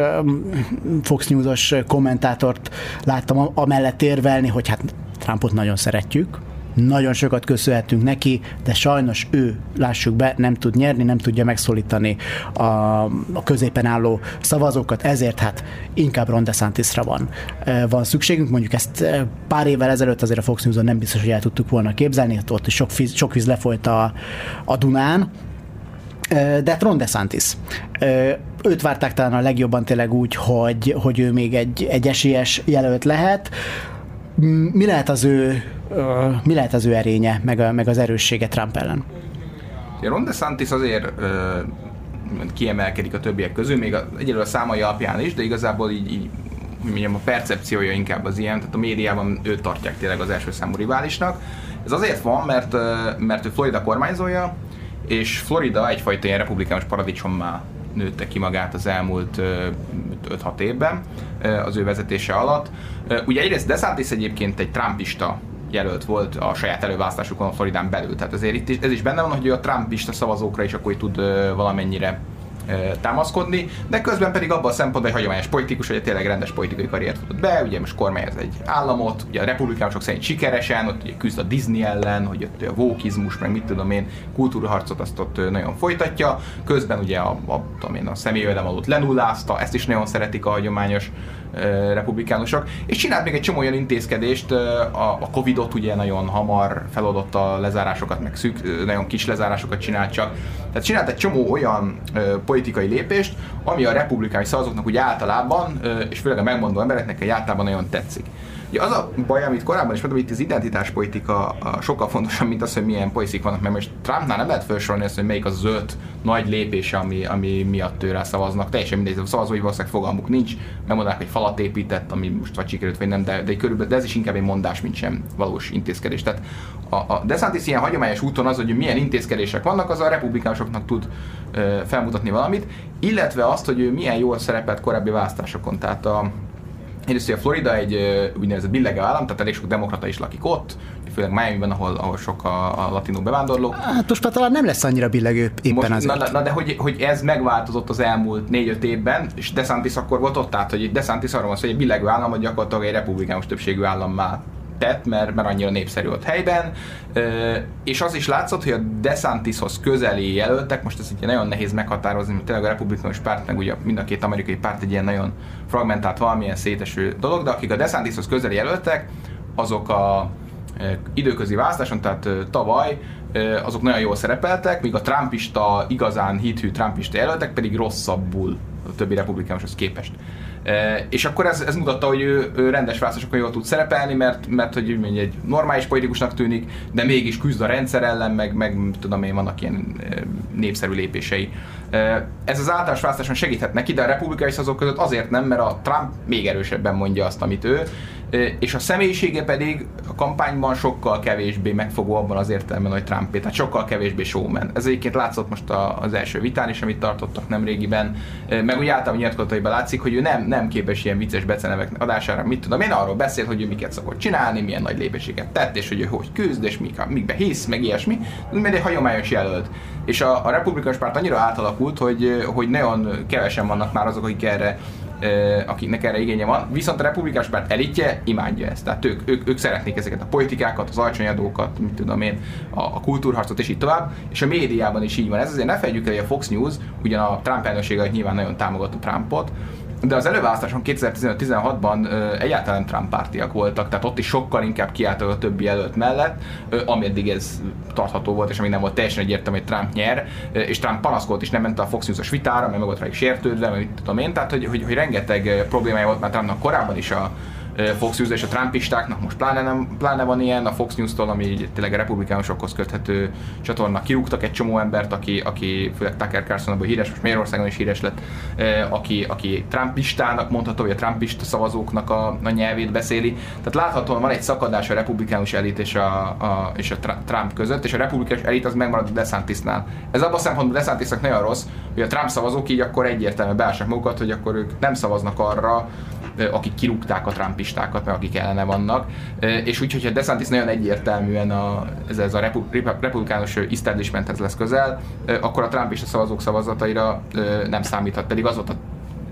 Fox 1.04 1.28
News-os 1.28 1.76
kommentátort 1.88 2.70
láttam, 3.04 3.52
amellett 3.54 3.87
érvelni, 4.02 4.48
hogy 4.48 4.68
hát 4.68 4.96
Trumpot 5.20 5.54
nagyon 5.54 5.76
szeretjük, 5.76 6.40
nagyon 6.74 7.14
sokat 7.14 7.46
köszönhetünk 7.46 8.04
neki, 8.04 8.42
de 8.64 8.74
sajnos 8.74 9.28
ő, 9.32 9.60
lássuk 9.78 10.16
be, 10.16 10.34
nem 10.38 10.54
tud 10.54 10.76
nyerni, 10.76 11.04
nem 11.04 11.18
tudja 11.18 11.44
megszólítani 11.44 12.18
a, 12.54 12.64
a 13.34 13.44
középen 13.44 13.86
álló 13.86 14.20
szavazókat, 14.42 15.04
ezért 15.04 15.40
hát 15.40 15.64
inkább 15.94 16.30
Ron 16.30 16.44
DeSantisra 16.44 17.04
van, 17.04 17.30
van 17.90 18.04
szükségünk. 18.04 18.50
Mondjuk 18.50 18.74
ezt 18.74 19.06
pár 19.48 19.68
évvel 19.68 19.90
ezelőtt 19.90 20.22
azért 20.22 20.40
a 20.40 20.42
Fox 20.42 20.64
News-on 20.64 20.84
nem 20.84 20.98
biztos, 20.98 21.22
hogy 21.22 21.30
el 21.30 21.40
tudtuk 21.40 21.70
volna 21.70 21.94
képzelni, 21.94 22.36
hát 22.36 22.52
ott 22.52 22.68
is 22.68 22.76
sok, 22.76 22.96
víz, 22.96 23.16
sok 23.16 23.34
víz 23.34 23.46
lefolyt 23.46 23.88
a, 23.88 24.14
a 24.66 24.78
Dunán, 24.78 25.32
de 26.64 26.72
hát 26.72 26.82
Ron 26.82 26.98
DeSantis. 26.98 27.54
Őt 28.64 28.82
várták 28.82 29.14
talán 29.14 29.34
a 29.34 29.42
legjobban 29.42 29.86
tényleg 29.86 30.14
úgy, 30.14 30.36
hogy, 30.36 30.96
hogy 31.02 31.20
ő 31.20 31.32
még 31.32 31.56
egy, 31.56 31.88
egy 31.90 32.08
esélyes 32.08 32.62
jelölt 32.66 33.04
lehet. 33.04 33.50
Mi 34.72 34.86
lehet 34.86 35.10
az 35.10 35.24
ő, 35.24 35.64
mi 36.44 36.54
lehet 36.54 36.74
az 36.74 36.86
ő 36.86 36.96
erénye, 36.96 37.42
meg, 37.44 37.60
a, 37.60 37.72
meg 37.72 37.88
az 37.88 37.98
erőssége 37.98 38.48
Trump 38.48 38.78
ellen? 38.78 39.04
Ron 40.02 40.24
DeSantis 40.24 40.72
azért 40.72 41.12
kiemelkedik 42.54 43.14
a 43.14 43.20
többiek 43.20 43.54
közül, 43.54 43.78
még 43.78 43.96
egyelőre 44.18 44.44
a 44.44 44.48
számai 44.48 44.82
alapján 44.82 45.20
is, 45.20 45.34
de 45.34 45.44
igazából 45.44 45.92
így, 45.92 46.12
így 46.12 46.30
mondjam, 46.82 47.16
a 47.16 47.20
percepciója 47.24 47.92
inkább 47.92 48.26
az 48.26 48.38
ilyen, 48.38 48.60
tehát 48.60 48.76
a 48.76 48.78
médiában 48.78 49.40
őt 49.44 49.62
tartják 49.62 49.98
tényleg 49.98 50.20
az 50.20 50.30
első 50.30 50.52
számú 50.52 50.76
riválisnak. 50.76 51.42
Ez 51.86 51.92
azért 51.92 52.22
van, 52.22 52.46
mert, 52.46 52.76
mert 53.18 53.46
ő 53.46 53.50
Florida 53.50 53.84
kormányzója, 53.84 54.56
és 55.08 55.38
Florida 55.40 55.90
egyfajta 55.90 56.28
ilyen 56.28 56.40
republikánus 56.40 56.84
paradicsommá 56.84 57.64
nőtte 57.98 58.28
ki 58.28 58.40
magát 58.40 58.74
az 58.74 58.88
elmúlt 58.88 59.42
5-6 60.30 60.60
évben 60.60 61.02
az 61.66 61.78
ő 61.78 61.84
vezetése 61.84 62.34
alatt. 62.34 62.70
Ugye 63.26 63.42
egyrészt 63.42 63.68
DeSantis 63.68 64.12
egyébként 64.12 64.60
egy 64.60 64.72
trumpista 64.72 65.40
jelölt 65.72 66.06
volt 66.06 66.36
a 66.36 66.54
saját 66.54 66.84
előválasztásukon 66.84 67.48
a 67.48 67.52
Floridán 67.52 67.90
belül. 67.90 68.16
Tehát 68.16 68.34
azért 68.34 68.56
itt 68.56 68.70
is, 68.70 68.78
ez 68.82 68.92
is 68.92 69.02
benne 69.02 69.22
van, 69.22 69.32
hogy 69.32 69.50
a 69.50 69.60
trumpista 69.60 70.12
szavazókra 70.12 70.64
is 70.64 70.74
akkor 70.74 70.96
tud 70.96 71.16
valamennyire 71.56 72.20
támaszkodni, 73.02 73.70
de 73.88 74.02
közben 74.02 74.32
pedig 74.32 74.52
abban 74.52 74.72
a 74.72 74.74
szempontból 74.74 75.08
egy 75.08 75.18
hagyományos 75.18 75.48
politikus, 75.48 75.88
hogy 75.88 76.04
tényleg 76.04 76.26
rendes 76.26 76.52
politikai 76.52 76.88
karriert 76.88 77.18
futott 77.18 77.40
be, 77.40 77.64
ugye 77.64 77.80
most 77.80 77.96
kormányoz 77.96 78.36
egy 78.38 78.54
államot, 78.66 79.26
ugye 79.30 79.42
a 79.42 79.46
republikánusok 79.46 80.02
szerint 80.02 80.24
sikeresen, 80.24 80.88
ott 80.88 81.04
ugye 81.04 81.14
küzd 81.18 81.40
a 81.40 81.44
Disney 81.44 81.84
ellen, 81.84 82.26
hogy 82.26 82.44
ott 82.44 82.70
a 82.70 82.74
vókizmus, 82.74 83.38
meg 83.38 83.52
mit 83.52 83.64
tudom 83.64 83.92
én, 83.92 84.08
kultúraharcot 84.36 85.00
azt 85.00 85.20
ott 85.20 85.52
nagyon 85.52 85.76
folytatja, 85.78 86.40
közben 86.66 87.00
ugye 87.00 87.18
a, 87.18 87.30
a, 87.30 87.64
tudom 87.80 87.96
én, 87.96 88.08
a 88.08 88.16
személyjövedelmadót 88.16 88.88
lenullázta, 88.88 89.60
ezt 89.60 89.74
is 89.74 89.86
nagyon 89.86 90.06
szeretik 90.06 90.46
a 90.46 90.50
hagyományos 90.50 91.12
republikánusok, 91.94 92.68
és 92.86 92.98
csinált 92.98 93.24
még 93.24 93.34
egy 93.34 93.42
csomó 93.42 93.60
olyan 93.60 93.74
intézkedést, 93.74 94.52
a, 94.52 95.18
a 95.22 95.30
Covid-ot 95.32 95.74
ugye 95.74 95.96
nagyon 95.96 96.28
hamar 96.28 96.84
feladott 96.94 97.36
a 97.36 97.60
lezárásokat, 97.60 98.20
meg 98.24 98.36
szűk, 98.36 98.86
nagyon 98.86 99.08
kis 99.08 99.26
lezárásokat 99.26 99.80
csinált 99.80 100.12
csak. 100.12 100.34
Tehát 100.68 100.84
csinált 100.84 101.10
egy 101.10 101.18
csomó 101.18 101.52
olyan 101.52 102.00
politikai 102.46 102.88
lépést, 102.88 103.34
ami 103.64 103.86
a 103.86 103.92
republikánus 103.92 104.48
szavazóknak 104.48 104.86
úgy 104.86 104.98
általában, 104.98 105.80
és 106.10 106.20
főleg 106.20 106.38
a 106.40 106.44
megmondó 106.44 106.80
embereknek 106.80 107.30
általában 107.30 107.66
nagyon 107.66 107.90
tetszik. 107.90 108.26
Ugye 108.70 108.82
az 108.82 108.92
a 108.92 109.12
baj, 109.28 109.44
amit 109.44 109.64
korábban 109.64 109.96
is 109.96 110.02
mondtam, 110.02 110.24
itt 110.24 110.32
az 110.32 110.40
identitáspolitika 110.40 111.48
a 111.48 111.82
sokkal 111.82 112.10
fontosabb, 112.10 112.48
mint 112.48 112.62
az, 112.62 112.74
hogy 112.74 112.86
milyen 112.86 113.12
politik 113.12 113.44
vannak, 113.44 113.62
mert 113.62 113.74
most 113.74 113.90
Trumpnál 114.02 114.38
nem 114.38 114.48
lehet 114.48 114.64
felsorolni 114.64 115.06
azt, 115.06 115.16
hogy 115.16 115.26
melyik 115.26 115.46
az 115.46 115.66
öt 115.66 115.98
nagy 116.22 116.50
lépése, 116.50 116.98
ami, 116.98 117.26
ami 117.26 117.64
miatt 117.64 118.04
őre 118.04 118.24
szavaznak. 118.24 118.70
Teljesen 118.70 119.00
mindegy, 119.00 119.24
a 119.24 119.26
szavazói 119.26 119.60
valószínűleg 119.60 119.92
fogalmuk 119.92 120.30
nincs, 120.30 120.54
megmondanak, 120.88 121.18
hogy 121.18 121.28
falat 121.30 121.60
épített, 121.60 122.12
ami 122.12 122.28
most 122.28 122.56
vagy 122.56 122.68
sikerült, 122.70 122.98
vagy 122.98 123.08
nem, 123.08 123.24
de, 123.24 123.42
de, 123.42 123.56
körülbelül, 123.56 123.92
de 123.92 123.96
ez 123.98 124.04
is 124.04 124.16
inkább 124.16 124.36
egy 124.36 124.42
mondás, 124.42 124.82
mint 124.82 124.96
sem 124.96 125.24
valós 125.36 125.70
intézkedés. 125.70 126.24
Tehát 126.24 126.42
a, 126.90 126.96
a 126.96 127.24
DeSantis 127.26 127.68
ilyen 127.68 127.82
hagyományos 127.82 128.22
úton 128.22 128.48
az, 128.48 128.56
hogy 128.56 128.78
milyen 128.78 128.98
intézkedések 128.98 129.64
vannak, 129.64 129.90
az 129.90 130.00
a 130.00 130.10
republikánusoknak 130.10 130.86
tud 130.86 131.08
ö, 131.52 131.80
felmutatni 131.86 132.30
valamit, 132.30 132.66
illetve 133.00 133.48
azt, 133.48 133.66
hogy 133.66 133.80
ő 133.80 133.92
milyen 133.92 134.18
jól 134.18 134.38
szerepelt 134.40 134.80
korábbi 134.80 135.10
választásokon. 135.10 135.80
Tehát 135.80 136.06
a, 136.06 136.32
Egyrészt, 137.08 137.30
a 137.30 137.38
Florida 137.38 137.76
egy 137.76 137.98
úgynevezett 138.40 138.70
billegő 138.70 139.00
állam, 139.00 139.26
tehát 139.26 139.42
elég 139.42 139.54
sok 139.54 139.68
demokrata 139.68 140.08
is 140.08 140.20
lakik 140.20 140.46
ott, 140.46 140.78
főleg 141.14 141.32
Miami-ben, 141.32 141.72
ahol, 141.72 141.96
ahol 141.96 142.18
sok 142.18 142.44
a, 142.44 142.88
a 142.88 142.92
latinó 142.92 143.22
bevándorló. 143.22 143.72
Hát 143.72 144.10
most 144.10 144.24
már 144.24 144.34
talán 144.34 144.52
nem 144.52 144.66
lesz 144.66 144.84
annyira 144.84 145.10
billegő 145.10 145.52
éppen 145.62 145.76
most, 145.76 145.92
azért. 145.92 146.18
Na, 146.18 146.32
na, 146.32 146.42
de 146.42 146.50
hogy, 146.50 146.76
hogy 146.78 147.02
ez 147.02 147.22
megváltozott 147.22 147.90
az 147.90 148.00
elmúlt 148.00 148.48
4-5 148.52 148.82
évben, 148.82 149.30
és 149.36 149.54
DeSantis 149.54 149.96
akkor 149.96 150.20
volt 150.20 150.38
ott, 150.38 150.50
tehát 150.50 150.70
hogy 150.70 150.92
DeSantis 150.92 151.34
arról 151.34 151.48
van 151.48 151.58
hogy 151.62 151.70
egy 151.70 151.78
billegő 151.78 152.08
állam, 152.08 152.30
hogy 152.30 152.40
gyakorlatilag 152.40 152.84
egy 152.84 152.92
republikánus 152.92 153.46
többségű 153.46 153.84
állammá 153.84 154.44
tett, 154.78 155.06
mert, 155.06 155.36
mert 155.36 155.48
annyira 155.48 155.70
népszerű 155.70 156.08
ott 156.08 156.24
helyben, 156.24 156.72
és 157.84 158.02
az 158.02 158.14
is 158.14 158.28
látszott, 158.28 158.64
hogy 158.64 158.74
a 158.74 158.78
DeSantishoz 159.02 159.80
közeli 159.80 160.34
jelöltek, 160.34 160.84
most 160.84 161.00
ez 161.00 161.12
ugye 161.18 161.28
nagyon 161.28 161.48
nehéz 161.48 161.74
meghatározni, 161.74 162.34
mert 162.34 162.46
tényleg 162.46 162.64
a 162.64 162.68
republikánus 162.68 163.18
párt, 163.18 163.48
meg 163.48 163.58
ugye 163.58 163.76
mind 163.84 163.98
a 163.98 164.04
két 164.04 164.24
amerikai 164.24 164.56
párt 164.56 164.82
egy 164.84 164.92
ilyen 164.92 165.04
nagyon 165.04 165.34
fragmentált 165.68 166.18
valamilyen 166.18 166.56
széteső 166.56 167.16
dolog, 167.20 167.44
de 167.44 167.50
akik 167.50 167.72
a 167.72 167.76
DeSantishoz 167.76 168.28
közeli 168.28 168.56
jelöltek, 168.56 169.10
azok 169.56 169.90
a 169.90 170.32
időközi 171.14 171.56
választáson, 171.56 172.02
tehát 172.02 172.28
tavaly 172.52 172.98
azok 173.64 173.82
nagyon 173.82 174.00
jól 174.00 174.16
szerepeltek, 174.16 174.82
míg 174.82 174.96
a 174.96 175.02
trumpista, 175.02 175.86
igazán 175.88 176.38
hithű 176.38 176.72
trumpista 176.72 177.18
jelöltek 177.18 177.54
pedig 177.54 177.76
rosszabbul 177.76 178.58
a 178.88 178.96
többi 178.96 179.16
republikánushoz 179.16 179.76
képest. 179.76 180.12
És 181.10 181.26
akkor 181.26 181.46
ez, 181.46 181.62
ez 181.62 181.76
mutatta, 181.76 182.08
hogy 182.08 182.22
ő, 182.22 182.52
ő 182.56 182.70
rendes 182.70 183.00
választásokon 183.00 183.40
jól 183.40 183.52
tud 183.52 183.64
szerepelni, 183.64 184.14
mert, 184.14 184.48
mert 184.48 184.74
hogy 184.74 185.00
mondja, 185.00 185.22
egy 185.22 185.34
normális 185.46 185.86
politikusnak 185.86 186.34
tűnik, 186.34 186.72
de 186.92 187.04
mégis 187.04 187.38
küzd 187.38 187.62
a 187.62 187.66
rendszer 187.66 188.04
ellen, 188.04 188.32
meg, 188.32 188.54
meg 188.54 188.78
tudom 189.00 189.24
én, 189.24 189.36
vannak 189.36 189.62
ilyen 189.62 189.96
népszerű 190.56 190.94
lépései. 190.94 191.52
Ez 192.46 192.60
az 192.60 192.70
általános 192.70 193.02
választáson 193.02 193.36
segíthet 193.36 193.74
neki, 193.74 193.94
de 193.94 194.02
a 194.02 194.06
republikai 194.06 194.52
szavazók 194.52 194.78
között 194.78 194.98
azért 194.98 195.30
nem, 195.30 195.46
mert 195.46 195.62
a 195.62 195.80
Trump 195.84 196.12
még 196.26 196.48
erősebben 196.48 196.96
mondja 196.96 197.26
azt, 197.26 197.42
amit 197.42 197.64
ő, 197.64 197.82
és 198.60 198.74
a 198.74 198.80
személyisége 198.80 199.44
pedig 199.44 199.86
a 200.08 200.16
kampányban 200.16 200.76
sokkal 200.76 201.20
kevésbé 201.20 201.72
megfogó 201.72 202.16
abban 202.16 202.38
az 202.38 202.50
értelemben, 202.50 202.92
hogy 202.92 203.04
Trumpé, 203.04 203.40
tehát 203.40 203.54
sokkal 203.56 203.86
kevésbé 203.86 204.24
showman. 204.24 204.72
Ez 204.74 204.86
egyébként 204.86 205.14
látszott 205.14 205.50
most 205.50 205.64
az 206.00 206.14
első 206.14 206.40
vitán 206.40 206.70
is, 206.70 206.82
amit 206.82 207.00
tartottak 207.00 207.50
nem 207.50 207.64
régiben, 207.64 208.16
meg 208.50 208.78
úgy 208.78 208.88
általában 208.88 209.18
nyilatkozataiban 209.18 209.72
látszik, 209.72 210.02
hogy 210.02 210.14
ő 210.14 210.22
nem, 210.22 210.48
nem 210.48 210.68
képes 210.68 211.06
ilyen 211.06 211.18
vicces 211.18 211.46
becenevek 211.46 211.90
adására, 212.00 212.44
mit 212.44 212.60
tudom 212.60 212.82
én, 212.82 212.92
arról 212.92 213.16
beszél, 213.16 213.46
hogy 213.46 213.62
ő 213.62 213.68
miket 213.68 213.92
szokott 213.92 214.18
csinálni, 214.18 214.62
milyen 214.62 214.82
nagy 214.82 214.98
lépéseket 214.98 215.48
tett, 215.48 215.76
és 215.76 215.88
hogy 215.88 216.02
ő 216.02 216.06
hogy 216.06 216.32
küzd, 216.34 216.64
és 216.64 216.78
mik, 216.78 217.06
mikbe 217.08 217.34
hisz, 217.34 217.66
meg 217.66 217.84
ilyesmi. 217.84 218.20
Ez 218.64 218.74
egy 218.74 218.82
hagyományos 218.82 219.32
jelölt. 219.32 219.70
És 220.06 220.22
a, 220.22 220.46
a 220.46 220.50
republikánus 220.50 220.98
párt 220.98 221.18
annyira 221.18 221.38
átalakult, 221.38 221.98
hogy, 221.98 222.44
hogy 222.54 222.70
nagyon 222.70 223.26
kevesen 223.28 223.68
vannak 223.68 223.94
már 223.94 224.08
azok, 224.08 224.24
akik 224.24 224.44
erre 224.44 224.80
akiknek 225.66 226.04
erre 226.04 226.20
igénye 226.20 226.46
van, 226.46 226.68
viszont 226.72 227.00
a 227.00 227.04
republikánus 227.04 227.48
párt 227.48 227.72
elitje 227.72 228.22
imádja 228.24 228.68
ezt. 228.68 228.84
Tehát 228.84 229.06
ők, 229.06 229.22
ők, 229.26 229.50
ők 229.50 229.58
szeretnék 229.58 229.98
ezeket 229.98 230.22
a 230.22 230.26
politikákat, 230.26 230.90
az 230.90 230.98
alacsony 230.98 231.28
mit 231.80 231.94
tudom 231.94 232.22
én, 232.22 232.40
a, 232.70 232.82
a 232.82 233.00
kultúrharcot 233.00 233.60
és 233.60 233.70
így 233.70 233.78
tovább, 233.78 234.12
és 234.32 234.42
a 234.42 234.48
médiában 234.48 235.04
is 235.04 235.18
így 235.18 235.30
van. 235.30 235.40
Ez 235.40 235.52
azért 235.52 235.68
ne 235.68 235.78
felejtjük 235.78 236.08
el, 236.08 236.14
hogy 236.14 236.24
a 236.24 236.28
Fox 236.28 236.48
News, 236.48 236.76
ugyan 237.04 237.24
a 237.24 237.40
Trump 237.44 237.66
elnöksége 237.66 238.08
nyilván 238.08 238.36
nagyon 238.36 238.58
támogatta 238.58 238.98
Trumpot, 238.98 239.52
de 240.02 240.16
az 240.16 240.26
előválasztáson 240.26 240.82
2015-16-ban 240.86 242.08
egyáltalán 242.42 242.86
Trump 242.86 243.10
pártiak 243.10 243.54
voltak, 243.54 243.90
tehát 243.90 244.06
ott 244.06 244.18
is 244.18 244.28
sokkal 244.28 244.64
inkább 244.64 244.92
kiálltak 244.92 245.30
a 245.30 245.38
többi 245.38 245.64
jelölt 245.64 245.96
mellett, 245.96 246.42
ameddig 246.86 247.30
ez 247.30 247.62
tartható 247.94 248.34
volt, 248.34 248.50
és 248.50 248.60
amíg 248.60 248.72
nem 248.72 248.80
volt 248.80 248.94
teljesen 248.94 249.24
egyértelmű, 249.24 249.58
hogy 249.58 249.68
Trump 249.68 249.94
nyer, 249.94 250.28
és 250.52 250.80
Trump 250.80 251.02
panaszkolt 251.02 251.42
is, 251.42 251.50
nem 251.50 251.62
ment 251.62 251.80
a 251.80 251.86
Fox 251.86 252.06
News-os 252.06 252.30
vitára, 252.30 252.68
mert 252.68 252.78
meg 252.78 252.86
volt 252.86 253.00
rá 253.00 253.08
sértődve, 253.12 253.70
mert 253.70 253.80
mit 253.80 253.90
tudom 253.96 254.18
én, 254.18 254.34
tehát 254.34 254.52
hogy, 254.52 254.66
hogy, 254.66 254.84
hogy 254.84 254.94
rengeteg 254.94 255.66
problémája 255.70 256.06
volt 256.06 256.20
már 256.20 256.30
Trumpnak 256.30 256.60
korábban 256.60 256.98
is 256.98 257.12
a, 257.12 257.32
Fox 257.98 258.18
News 258.18 258.32
és 258.32 258.44
a 258.44 258.48
Trumpistáknak 258.48 259.22
most 259.22 259.38
pláne, 259.38 259.62
nem, 259.62 259.96
pláne 259.98 260.24
van 260.24 260.42
ilyen, 260.42 260.66
a 260.66 260.72
Fox 260.72 260.96
News-tól, 260.96 261.30
ami 261.30 261.70
tényleg 261.74 261.94
a 261.94 261.98
republikánusokhoz 261.98 262.74
köthető 262.74 263.32
csatorna, 263.62 264.02
kirúgtak 264.02 264.44
egy 264.44 264.52
csomó 264.52 264.80
embert, 264.80 265.14
aki, 265.14 265.40
aki 265.40 265.92
főleg 265.98 266.18
Tucker 266.18 266.44
Carlson 266.44 266.74
abban 266.74 266.88
híres, 266.88 267.10
most 267.10 267.22
Magyarországon 267.22 267.68
is 267.68 267.76
híres 267.76 268.02
lett, 268.02 268.22
aki, 268.90 269.24
aki 269.24 269.66
Trumpistának 269.70 270.50
mondható, 270.50 270.84
hogy 270.84 270.92
a 270.92 270.96
Trumpista 270.96 271.44
szavazóknak 271.44 272.10
a, 272.10 272.38
a 272.44 272.50
nyelvét 272.50 272.92
beszéli. 272.92 273.32
Tehát 273.58 273.76
láthatóan 273.76 274.22
van 274.22 274.32
egy 274.32 274.42
szakadás 274.42 274.90
a 274.90 274.94
republikánus 274.94 275.54
elit 275.54 275.80
és 275.80 275.96
a, 275.96 276.22
a, 276.24 276.72
és 276.76 276.92
a 276.92 276.98
Trump 277.26 277.54
között, 277.54 277.86
és 277.86 277.94
a 277.94 277.98
republikánus 277.98 278.44
elit 278.44 278.66
az 278.66 278.74
megmarad 278.74 279.08
a 279.08 279.12
DeSantisnál. 279.12 279.88
Ez 280.12 280.22
abban 280.22 280.34
a 280.34 280.38
szempontból 280.38 280.78
DeSantisnak 280.78 281.22
nagyon 281.22 281.42
rossz, 281.42 281.64
hogy 281.94 282.04
a 282.04 282.08
Trump 282.08 282.30
szavazók 282.30 282.70
így 282.70 282.80
akkor 282.80 283.06
egyértelműen 283.06 283.58
beássák 283.58 283.88
magukat, 283.88 284.18
hogy 284.18 284.32
akkor 284.32 284.56
ők 284.56 284.80
nem 284.80 284.94
szavaznak 284.94 285.40
arra, 285.40 285.90
akik 286.52 286.74
kirúgták 286.76 287.28
a 287.28 287.32
trumpistákat, 287.32 288.06
meg 288.06 288.16
akik 288.16 288.38
ellene 288.38 288.64
vannak. 288.64 289.06
És 289.64 289.82
úgy, 289.82 289.92
hogyha 289.92 290.10
DeSantis 290.10 290.48
nagyon 290.48 290.68
egyértelműen 290.68 291.52
a, 291.52 291.86
ez, 292.10 292.18
ez 292.18 292.34
a 292.34 292.40
republikánus 293.00 293.56
establishmenthez 293.56 294.40
lesz 294.40 294.56
közel, 294.56 295.02
akkor 295.42 295.64
a 295.64 295.68
trumpista 295.68 296.06
szavazók 296.06 296.42
szavazataira 296.42 297.22
nem 297.70 297.82
számíthat. 297.82 298.26
Pedig 298.26 298.46
az 298.46 298.56
volt 298.56 298.70
a 298.70 298.76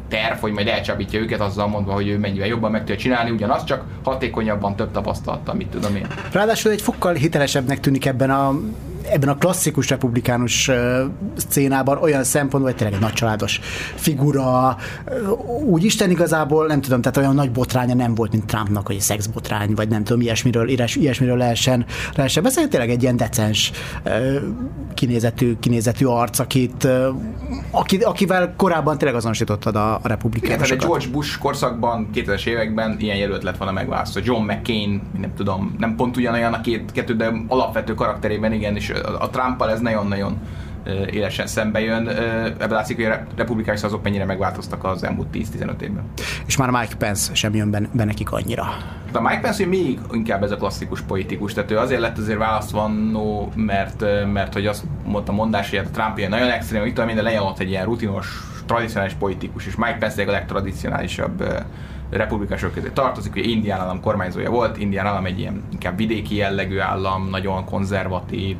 terv, 0.08 0.40
hogy 0.40 0.52
majd 0.52 0.68
elcsábítja 0.68 1.20
őket 1.20 1.40
azzal 1.40 1.68
mondva, 1.68 1.94
hogy 1.94 2.08
ő 2.08 2.18
mennyivel 2.18 2.48
jobban 2.48 2.72
meg 2.72 2.80
tudja 2.80 2.98
csinálni, 2.98 3.30
ugyanaz 3.30 3.64
csak 3.64 3.84
hatékonyabban 4.04 4.76
több 4.76 4.92
tapasztalattal, 4.92 5.56
mit 5.56 5.68
tudom 5.68 5.96
én. 5.96 6.08
Ráadásul 6.32 6.72
egy 6.72 6.82
fokkal 6.82 7.14
hitelesebbnek 7.14 7.80
tűnik 7.80 8.06
ebben 8.06 8.30
a 8.30 8.60
ebben 9.12 9.30
a 9.30 9.38
klasszikus 9.38 9.90
republikánus 9.90 10.72
szcénában 11.36 11.98
olyan 11.98 12.24
szempontból, 12.24 12.72
hogy 12.72 12.76
tényleg 12.76 12.96
egy 12.96 13.02
nagycsaládos 13.02 13.60
figura, 13.96 14.78
úgy 15.66 15.84
Isten 15.84 16.10
igazából, 16.10 16.66
nem 16.68 16.82
tudom, 16.82 17.02
tehát 17.02 17.18
olyan 17.18 17.36
nagy 17.36 17.52
botránya 17.52 17.94
nem 17.94 18.16
volt, 18.16 18.32
mint 18.32 18.46
Trumpnak, 18.46 18.88
hogy 18.88 19.00
szexbotrány, 19.00 19.74
vagy 19.74 19.88
nem 19.88 20.04
tudom, 20.04 20.22
ilyesmiről, 20.22 20.70
ilyesmiről 20.70 21.38
lehessen, 21.38 21.86
lehessen 22.16 22.44
beszélni, 22.44 22.70
tényleg 22.70 22.90
egy 22.90 23.02
ilyen 23.02 23.18
decens 23.18 23.72
kinézetű, 24.94 25.56
kinézetű 25.60 26.06
arc, 26.06 26.40
akit, 26.40 26.88
aki, 27.72 27.98
akivel 27.98 28.54
korábban 28.58 28.98
tényleg 28.98 29.18
azonosítottad 29.18 29.76
a, 29.76 29.94
a 29.94 30.08
republikánusokat. 30.08 30.68
Igen, 30.68 30.78
tehát 30.78 30.84
egy 30.84 30.88
George 30.88 31.18
Bush 31.18 31.40
korszakban, 31.40 32.10
2000-es 32.14 32.46
években 32.46 32.96
ilyen 33.00 33.18
jelölt 33.18 33.44
lett 33.44 33.58
volna 33.58 33.74
megválasztva. 33.74 34.22
John 34.24 34.44
McCain, 34.44 35.02
nem 35.20 35.34
tudom, 35.36 35.76
nem 35.78 35.96
pont 35.96 36.18
ugyanolyan 36.18 36.54
a 36.54 36.62
két, 36.62 36.92
kettő, 36.92 37.16
de 37.16 37.32
alapvető 37.48 37.94
karakterében 37.94 38.54
igen, 38.54 38.76
és 38.76 38.90
a 39.20 39.30
Trumpal 39.30 39.72
ez 39.72 39.80
nagyon-nagyon 39.80 40.40
élesen 41.12 41.48
szembe 41.48 41.80
jön. 41.80 42.08
Ebből 42.08 42.68
látszik, 42.78 42.96
hogy 42.96 43.06
a 43.06 43.24
republikánus 43.36 43.84
azok 43.84 44.04
mennyire 44.04 44.26
megváltoztak 44.26 44.84
az 44.84 45.04
elmúlt 45.04 45.28
10-15 45.34 45.82
évben. 45.82 46.04
És 46.46 46.58
már 46.58 46.70
Mike 46.70 46.96
Pence 46.98 47.34
sem 47.34 47.56
jön 47.56 47.72
be, 47.72 47.82
be 47.92 48.04
nekik 48.04 48.32
annyira. 48.32 48.66
De 49.12 49.20
Mike 49.20 49.40
Pence 49.40 49.66
még 49.66 50.00
inkább 50.12 50.44
ez 50.44 50.52
a 50.52 50.56
klasszikus 50.56 51.02
politikus, 51.02 51.54
tehát 51.54 51.72
ő 51.72 51.78
azért 51.78 52.02
lett 52.02 52.18
azért 52.18 52.38
választva 52.38 52.88
no, 52.88 53.48
mert, 53.56 54.06
mert 54.34 54.54
hogy 54.54 54.68
azt 54.68 54.84
mondta 55.06 55.32
mondás, 55.32 55.70
hogy 55.70 55.80
hát 55.80 55.88
a 55.88 55.92
Trump 55.92 56.18
ilyen 56.18 56.30
nagyon 56.30 56.50
extrém, 56.50 56.82
hogy 56.82 56.90
tudom, 56.90 57.06
minden 57.06 57.24
lejelent 57.24 57.60
egy 57.60 57.70
ilyen 57.70 57.86
rutinos, 57.86 58.28
tradicionális 58.66 59.14
politikus, 59.14 59.68
és 59.68 59.76
Mike 59.76 59.98
Pence 60.00 60.24
a 60.24 60.32
legtradicionálisabb 60.32 61.44
republikások 62.10 62.74
közé 62.74 62.90
tartozik, 62.94 63.34
hogy 63.34 63.50
Indián 63.50 63.80
állam 63.80 64.02
kormányzója 64.02 64.50
volt, 64.50 64.78
Indián 64.78 65.06
állam 65.06 65.26
egy 65.26 65.40
ilyen 65.40 65.64
inkább 65.72 65.98
vidéki 65.98 66.36
jellegű 66.36 66.80
állam, 66.80 67.30
nagyon 67.30 67.66
konzervatív, 67.66 68.56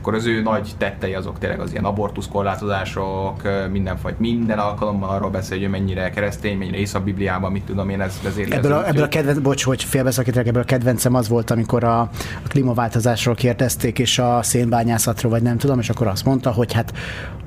akkor 0.00 0.14
az 0.14 0.26
ő 0.26 0.42
nagy 0.42 0.70
tettei 0.78 1.14
azok 1.14 1.38
tényleg 1.38 1.60
az 1.60 1.72
ilyen 1.72 1.84
abortuszkorlátozások, 1.84 3.42
mindenfajta, 3.70 4.18
minden 4.20 4.58
alkalommal 4.58 5.08
arról 5.08 5.30
beszél, 5.30 5.58
hogy 5.58 5.68
mennyire 5.68 6.10
keresztény, 6.10 6.58
mennyire 6.58 6.76
ész 6.76 6.94
a 6.94 7.00
Bibliában, 7.00 7.52
mit 7.52 7.62
tudom 7.62 7.88
én, 7.88 8.00
ez 8.00 8.20
vezérli. 8.22 8.52
Ebből, 8.52 8.72
a, 8.72 8.88
ebből 8.88 9.02
a 9.02 9.08
kedvenc, 9.08 9.38
bocs, 9.38 9.64
hogy 9.64 9.84
félbeszakítok, 9.84 10.46
ebből 10.46 10.62
a 10.62 10.64
kedvencem 10.64 11.14
az 11.14 11.28
volt, 11.28 11.50
amikor 11.50 11.84
a, 11.84 12.00
a 12.00 12.10
klímaváltozásról 12.48 13.34
kérdezték, 13.34 13.98
és 13.98 14.18
a 14.18 14.42
szénbányászatról, 14.42 15.30
vagy 15.30 15.42
nem 15.42 15.58
tudom, 15.58 15.78
és 15.78 15.90
akkor 15.90 16.06
azt 16.06 16.24
mondta, 16.24 16.50
hogy 16.50 16.72
hát 16.72 16.92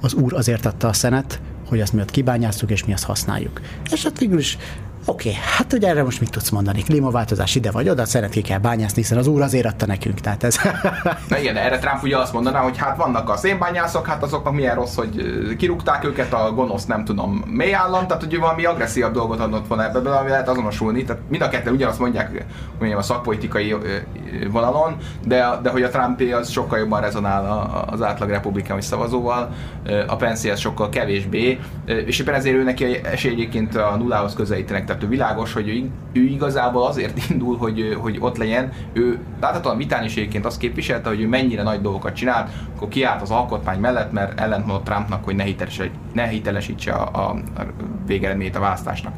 az 0.01 0.13
úr 0.13 0.33
azért 0.33 0.65
adta 0.65 0.87
a 0.87 0.93
szenet, 0.93 1.41
hogy 1.69 1.81
azt 1.81 1.93
mi 1.93 2.01
ott 2.01 2.11
kibányáztuk, 2.11 2.71
és 2.71 2.85
mi 2.85 2.93
azt 2.93 3.03
használjuk. 3.03 3.61
És 3.91 4.03
hát 4.03 4.19
végül 4.19 4.39
is 4.39 4.57
Oké, 5.05 5.29
okay, 5.29 5.41
hát 5.57 5.71
hogy 5.71 5.83
erre 5.83 6.03
most 6.03 6.19
mit 6.19 6.29
tudsz 6.29 6.49
mondani? 6.49 6.81
Klímaváltozás 6.83 7.55
ide 7.55 7.71
vagy 7.71 7.89
oda, 7.89 8.05
szeret 8.05 8.29
ki 8.29 8.41
kell 8.41 8.59
bányászni, 8.59 9.01
hiszen 9.01 9.17
az 9.17 9.27
úr 9.27 9.41
azért 9.41 9.65
adta 9.65 9.85
nekünk, 9.85 10.19
tehát 10.19 10.43
ez... 10.43 10.59
Na 11.29 11.39
igen, 11.39 11.55
erre 11.55 11.79
Trump 11.79 12.03
ugye 12.03 12.17
azt 12.17 12.33
mondaná, 12.33 12.59
hogy 12.59 12.77
hát 12.77 12.97
vannak 12.97 13.29
a 13.29 13.35
szénbányászok, 13.35 14.07
hát 14.07 14.23
azoknak 14.23 14.53
milyen 14.53 14.75
rossz, 14.75 14.95
hogy 14.95 15.23
kirúgták 15.57 16.05
őket, 16.05 16.33
a 16.33 16.51
gonosz 16.51 16.85
nem 16.85 17.05
tudom 17.05 17.43
mély 17.47 17.73
állam, 17.73 18.07
tehát 18.07 18.23
hogy 18.23 18.39
valami 18.39 18.65
agresszívabb 18.65 19.13
dolgot 19.13 19.39
adott 19.39 19.67
volna 19.67 19.83
ebbe, 19.83 20.17
ami 20.17 20.29
lehet 20.29 20.49
azonosulni, 20.49 21.03
tehát 21.03 21.21
mind 21.29 21.41
a 21.41 21.49
ketten 21.49 21.73
ugyanazt 21.73 21.99
mondják 21.99 22.45
mondjam, 22.79 22.99
a 22.99 23.03
szakpolitikai 23.03 23.75
vonalon, 24.51 24.95
de, 25.25 25.59
de 25.61 25.69
hogy 25.69 25.83
a 25.83 25.89
Trump 25.89 26.21
az 26.39 26.49
sokkal 26.49 26.79
jobban 26.79 27.01
rezonál 27.01 27.71
az 27.91 28.01
átlag 28.01 28.29
republikánus 28.29 28.85
szavazóval, 28.85 29.49
a 30.07 30.15
Pence 30.15 30.55
sokkal 30.55 30.89
kevésbé, 30.89 31.59
és 31.85 32.19
éppen 32.19 32.33
ezért 32.33 32.55
ő 32.55 32.63
neki 32.63 32.99
esély 33.03 33.31
egyébként 33.31 33.75
a 33.75 33.95
nullához 33.97 34.33
közelítenek 34.33 34.85
tehát 34.97 35.09
világos, 35.09 35.53
hogy 35.53 35.69
ő, 35.69 35.89
ő 36.21 36.23
igazából 36.23 36.87
azért 36.87 37.19
indul, 37.29 37.57
hogy, 37.57 37.97
hogy 38.01 38.17
ott 38.19 38.37
legyen. 38.37 38.71
Ő 38.93 39.19
láthatóan 39.41 39.77
vitán 39.77 40.03
is 40.03 40.15
egyébként 40.15 40.45
azt 40.45 40.57
képviselte, 40.57 41.09
hogy 41.09 41.21
ő 41.21 41.27
mennyire 41.27 41.63
nagy 41.63 41.81
dolgokat 41.81 42.15
csinált, 42.15 42.49
akkor 42.75 42.87
kiállt 42.87 43.21
az 43.21 43.31
alkotmány 43.31 43.79
mellett, 43.79 44.11
mert 44.11 44.39
ellentmondott 44.39 44.83
Trumpnak, 44.85 45.23
hogy 45.23 45.35
ne, 45.35 45.43
hitelesítse, 45.43 45.91
ne 46.13 46.27
hitelesítse 46.27 46.91
a, 46.91 47.29
a 47.29 47.35
végeredményét 48.05 48.55
a 48.55 48.59
választásnak 48.59 49.13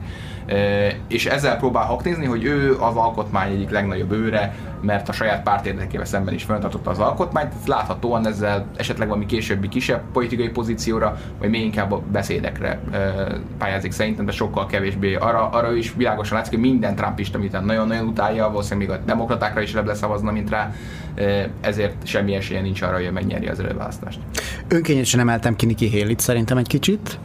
és 1.08 1.26
ezzel 1.26 1.58
próbál 1.58 1.86
haknézni, 1.86 2.26
hogy 2.26 2.44
ő 2.44 2.76
az 2.80 2.96
alkotmány 2.96 3.52
egyik 3.52 3.70
legnagyobb 3.70 4.12
őre, 4.12 4.56
mert 4.86 5.10
a 5.10 5.12
saját 5.12 5.44
párt 5.44 5.66
érdekével 5.66 6.06
szemben 6.06 6.34
is 6.34 6.44
fenntartotta 6.44 6.90
az 6.90 7.00
alkotmányt. 7.00 7.54
Láthatóan 7.66 8.28
ezzel 8.28 8.66
esetleg 8.78 9.08
valami 9.08 9.26
későbbi 9.26 9.68
kisebb 9.68 10.02
politikai 10.14 10.50
pozícióra, 10.50 11.18
vagy 11.40 11.50
még 11.50 11.62
inkább 11.62 11.92
a 11.92 12.02
beszédekre 12.12 12.80
pályázik 13.58 13.92
szerintem, 13.92 14.26
de 14.26 14.32
sokkal 14.32 14.66
kevésbé. 14.66 15.16
Arra, 15.16 15.50
arra 15.50 15.74
is 15.74 15.94
világosan 15.96 16.38
látszik, 16.38 16.54
hogy 16.54 16.62
minden 16.62 16.96
trumpista, 16.96 17.38
amit 17.38 17.66
nagyon-nagyon 17.66 18.08
utálja, 18.08 18.50
valószínűleg 18.50 18.90
még 18.90 18.98
a 18.98 19.02
demokratákra 19.06 19.62
is 19.62 19.74
le 19.74 19.94
szavazna, 19.94 20.32
mint 20.32 20.50
rá, 20.50 20.72
ezért 21.62 22.08
semmi 22.08 22.36
esélye 22.36 22.62
nincs 22.62 22.82
arra, 22.82 22.96
hogy 22.96 23.12
megnyeri 23.12 23.48
az 23.48 23.60
előválasztást. 23.60 24.20
Önkényesen 24.68 25.20
emeltem 25.20 25.56
ki 25.56 25.66
Nikki 25.66 26.00
haley 26.00 26.16
szerintem 26.18 26.58
egy 26.58 26.68
kicsit, 26.68 27.20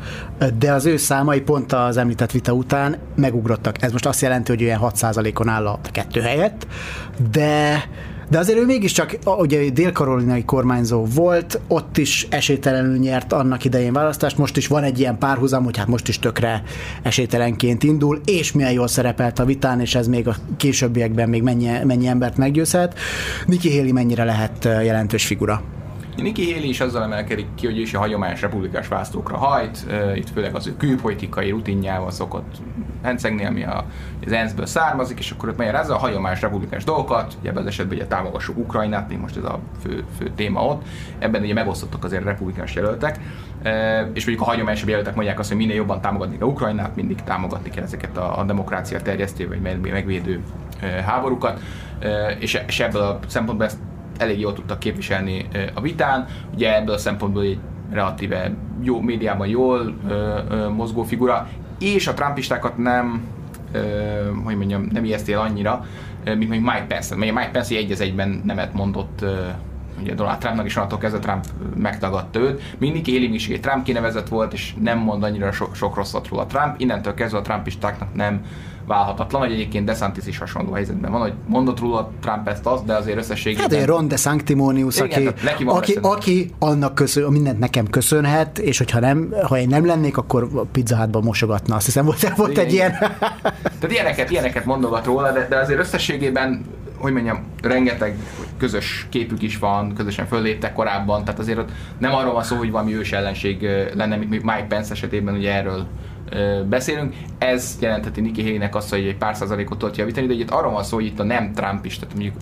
de 0.58 0.72
az 0.72 0.86
ő 0.86 0.96
számai 0.96 1.40
pont 1.40 1.72
az 1.72 1.96
említett 1.96 2.30
vita 2.30 2.52
után 2.52 2.96
megugrottak. 3.16 3.82
Ez 3.82 3.92
most 3.92 4.06
azt 4.06 4.20
jelenti, 4.20 4.50
hogy 4.50 4.62
olyan 4.62 4.80
6%-on 4.82 5.48
áll 5.48 5.66
a 5.66 5.78
kettő 5.92 6.20
helyett, 6.20 6.66
de 7.30 7.49
de 8.30 8.38
azért 8.38 8.58
ő 8.58 8.64
mégiscsak, 8.64 9.18
ugye 9.24 9.70
dél-karolinai 9.70 10.44
kormányzó 10.44 11.04
volt, 11.04 11.60
ott 11.68 11.98
is 11.98 12.26
esélytelenül 12.30 12.96
nyert 12.98 13.32
annak 13.32 13.64
idején 13.64 13.92
választást, 13.92 14.38
most 14.38 14.56
is 14.56 14.66
van 14.66 14.82
egy 14.82 14.98
ilyen 14.98 15.18
párhuzam, 15.18 15.64
hogy 15.64 15.76
hát 15.76 15.86
most 15.86 16.08
is 16.08 16.18
tökre 16.18 16.62
esélytelenként 17.02 17.82
indul, 17.82 18.20
és 18.24 18.52
milyen 18.52 18.72
jól 18.72 18.88
szerepelt 18.88 19.38
a 19.38 19.44
vitán, 19.44 19.80
és 19.80 19.94
ez 19.94 20.06
még 20.06 20.28
a 20.28 20.34
későbbiekben 20.56 21.28
még 21.28 21.42
mennyi, 21.42 21.70
mennyi 21.84 22.06
embert 22.06 22.36
meggyőzhet. 22.36 22.98
Nikki 23.46 23.76
Haley 23.76 23.92
mennyire 23.92 24.24
lehet 24.24 24.64
jelentős 24.64 25.26
figura? 25.26 25.62
Nikki 26.16 26.52
Haley 26.52 26.68
is 26.68 26.80
azzal 26.80 27.02
emelkedik 27.02 27.46
ki, 27.54 27.66
hogy 27.66 27.78
is 27.78 27.94
a 27.94 27.98
hagyományos 27.98 28.40
republikás 28.40 28.88
választókra 28.88 29.36
hajt, 29.36 29.86
itt 30.14 30.30
főleg 30.30 30.54
az 30.54 30.66
ő 30.66 30.76
külpolitikai 30.76 31.50
rutinjával 31.50 32.10
szokott 32.10 32.56
hencegni, 33.02 33.44
ami 33.44 33.64
a, 33.64 33.84
az 34.26 34.32
ENSZ-ből 34.32 34.66
származik, 34.66 35.18
és 35.18 35.30
akkor 35.30 35.48
ott 35.48 35.60
ezzel 35.60 35.96
a 35.96 35.98
hagyományos 35.98 36.40
republikás 36.40 36.84
dolgokat, 36.84 37.36
ugye 37.40 37.48
ebben 37.48 37.62
az 37.62 37.68
esetben 37.68 37.96
ugye 37.96 38.06
támogassuk 38.06 38.58
Ukrajnát, 38.58 39.08
még 39.08 39.18
most 39.18 39.36
ez 39.36 39.44
a 39.44 39.58
fő, 39.82 40.04
fő 40.18 40.30
téma 40.34 40.64
ott, 40.64 40.82
ebben 41.18 41.42
ugye 41.42 41.54
megosztottak 41.54 42.04
azért 42.04 42.24
republikás 42.24 42.74
jelöltek, 42.74 43.18
és 44.12 44.24
mondjuk 44.26 44.40
a 44.40 44.50
hagyományos 44.50 44.84
jelöltek 44.84 45.14
mondják 45.14 45.38
azt, 45.38 45.48
hogy 45.48 45.58
minél 45.58 45.74
jobban 45.74 46.00
támogatni 46.00 46.38
kell 46.38 46.48
Ukrajnát, 46.48 46.96
mindig 46.96 47.22
támogatni 47.22 47.70
kell 47.70 47.84
ezeket 47.84 48.16
a, 48.16 48.38
a 48.38 48.44
demokrácia 48.44 49.02
terjesztő 49.02 49.48
vagy 49.48 49.60
megvédő 49.60 50.40
háborúkat, 51.06 51.60
és 52.38 52.80
ebből 52.80 53.02
a 53.02 53.18
szempontból 53.26 53.66
ezt 53.66 53.78
elég 54.20 54.40
jól 54.40 54.52
tudtak 54.52 54.78
képviselni 54.78 55.48
a 55.74 55.80
vitán. 55.80 56.26
Ugye 56.54 56.76
ebből 56.76 56.94
a 56.94 56.98
szempontból 56.98 57.42
egy 57.42 57.58
relatíve 57.90 58.52
jó 58.82 59.00
médiában 59.00 59.46
jól 59.46 59.94
ö, 60.08 60.38
ö, 60.48 60.68
mozgó 60.68 61.02
figura, 61.02 61.48
és 61.78 62.06
a 62.06 62.14
trumpistákat 62.14 62.78
nem, 62.78 63.22
ö, 63.72 63.80
hogy 64.44 64.56
mondjam, 64.56 64.88
nem 64.92 65.04
ijesztél 65.04 65.38
annyira, 65.38 65.86
mint 66.24 66.48
mondjuk 66.48 66.72
Mike 66.72 66.84
Pence. 66.88 67.16
Mert 67.16 67.32
Mike 67.32 67.50
Pence 67.52 67.76
egy 67.76 67.92
az 67.92 68.00
egyben 68.00 68.42
nemet 68.44 68.72
mondott 68.72 69.22
ö, 69.22 69.34
ugye 70.00 70.14
Donald 70.14 70.38
Trumpnak 70.38 70.66
is 70.66 70.76
onnantól 70.76 70.98
kezdve 70.98 71.18
Trump 71.18 71.44
megtagadta 71.76 72.38
őt. 72.38 72.62
Mindig 72.78 73.04
Haley 73.04 73.34
is 73.34 73.46
Trump 73.46 73.84
kinevezett 73.84 74.28
volt, 74.28 74.52
és 74.52 74.74
nem 74.80 74.98
mond 74.98 75.22
annyira 75.22 75.52
so, 75.52 75.74
sok 75.74 75.96
rosszat 75.96 76.28
róla 76.28 76.46
Trump. 76.46 76.74
Innentől 76.80 77.14
kezdve 77.14 77.38
a 77.38 77.42
Trumpistáknak 77.42 78.14
nem 78.14 78.44
válhatatlan, 78.90 79.40
hogy 79.40 79.52
egyébként 79.52 79.84
DeSantis 79.84 80.26
is 80.26 80.38
hasonló 80.38 80.72
helyzetben 80.72 81.10
van, 81.10 81.20
hogy 81.20 81.32
mondott 81.46 81.80
róla 81.80 82.10
Trump 82.20 82.48
ezt 82.48 82.66
azt, 82.66 82.84
de 82.84 82.94
azért 82.94 83.18
összességében... 83.18 83.70
Hát 83.70 83.80
egy 83.80 83.86
Ron 83.86 84.08
DeSanctimonius, 84.08 85.00
aki, 85.00 85.28
aki, 85.64 85.98
aki 86.02 86.50
annak 86.58 86.94
köszön, 86.94 87.32
mindent 87.32 87.58
nekem 87.58 87.86
köszönhet, 87.86 88.58
és 88.58 88.78
hogyha 88.78 89.00
nem, 89.00 89.34
ha 89.42 89.58
én 89.58 89.68
nem 89.68 89.86
lennék, 89.86 90.16
akkor 90.16 90.48
a 90.54 90.60
Pizza 90.72 90.96
Hutban 90.96 91.22
mosogatna. 91.22 91.74
Azt 91.74 91.84
hiszem, 91.84 92.04
volt, 92.04 92.36
volt 92.36 92.58
egy 92.58 92.72
ilyen... 92.72 92.90
Tehát 92.90 93.90
ilyeneket, 93.90 94.30
ilyeneket 94.30 94.64
mondogat 94.64 95.04
róla, 95.04 95.32
de, 95.32 95.46
de 95.48 95.56
azért 95.56 95.78
összességében 95.80 96.64
hogy 97.00 97.12
mondjam, 97.12 97.44
rengeteg 97.62 98.16
közös 98.58 99.06
képük 99.08 99.42
is 99.42 99.58
van, 99.58 99.94
közösen 99.94 100.26
fölléptek 100.26 100.72
korábban, 100.72 101.24
tehát 101.24 101.40
azért 101.40 101.60
nem 101.98 102.14
arról 102.14 102.32
van 102.32 102.42
szó, 102.42 102.56
hogy 102.56 102.70
valami 102.70 102.96
ős 102.96 103.12
ellenség 103.12 103.62
lenne, 103.94 104.16
mint 104.16 104.42
Mike 104.42 104.66
Pence 104.68 104.92
esetében 104.92 105.34
ugye 105.34 105.54
erről 105.54 105.86
beszélünk. 106.68 107.14
Ez 107.38 107.76
jelentheti 107.80 108.20
Nikki 108.20 108.42
Haley-nek 108.42 108.74
azt, 108.74 108.90
hogy 108.90 109.06
egy 109.06 109.16
pár 109.16 109.36
százalékot 109.36 109.78
tudott 109.78 109.96
javítani, 109.96 110.26
de 110.26 110.32
itt 110.32 110.50
arról 110.50 110.72
van 110.72 110.82
szó, 110.82 110.96
hogy 110.96 111.06
itt 111.06 111.20
a 111.20 111.24
nem 111.24 111.52
Trump 111.52 111.84
is, 111.84 111.98
tehát 111.98 112.14
mondjuk 112.14 112.34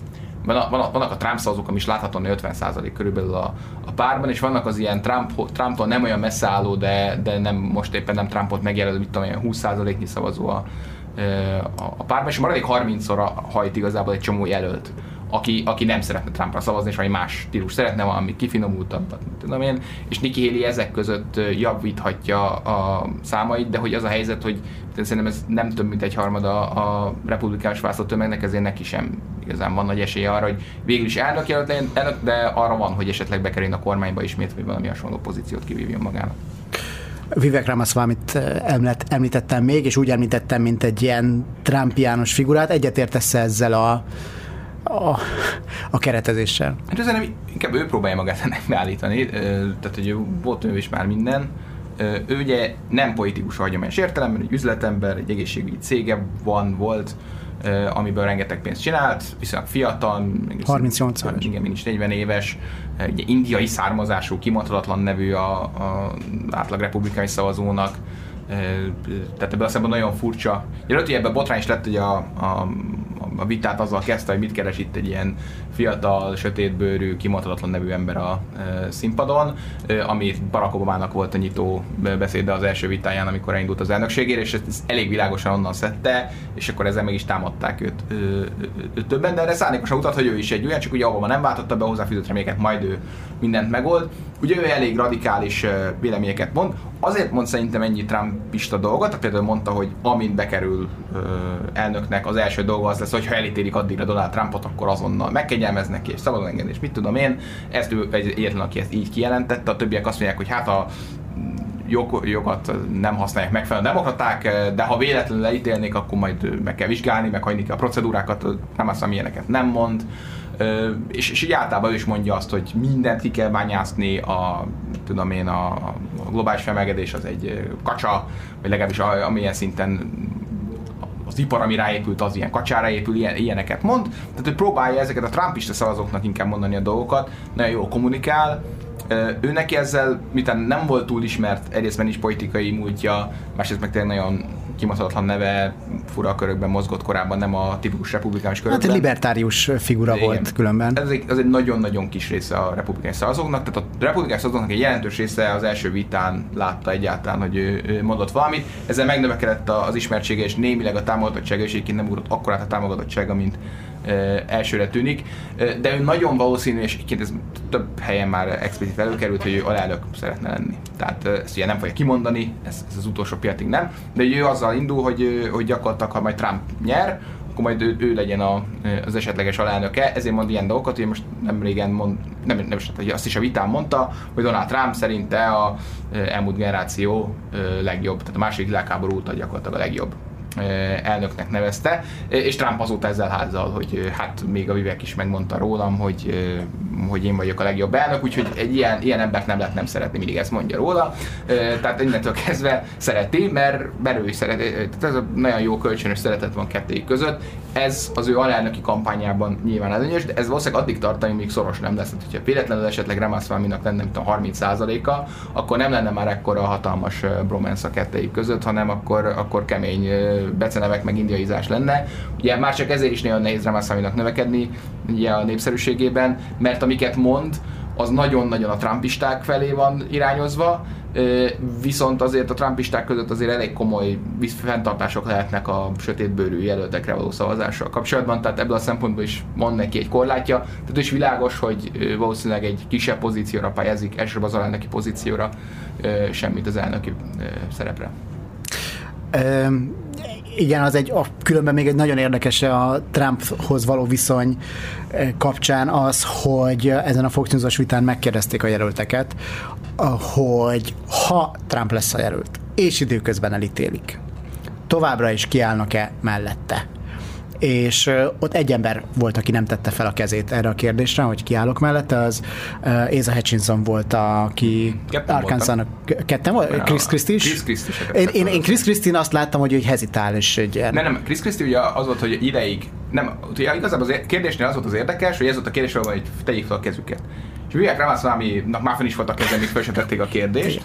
vannak, 0.45 0.91
vannak 0.91 1.11
a 1.11 1.17
Trump 1.17 1.37
szavazók, 1.37 1.67
ami 1.67 1.77
is 1.77 1.85
láthatóan 1.85 2.25
50% 2.27 2.91
körülbelül 2.93 3.33
a, 3.33 3.53
a 3.85 3.91
párban, 3.91 4.29
és 4.29 4.39
vannak 4.39 4.65
az 4.65 4.77
ilyen 4.77 5.01
Trump, 5.01 5.51
Trumptól 5.51 5.87
nem 5.87 6.03
olyan 6.03 6.19
messze 6.19 6.47
álló, 6.47 6.75
de, 6.75 7.19
de 7.23 7.39
nem 7.39 7.55
most 7.55 7.93
éppen 7.93 8.15
nem 8.15 8.27
Trumpot 8.27 8.61
megjelölő, 8.61 8.97
mit 8.97 9.09
tudom, 9.09 9.27
olyan 9.27 9.41
20%-nyi 9.43 10.05
szavazó 10.05 10.47
a, 10.47 10.63
a, 11.75 11.83
a 11.97 12.03
párban, 12.03 12.29
és 12.29 12.37
a 12.37 12.41
maradék 12.41 12.65
30-szor 12.67 13.29
hajt 13.51 13.75
igazából 13.75 14.13
egy 14.13 14.19
csomó 14.19 14.45
jelölt 14.45 14.91
aki, 15.29 15.63
aki 15.65 15.85
nem 15.85 16.01
szeretne 16.01 16.31
Trumpra 16.31 16.59
szavazni, 16.59 16.89
és 16.89 16.95
valami 16.95 17.13
más 17.13 17.33
stílus 17.33 17.73
szeretne, 17.73 18.03
valami 18.03 18.35
kifinomultabbat, 18.35 19.19
tudom 19.39 19.61
én, 19.61 19.81
és 20.09 20.19
Nikki 20.19 20.47
Haley 20.47 20.63
ezek 20.63 20.91
között 20.91 21.39
javíthatja 21.59 22.55
a 22.55 23.09
számait, 23.21 23.69
de 23.69 23.77
hogy 23.77 23.93
az 23.93 24.03
a 24.03 24.07
helyzet, 24.07 24.43
hogy 24.43 24.59
szerintem 25.01 25.33
ez 25.33 25.45
nem 25.47 25.69
több, 25.69 25.87
mint 25.87 26.01
egy 26.01 26.13
harmada 26.13 26.69
a 26.69 27.13
republikánus 27.25 27.79
választótömegnek, 27.79 28.43
ezért 28.43 28.63
neki 28.63 28.83
sem 28.83 29.21
igazán 29.43 29.75
van 29.75 29.85
nagy 29.85 29.99
esélye 29.99 30.31
arra, 30.31 30.45
hogy 30.45 30.63
végül 30.85 31.05
is 31.05 31.15
elnök 31.15 31.47
jelölt 31.47 31.69
elnök, 31.93 32.17
de 32.23 32.33
arra 32.33 32.77
van, 32.77 32.93
hogy 32.93 33.09
esetleg 33.09 33.41
bekerüljön 33.41 33.73
a 33.73 33.79
kormányba 33.79 34.23
ismét, 34.23 34.53
vagy 34.53 34.65
valami 34.65 34.87
hasonló 34.87 35.17
pozíciót 35.17 35.63
kivívjon 35.63 36.01
magának. 36.01 36.33
Vivek 37.33 37.65
Ramaswamy-t 37.65 38.39
említettem 39.07 39.63
még, 39.63 39.85
és 39.85 39.97
úgy 39.97 40.09
említettem, 40.09 40.61
mint 40.61 40.83
egy 40.83 41.01
ilyen 41.01 41.45
Trumpiános 41.61 42.33
figurát. 42.33 42.69
Egyetértesz 42.69 43.33
ezzel 43.33 43.73
a, 43.73 44.03
a, 44.83 45.19
a 45.91 45.97
keretezéssel? 45.97 46.75
Hát 46.87 47.05
nem, 47.05 47.35
inkább 47.51 47.73
ő 47.73 47.85
próbálja 47.85 48.15
magát 48.15 48.41
ennek 48.45 48.61
beállítani, 48.67 49.25
tehát 49.25 49.91
hogy 49.93 50.15
volt 50.41 50.63
ő 50.63 50.77
is 50.77 50.89
már 50.89 51.05
minden. 51.05 51.49
Ő 52.27 52.37
ugye 52.37 52.75
nem 52.89 53.13
politikus 53.13 53.57
hagyományos 53.57 53.97
értelemben, 53.97 54.41
egy 54.41 54.51
üzletember, 54.51 55.17
egy 55.17 55.29
egészségügyi 55.29 55.77
cége 55.77 56.25
van, 56.43 56.77
volt, 56.77 57.15
amiből 57.93 58.23
rengeteg 58.23 58.61
pénzt 58.61 58.81
csinált, 58.81 59.23
viszonylag 59.39 59.67
fiatal, 59.67 60.31
38 60.65 61.21
éves. 61.21 61.45
Igen, 61.45 61.61
mindig 61.61 61.81
40 61.85 62.11
éves, 62.11 62.57
ugye 63.11 63.23
indiai 63.27 63.65
származású, 63.65 64.39
kimondhatatlan 64.39 64.99
nevű 64.99 65.31
a, 65.31 65.61
a 65.61 66.13
átlag 66.51 66.79
republikai 66.79 67.27
szavazónak, 67.27 67.97
tehát 69.37 69.53
ebből 69.53 69.65
a 69.65 69.69
szemben 69.69 69.89
nagyon 69.89 70.13
furcsa. 70.13 70.65
Jelölt, 70.87 71.09
ebben 71.09 71.33
botrány 71.33 71.59
is 71.59 71.67
lett, 71.67 71.83
hogy 71.83 71.95
a, 71.95 72.15
a, 72.17 72.67
a 73.35 73.45
vitát 73.45 73.79
azzal 73.79 73.99
kezdte, 73.99 74.31
hogy 74.31 74.41
mit 74.41 74.51
keres 74.51 74.77
itt 74.77 74.95
egy 74.95 75.07
ilyen 75.07 75.35
fiatal, 75.73 76.35
sötétbőrű, 76.35 77.17
kimondhatatlan 77.17 77.69
nevű 77.69 77.89
ember 77.89 78.17
a 78.17 78.41
színpadon, 78.89 79.55
ami 80.07 80.33
Barack 80.51 80.75
Obama-nak 80.75 81.13
volt 81.13 81.33
a 81.33 81.37
nyitó 81.37 81.83
beszéde 82.19 82.53
az 82.53 82.63
első 82.63 82.87
vitáján, 82.87 83.27
amikor 83.27 83.53
elindult 83.53 83.79
az 83.79 83.89
elnökségére, 83.89 84.41
és 84.41 84.53
ezt 84.53 84.83
elég 84.85 85.09
világosan 85.09 85.53
onnan 85.53 85.73
szedte, 85.73 86.31
és 86.53 86.69
akkor 86.69 86.85
ezzel 86.85 87.03
meg 87.03 87.13
is 87.13 87.25
támadták 87.25 87.81
őt, 87.81 88.03
többen, 89.07 89.35
de 89.35 89.41
erre 89.41 89.53
szándékosan 89.53 89.97
utat, 89.97 90.13
hogy 90.13 90.25
ő 90.25 90.37
is 90.37 90.51
egy 90.51 90.65
olyan, 90.65 90.79
csak 90.79 90.93
ugye 90.93 91.07
Obama 91.07 91.27
nem 91.27 91.41
váltotta 91.41 91.77
be 91.77 91.85
hozzáfűzött 91.85 92.27
reméket, 92.27 92.57
majd 92.57 92.83
ő 92.83 92.97
mindent 93.39 93.69
megold. 93.69 94.09
Ugye 94.41 94.55
ő 94.57 94.69
elég 94.69 94.95
radikális 94.95 95.65
véleményeket 95.99 96.53
mond, 96.53 96.73
azért 96.99 97.31
mond 97.31 97.47
szerintem 97.47 97.81
ennyi 97.81 98.05
Trumpista 98.39 98.77
dolgot, 98.77 99.17
például 99.17 99.43
mondta, 99.43 99.71
hogy 99.71 99.89
amint 100.01 100.35
bekerül 100.35 100.87
ö, 101.13 101.17
elnöknek, 101.73 102.27
az 102.27 102.35
első 102.35 102.63
dolga 102.63 102.87
az 102.87 102.99
lesz, 102.99 103.11
hogy 103.11 103.27
ha 103.27 103.35
elítélik 103.35 103.75
addigra 103.75 104.05
Donald 104.05 104.29
Trumpot, 104.29 104.65
akkor 104.65 104.87
azonnal 104.87 105.31
megkegyelmeznek 105.31 106.07
és 106.07 106.19
szabadon 106.19 106.47
engedni, 106.47 106.71
és 106.71 106.79
mit 106.79 106.91
tudom 106.91 107.15
én. 107.15 107.39
Ezt 107.71 107.91
ő 107.91 108.07
egy 108.11 108.27
egyetlen, 108.27 108.61
aki 108.61 108.79
ezt 108.79 108.93
így 108.93 109.09
kijelentette, 109.09 109.71
a 109.71 109.75
többiek 109.75 110.07
azt 110.07 110.19
mondják, 110.19 110.37
hogy 110.37 110.47
hát 110.47 110.67
a 110.67 110.85
jog, 111.87 112.27
jogat 112.27 112.71
nem 112.99 113.15
használják 113.15 113.51
megfelelően 113.53 113.93
demokraták, 113.93 114.71
de 114.75 114.83
ha 114.83 114.97
véletlenül 114.97 115.43
leítélnék, 115.43 115.95
akkor 115.95 116.17
majd 116.17 116.63
meg 116.63 116.75
kell 116.75 116.87
vizsgálni, 116.87 117.29
meg 117.29 117.43
hagyni 117.43 117.63
kell 117.63 117.75
a 117.75 117.79
procedúrákat, 117.79 118.45
nem 118.77 118.87
azt, 118.87 119.03
amilyeneket 119.03 119.47
nem 119.47 119.67
mond 119.67 120.03
és, 121.11 121.31
és 121.31 121.41
így 121.41 121.51
általában 121.51 121.91
ő 121.91 121.93
is 121.93 122.05
mondja 122.05 122.35
azt, 122.35 122.49
hogy 122.49 122.71
mindent 122.79 123.21
ki 123.21 123.31
kell 123.31 123.49
bányászni, 123.49 124.17
a, 124.17 124.67
tudom 125.05 125.31
én, 125.31 125.47
a, 125.47 125.65
a 126.25 126.29
globális 126.31 126.61
felmelegedés 126.61 127.13
az 127.13 127.25
egy 127.25 127.69
kacsa, 127.83 128.27
vagy 128.61 128.69
legalábbis 128.69 128.99
amilyen 128.99 129.53
szinten 129.53 130.11
az 131.27 131.39
ipar, 131.39 131.61
ami 131.61 131.75
ráépült, 131.75 132.21
az 132.21 132.35
ilyen 132.35 132.51
kacsára 132.51 132.89
épül, 132.89 133.15
ilyen, 133.15 133.35
ilyeneket 133.35 133.83
mond. 133.83 134.07
Tehát 134.31 134.47
ő 134.47 134.55
próbálja 134.55 134.99
ezeket 134.99 135.23
a 135.23 135.29
trumpista 135.29 135.73
szavazóknak 135.73 136.25
inkább 136.25 136.47
mondani 136.47 136.75
a 136.75 136.79
dolgokat, 136.79 137.29
nagyon 137.53 137.71
jól 137.71 137.87
kommunikál, 137.87 138.63
ő 139.39 139.51
neki 139.51 139.75
ezzel, 139.75 140.21
miután 140.31 140.57
nem 140.57 140.85
volt 140.85 141.05
túl 141.05 141.23
ismert, 141.23 141.73
egyrészt 141.73 142.03
is 142.03 142.17
politikai 142.17 142.71
múltja, 142.71 143.31
másrészt 143.55 143.81
meg 143.81 143.91
tényleg 143.91 144.17
nagyon 144.17 144.45
kimondhatatlan 144.79 145.23
neve, 145.23 145.73
fura 146.05 146.35
körökben 146.35 146.69
mozgott 146.69 147.03
korábban, 147.03 147.37
nem 147.37 147.55
a 147.55 147.79
tipikus 147.79 148.11
republikánus 148.11 148.61
körökben. 148.61 148.81
Hát 148.81 148.95
egy 148.95 149.01
libertárius 149.01 149.71
figura 149.77 150.15
Igen. 150.15 150.25
volt 150.25 150.53
különben. 150.53 150.99
Ez 150.99 151.09
egy, 151.09 151.23
ez 151.27 151.37
egy 151.37 151.49
nagyon-nagyon 151.49 152.09
kis 152.09 152.29
része 152.29 152.55
a 152.55 152.73
republikánus 152.75 153.17
szavazóknak, 153.17 153.63
tehát 153.63 153.89
a 153.89 154.03
republikánus 154.03 154.41
szavazóknak 154.41 154.71
egy 154.71 154.79
jelentős 154.79 155.17
része 155.17 155.53
az 155.53 155.63
első 155.63 155.91
vitán 155.91 156.49
látta 156.55 156.91
egyáltalán, 156.91 157.39
hogy 157.39 157.55
ő, 157.55 157.81
ő 157.87 158.03
mondott 158.03 158.31
valamit. 158.31 158.65
Ezzel 158.85 159.05
megnövekedett 159.05 159.69
az 159.69 159.95
ismertsége, 159.95 160.43
és 160.43 160.55
némileg 160.55 160.95
a 160.95 161.03
támogatottsága, 161.03 161.63
és 161.63 161.71
egyébként 161.71 161.97
nem 161.97 162.07
ugrott 162.07 162.25
akkorát 162.29 162.61
a 162.61 162.67
támogatottsága, 162.67 163.35
mint 163.35 163.57
elsőre 164.47 164.87
tűnik, 164.87 165.23
de 165.81 165.97
ő 165.97 166.03
nagyon 166.03 166.37
valószínű, 166.37 166.81
és 166.81 166.93
egyébként 166.93 167.21
ez 167.21 167.33
több 167.69 167.99
helyen 167.99 168.27
már 168.27 168.63
explicit 168.63 168.99
előkerült, 168.99 169.43
hogy 169.43 169.53
ő 169.53 169.65
alelnök 169.65 170.03
szeretne 170.15 170.49
lenni. 170.49 170.77
Tehát 170.97 171.25
ezt 171.25 171.55
ugye 171.55 171.65
nem 171.65 171.77
fogja 171.77 171.93
kimondani, 171.93 172.53
ez, 172.63 172.85
ez 172.89 172.97
az 172.97 173.05
utolsó 173.05 173.37
piatig 173.37 173.67
nem, 173.67 173.91
de 174.13 174.23
ő 174.23 174.45
azzal 174.45 174.75
indul, 174.75 175.03
hogy, 175.03 175.49
hogy 175.51 175.65
gyakorlatilag, 175.65 176.11
ha 176.11 176.21
majd 176.21 176.35
Trump 176.35 176.61
nyer, 176.85 177.21
akkor 177.51 177.63
majd 177.63 177.81
ő, 177.81 177.95
ő 177.99 178.13
legyen 178.13 178.39
a, 178.39 178.63
az 179.05 179.15
esetleges 179.15 179.57
alelnöke, 179.57 180.13
ezért 180.13 180.35
mond 180.35 180.49
ilyen 180.49 180.67
dolgokat, 180.67 180.95
hogy 180.95 181.05
most 181.05 181.23
nem 181.43 181.61
régen 181.61 181.89
mond, 181.89 182.17
nem, 182.45 182.57
nem 182.57 182.79
hogy 182.95 183.09
azt 183.09 183.25
is 183.25 183.35
a 183.35 183.39
vitán 183.39 183.69
mondta, 183.69 184.11
hogy 184.33 184.43
Donald 184.43 184.67
Trump 184.67 184.93
szerinte 184.93 185.45
a 185.45 185.75
elmúlt 186.11 186.57
generáció 186.57 187.35
legjobb, 187.81 188.19
tehát 188.19 188.35
a 188.35 188.39
második 188.39 188.67
világháború 188.67 189.15
óta 189.15 189.33
gyakorlatilag 189.33 189.75
a 189.75 189.83
legjobb 189.83 190.15
elnöknek 191.03 191.49
nevezte, 191.49 192.03
és 192.27 192.55
Trump 192.55 192.81
azóta 192.81 193.07
ezzel 193.07 193.29
házal, 193.29 193.71
hogy 193.71 194.11
hát 194.17 194.43
még 194.51 194.69
a 194.69 194.73
Vivek 194.73 195.01
is 195.01 195.15
megmondta 195.15 195.57
rólam, 195.57 195.97
hogy, 195.97 196.33
hogy 197.09 197.25
én 197.25 197.35
vagyok 197.35 197.59
a 197.59 197.63
legjobb 197.63 197.93
elnök, 197.93 198.23
úgyhogy 198.23 198.47
egy 198.55 198.75
ilyen, 198.75 199.01
ilyen 199.01 199.19
embert 199.19 199.47
nem 199.47 199.57
lehet 199.57 199.73
nem 199.73 199.85
szeretni, 199.85 200.17
mindig 200.17 200.37
ezt 200.37 200.51
mondja 200.51 200.77
róla. 200.77 201.15
Tehát 201.81 202.01
innentől 202.01 202.33
kezdve 202.45 202.85
szereti, 202.97 203.47
mert, 203.47 203.83
mert 204.03 204.19
ő 204.19 204.27
is 204.27 204.35
szereti. 204.35 204.71
Tehát 204.71 205.03
ez 205.03 205.15
a 205.15 205.25
nagyon 205.35 205.61
jó 205.61 205.77
kölcsönös 205.77 206.19
szeretet 206.19 206.53
van 206.53 206.67
kettőjük 206.67 207.05
között. 207.05 207.41
Ez 207.73 208.11
az 208.15 208.27
ő 208.27 208.37
alelnöki 208.37 208.81
kampányában 208.81 209.59
nyilván 209.63 209.93
előnyös, 209.93 210.25
de 210.25 210.33
ez 210.33 210.47
valószínűleg 210.47 210.83
addig 210.83 210.97
tart, 210.99 211.23
amíg 211.23 211.49
szoros 211.49 211.79
nem 211.79 211.95
lesz. 211.95 212.09
Tehát, 212.09 212.25
hogyha 212.25 212.45
véletlenül 212.45 212.85
esetleg 212.85 213.17
Ramaswamy-nak 213.17 213.83
lenne, 213.83 214.03
mint 214.03 214.17
a 214.17 214.39
30%-a, 214.41 215.29
akkor 215.51 215.77
nem 215.77 215.91
lenne 215.91 216.09
már 216.09 216.27
ekkora 216.27 216.61
hatalmas 216.61 217.25
bromance 217.47 217.87
a 217.87 217.91
kettőjük 217.91 218.31
között, 218.31 218.63
hanem 218.63 218.89
akkor, 218.89 219.25
akkor 219.25 219.65
kemény 219.65 220.07
becenevek 220.57 221.03
meg 221.03 221.17
indiaizás 221.17 221.67
lenne. 221.67 222.05
Ugye 222.37 222.57
már 222.57 222.75
csak 222.75 222.89
ezért 222.89 223.11
is 223.11 223.21
nagyon 223.21 223.41
nehéz 223.41 223.63
Ramaswamy-nak 223.63 224.15
növekedni 224.15 224.69
ugye 225.09 225.31
a 225.31 225.43
népszerűségében, 225.43 226.37
mert 226.57 226.83
amiket 226.83 227.15
mond, 227.15 227.55
az 227.95 228.09
nagyon-nagyon 228.09 228.69
a 228.69 228.77
trumpisták 228.77 229.43
felé 229.43 229.71
van 229.71 230.03
irányozva, 230.09 230.85
viszont 231.81 232.21
azért 232.21 232.49
a 232.49 232.53
trumpisták 232.53 233.05
között 233.05 233.29
azért 233.29 233.51
elég 233.51 233.73
komoly 233.73 234.17
fenntartások 234.63 235.25
lehetnek 235.25 235.67
a 235.67 235.91
sötétbőrű 235.97 236.61
jelöltekre 236.61 237.13
való 237.13 237.31
szavazással 237.31 237.89
kapcsolatban, 237.89 238.41
tehát 238.41 238.59
ebből 238.59 238.75
a 238.75 238.79
szempontból 238.79 239.23
is 239.23 239.45
van 239.55 239.75
neki 239.75 239.99
egy 239.99 240.09
korlátja, 240.09 240.59
tehát 240.59 240.97
is 240.97 241.09
világos, 241.09 241.59
hogy 241.59 241.91
valószínűleg 242.17 242.63
egy 242.63 242.85
kisebb 242.87 243.17
pozícióra 243.17 243.71
pályázik, 243.71 244.17
elsősorban 244.17 244.49
az 244.49 244.55
alelnöki 244.55 244.87
pozícióra, 244.87 245.49
semmit 246.31 246.67
az 246.67 246.77
elnöki 246.77 247.13
szerepre. 247.71 248.09
Igen, 250.59 250.83
az 250.83 250.95
egy, 250.95 251.11
a, 251.11 251.25
különben 251.43 251.73
még 251.73 251.87
egy 251.87 251.95
nagyon 251.95 252.17
érdekes 252.17 252.61
a 252.61 253.01
Trumphoz 253.11 253.85
való 253.85 254.03
viszony 254.03 254.57
eh, 255.07 255.33
kapcsán 255.37 255.89
az, 255.89 256.25
hogy 256.43 256.89
ezen 256.89 257.25
a 257.25 257.29
Fox 257.29 257.75
vitán 257.77 258.03
megkérdezték 258.03 258.63
a 258.63 258.67
jelölteket, 258.67 259.35
hogy 260.33 260.93
ha 261.27 261.55
Trump 261.67 261.91
lesz 261.91 262.13
a 262.13 262.19
jelölt, 262.19 262.59
és 262.75 262.99
időközben 262.99 263.53
elítélik, 263.53 264.19
továbbra 264.87 265.31
is 265.31 265.45
kiállnak-e 265.45 266.11
mellette? 266.21 266.87
És 267.59 268.11
ott 268.39 268.53
egy 268.53 268.71
ember 268.71 269.03
volt, 269.15 269.37
aki 269.37 269.51
nem 269.51 269.65
tette 269.65 269.89
fel 269.89 270.05
a 270.05 270.13
kezét 270.13 270.51
erre 270.51 270.69
a 270.69 270.73
kérdésre, 270.73 271.23
hogy 271.23 271.43
kiállok 271.43 271.79
mellette, 271.79 272.17
az 272.17 272.41
Asa 273.11 273.33
Hutchinson 273.33 273.83
volt, 273.83 274.13
aki 274.13 274.99
Arkansas-nak 275.27 275.87
ketten 276.25 276.53
volt? 276.53 276.83
Chris 276.83 277.05
Christie 277.05 277.35
is? 277.35 277.43
Chris 277.43 277.63
Christie 277.63 278.19
én, 278.19 278.27
én, 278.33 278.47
én 278.47 278.61
Chris 278.61 278.81
Christie 278.81 279.19
azt 279.19 279.31
láttam, 279.31 279.59
hogy 279.59 279.73
ő 279.73 279.81
hezitál, 279.81 280.35
és 280.35 280.57
egy... 280.57 280.75
Nem, 280.91 281.03
nem, 281.03 281.21
Chris 281.23 281.39
Christie 281.39 281.65
ugye 281.65 281.79
az 281.79 282.05
volt, 282.05 282.19
hogy 282.19 282.37
ideig, 282.41 282.89
nem, 283.11 283.39
ugye 283.49 283.75
igazából 283.75 284.07
az 284.07 284.19
kérdésnél 284.27 284.67
az 284.67 284.73
volt 284.73 284.85
az 284.85 284.93
érdekes, 284.93 285.37
hogy 285.37 285.47
ez 285.47 285.53
volt 285.53 285.67
a 285.67 285.71
kérdés, 285.71 285.93
hogy 285.93 286.21
tegyék 286.43 286.65
fel 286.65 286.77
a 286.77 286.79
kezüket. 286.79 287.21
És 287.67 287.73
Vivek 287.73 287.97
Ramaswamy-nak 287.97 288.81
már 288.81 288.95
fel 288.95 289.05
is 289.05 289.15
volt 289.15 289.29
a 289.29 289.33
kezem, 289.33 289.59
még 289.59 289.67
fel 289.67 289.81
sem 289.81 289.93
tették 289.93 290.21
a 290.21 290.25
kérdést, 290.25 290.81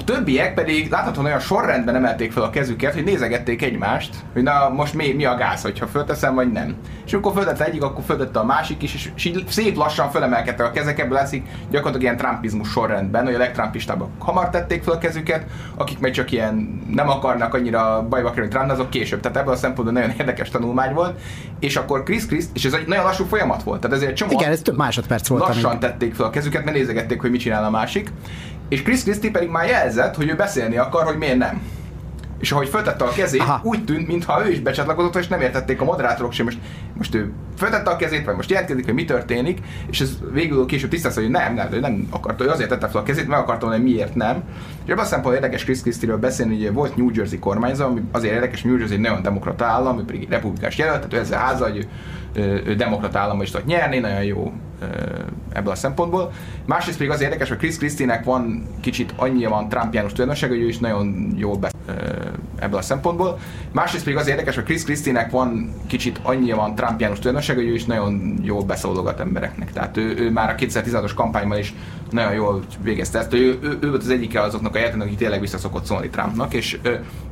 A 0.00 0.04
többiek 0.04 0.54
pedig 0.54 0.90
láthatóan 0.90 1.26
olyan 1.26 1.38
sorrendben 1.40 1.94
emelték 1.94 2.32
fel 2.32 2.42
a 2.42 2.50
kezüket, 2.50 2.94
hogy 2.94 3.04
nézegették 3.04 3.62
egymást, 3.62 4.14
hogy 4.32 4.42
na 4.42 4.68
most 4.68 4.94
mi, 4.94 5.12
mi 5.12 5.24
a 5.24 5.34
gáz, 5.34 5.62
hogyha 5.62 5.86
fölteszem, 5.86 6.34
vagy 6.34 6.52
nem. 6.52 6.74
És 7.06 7.12
amikor 7.12 7.32
föltette 7.32 7.64
egyik, 7.64 7.82
akkor 7.82 8.04
föltette 8.04 8.38
a 8.38 8.44
másik 8.44 8.82
is, 8.82 8.94
és, 8.94 9.10
és 9.14 9.30
szép 9.48 9.76
lassan 9.76 10.10
fölemelkedtek 10.10 10.66
a 10.66 10.70
kezek, 10.70 10.98
ebből 10.98 11.12
látszik 11.12 11.46
gyakorlatilag 11.70 12.02
ilyen 12.02 12.16
trumpizmus 12.16 12.68
sorrendben, 12.68 13.24
hogy 13.24 13.34
a 13.34 13.38
legtrumpistábbak 13.38 14.08
hamar 14.18 14.50
tették 14.50 14.82
fel 14.82 14.94
a 14.94 14.98
kezüket, 14.98 15.44
akik 15.76 15.98
meg 15.98 16.10
csak 16.12 16.30
ilyen 16.32 16.82
nem 16.90 17.08
akarnak 17.08 17.54
annyira 17.54 18.06
bajba 18.08 18.30
kerülni 18.30 18.50
Trump, 18.50 18.70
azok 18.70 18.90
később. 18.90 19.20
Tehát 19.20 19.36
ebből 19.36 19.52
a 19.52 19.56
szempontból 19.56 20.00
nagyon 20.00 20.16
érdekes 20.18 20.48
tanulmány 20.50 20.94
volt. 20.94 21.20
És 21.58 21.76
akkor 21.76 22.02
Chris 22.02 22.26
Chris, 22.26 22.44
és 22.54 22.64
ez 22.64 22.72
egy 22.72 22.86
nagyon 22.86 23.04
lassú 23.04 23.24
folyamat 23.24 23.62
volt. 23.62 23.80
Tehát 23.80 23.96
ezért 23.96 24.16
csomó 24.16 24.32
Igen, 24.32 24.50
ez 24.50 24.60
több 24.62 24.76
másodperc 24.76 25.28
volt. 25.28 25.46
lassan 25.46 25.64
amíg- 25.64 25.80
tették 25.80 26.14
fel 26.14 26.26
a 26.26 26.30
kezüket, 26.30 26.64
mert 26.64 26.76
nézegették, 26.76 27.20
hogy 27.20 27.30
mit 27.30 27.40
csinál 27.40 27.64
a 27.64 27.70
másik. 27.70 28.10
És 28.70 28.82
Chris 28.82 29.02
Christie 29.02 29.30
pedig 29.30 29.48
már 29.48 29.68
jelzett, 29.68 30.14
hogy 30.14 30.28
ő 30.28 30.34
beszélni 30.34 30.76
akar, 30.76 31.04
hogy 31.04 31.16
miért 31.16 31.38
nem. 31.38 31.62
És 32.40 32.52
ahogy 32.52 32.68
föltette 32.68 33.04
a 33.04 33.08
kezét, 33.08 33.40
Aha. 33.40 33.60
Úgy 33.64 33.84
tűnt, 33.84 34.06
mintha 34.06 34.46
ő 34.46 34.50
is 34.50 34.60
becsatlakozott, 34.60 35.16
és 35.16 35.28
nem 35.28 35.40
értették 35.40 35.80
a 35.80 35.84
moderátorok 35.84 36.32
sem. 36.32 36.44
Most, 36.44 36.58
most 36.96 37.14
ő 37.14 37.32
föltette 37.56 37.90
a 37.90 37.96
kezét, 37.96 38.24
vagy 38.24 38.34
most 38.34 38.50
jelentkezik, 38.50 38.84
hogy 38.84 38.94
mi 38.94 39.04
történik, 39.04 39.58
és 39.90 40.00
ez 40.00 40.18
végül 40.32 40.66
később 40.66 40.90
tisztázta, 40.90 41.20
hogy 41.20 41.30
nem, 41.30 41.54
nem, 41.54 41.72
ő 41.72 41.80
nem 41.80 42.06
akarta, 42.10 42.44
ő 42.44 42.48
azért 42.48 42.68
tette 42.68 42.88
fel 42.88 43.00
a 43.00 43.04
kezét, 43.04 43.28
meg 43.28 43.38
akarta 43.38 43.66
mondani, 43.66 43.84
hogy 43.84 43.94
miért 43.94 44.14
nem. 44.14 44.42
És 44.84 44.90
ebből 44.90 45.04
a 45.04 45.06
szempontból 45.06 45.34
érdekes 45.34 45.64
Chris 45.64 45.80
Christie-ről 45.80 46.18
beszélni, 46.18 46.64
hogy 46.64 46.74
volt 46.74 46.96
New 46.96 47.10
Jersey 47.14 47.38
kormányzó, 47.38 47.84
ami 47.84 48.02
azért 48.12 48.34
érdekes, 48.34 48.62
New 48.62 48.76
Jersey 48.76 48.96
egy 48.96 49.02
nagyon 49.02 49.22
demokrata 49.22 49.64
állam, 49.64 49.98
ő 49.98 50.04
pedig 50.04 50.28
republikás 50.28 50.78
jelölt, 50.78 50.96
tehát 50.96 51.14
ő 51.14 51.18
ezzel 51.18 51.38
háza, 51.38 51.64
hogy 51.64 51.88
ő, 52.32 52.62
ő, 52.66 52.74
demokrata 52.74 53.18
államban 53.18 53.44
is 53.44 53.50
tudott 53.50 53.66
nyerni, 53.66 53.98
nagyon 53.98 54.24
jó 54.24 54.52
ebből 55.52 55.72
a 55.72 55.76
szempontból. 55.76 56.32
Másrészt 56.66 56.96
pedig 56.96 57.12
az 57.12 57.20
érdekes, 57.20 57.48
hogy 57.48 57.58
Chris 57.58 57.76
Christie-nek 57.76 58.24
van 58.24 58.66
kicsit 58.80 59.12
annyi 59.16 59.44
van 59.44 59.68
Trumpiánus 59.68 60.12
tulajdonsága, 60.12 60.54
hogy 60.54 60.62
ő 60.62 60.66
is 60.68 60.78
nagyon 60.78 61.34
jól 61.36 61.56
beszél 61.56 61.79
ebből 62.58 62.78
a 62.78 62.82
szempontból. 62.82 63.38
Másrészt 63.72 64.04
pedig 64.04 64.18
az 64.18 64.28
érdekes, 64.28 64.54
hogy 64.54 64.64
Chris 64.64 64.84
Christie-nek 64.84 65.30
van 65.30 65.74
kicsit 65.86 66.20
annyi 66.22 66.52
van 66.52 66.74
Trumpiánus 66.74 67.18
tulajdonsága, 67.18 67.60
hogy 67.60 67.68
ő 67.68 67.74
is 67.74 67.84
nagyon 67.84 68.38
jól 68.42 68.62
beszólogat 68.62 69.20
embereknek. 69.20 69.72
Tehát 69.72 69.96
ő, 69.96 70.14
ő 70.18 70.30
már 70.30 70.50
a 70.50 70.54
2016-os 70.54 71.12
kampányban 71.14 71.58
is 71.58 71.74
nagyon 72.10 72.32
jól 72.32 72.62
végezte 72.82 73.18
ezt. 73.18 73.34
Ő, 73.34 73.58
ő, 73.62 73.78
ő 73.80 73.88
volt 73.88 74.02
az 74.02 74.10
egyike 74.10 74.40
azoknak 74.40 74.74
a 74.74 74.78
jelentőnek, 74.78 75.06
aki 75.06 75.16
tényleg 75.16 75.40
vissza 75.40 75.58
szokott 75.58 75.84
szólni 75.84 76.08
Trumpnak, 76.08 76.54
és, 76.54 76.78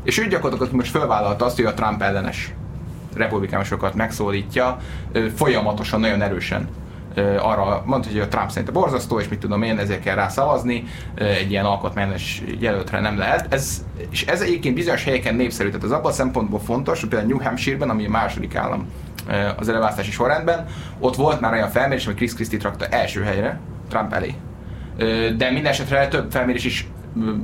és 0.04 0.18
ő 0.18 0.26
gyakorlatilag 0.26 0.72
most 0.72 0.90
felvállalta 0.90 1.44
azt, 1.44 1.56
hogy 1.56 1.64
a 1.64 1.74
Trump 1.74 2.02
ellenes 2.02 2.54
republikánusokat 3.14 3.94
megszólítja, 3.94 4.76
folyamatosan, 5.34 6.00
nagyon 6.00 6.22
erősen 6.22 6.68
arra 7.38 7.82
mondta, 7.86 8.08
hogy 8.08 8.20
a 8.20 8.28
Trump 8.28 8.50
szerint 8.50 8.72
borzasztó, 8.72 9.20
és 9.20 9.28
mit 9.28 9.38
tudom 9.38 9.62
én, 9.62 9.78
ezért 9.78 10.02
kell 10.02 10.14
rá 10.14 10.28
szavazni, 10.28 10.84
egy 11.14 11.50
ilyen 11.50 11.64
alkotmányos 11.64 12.42
jelöltre 12.60 13.00
nem 13.00 13.18
lehet. 13.18 13.54
Ez, 13.54 13.84
és 14.10 14.26
ez 14.26 14.40
egyébként 14.40 14.74
bizonyos 14.74 15.04
helyeken 15.04 15.34
népszerű, 15.34 15.68
tehát 15.68 15.84
az 15.84 15.90
abban 15.92 16.10
a 16.10 16.14
szempontból 16.14 16.60
fontos, 16.60 17.00
hogy 17.00 17.08
például 17.08 17.30
New 17.30 17.42
Hampshire-ben, 17.42 17.90
ami 17.90 18.06
a 18.06 18.10
második 18.10 18.54
állam 18.54 18.86
az 19.56 19.68
előválasztási 19.68 20.10
sorrendben, 20.10 20.66
ott 20.98 21.16
volt 21.16 21.40
már 21.40 21.52
olyan 21.52 21.70
felmérés, 21.70 22.04
hogy 22.04 22.14
Chris 22.14 22.34
Christie 22.34 22.58
rakta 22.62 22.86
első 22.86 23.22
helyre, 23.22 23.60
Trump 23.88 24.12
elé. 24.12 24.34
De 25.36 25.50
minden 25.50 25.72
esetre 25.72 26.08
több 26.08 26.30
felmérés 26.30 26.64
is 26.64 26.88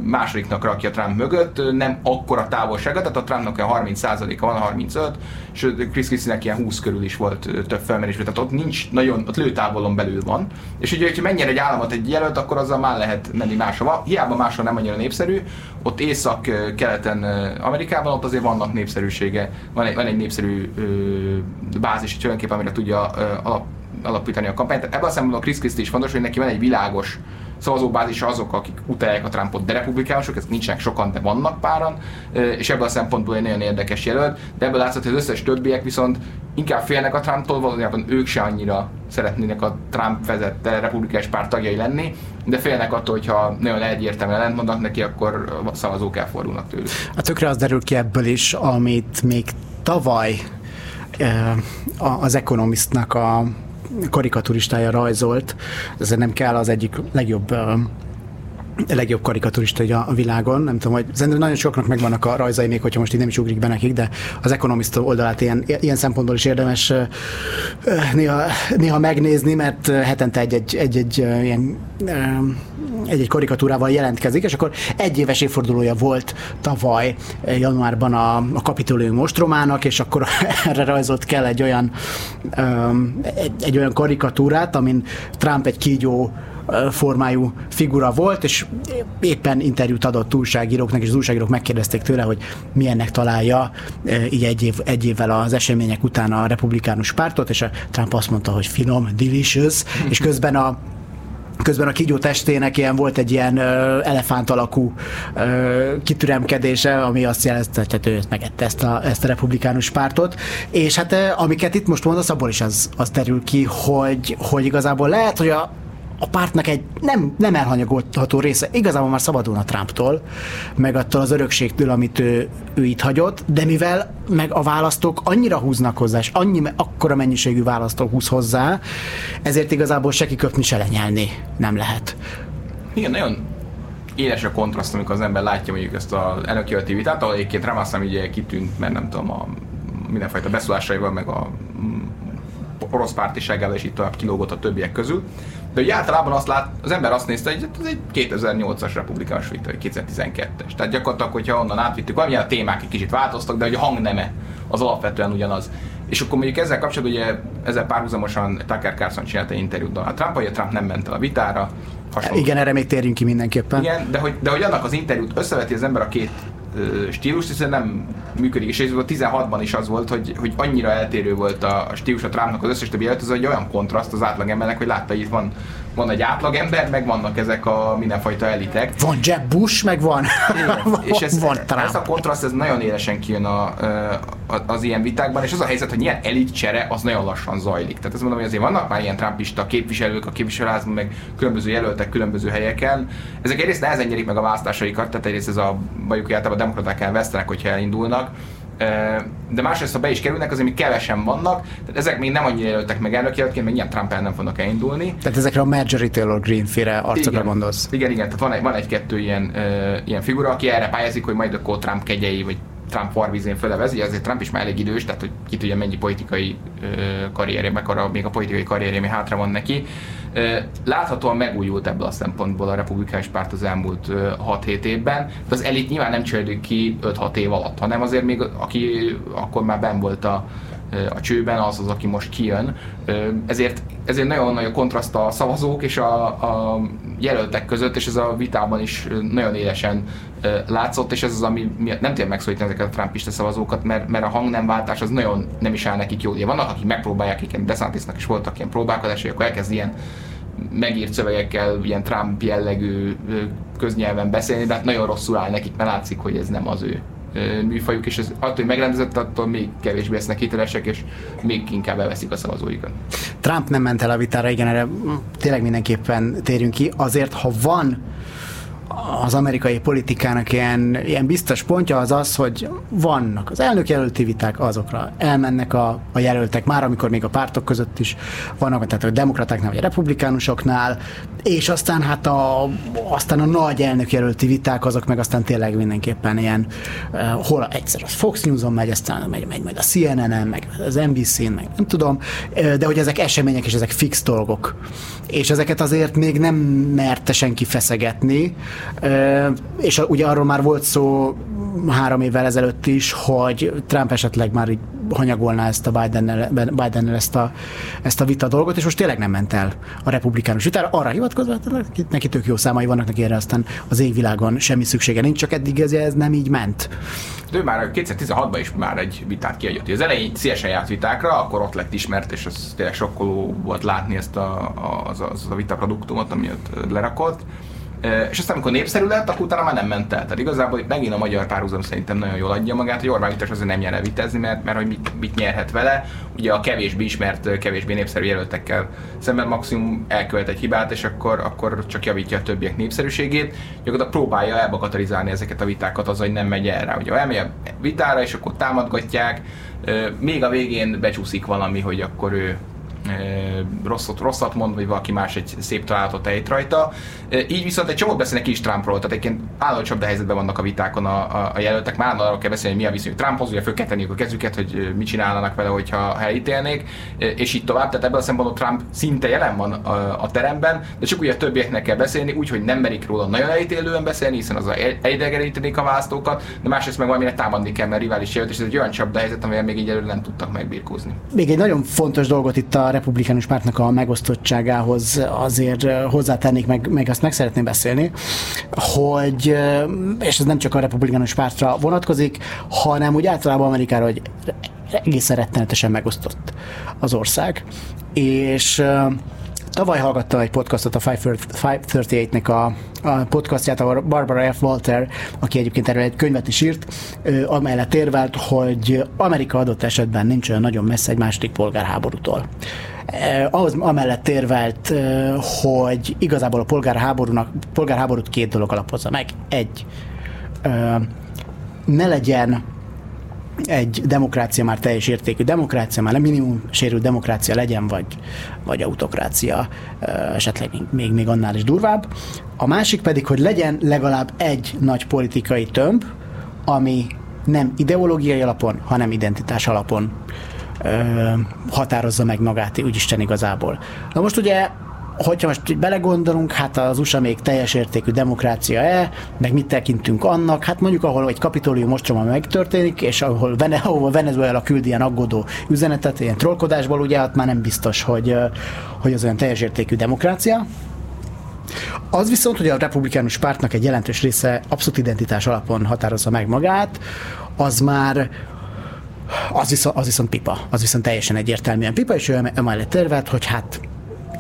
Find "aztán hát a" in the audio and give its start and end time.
281.69-282.69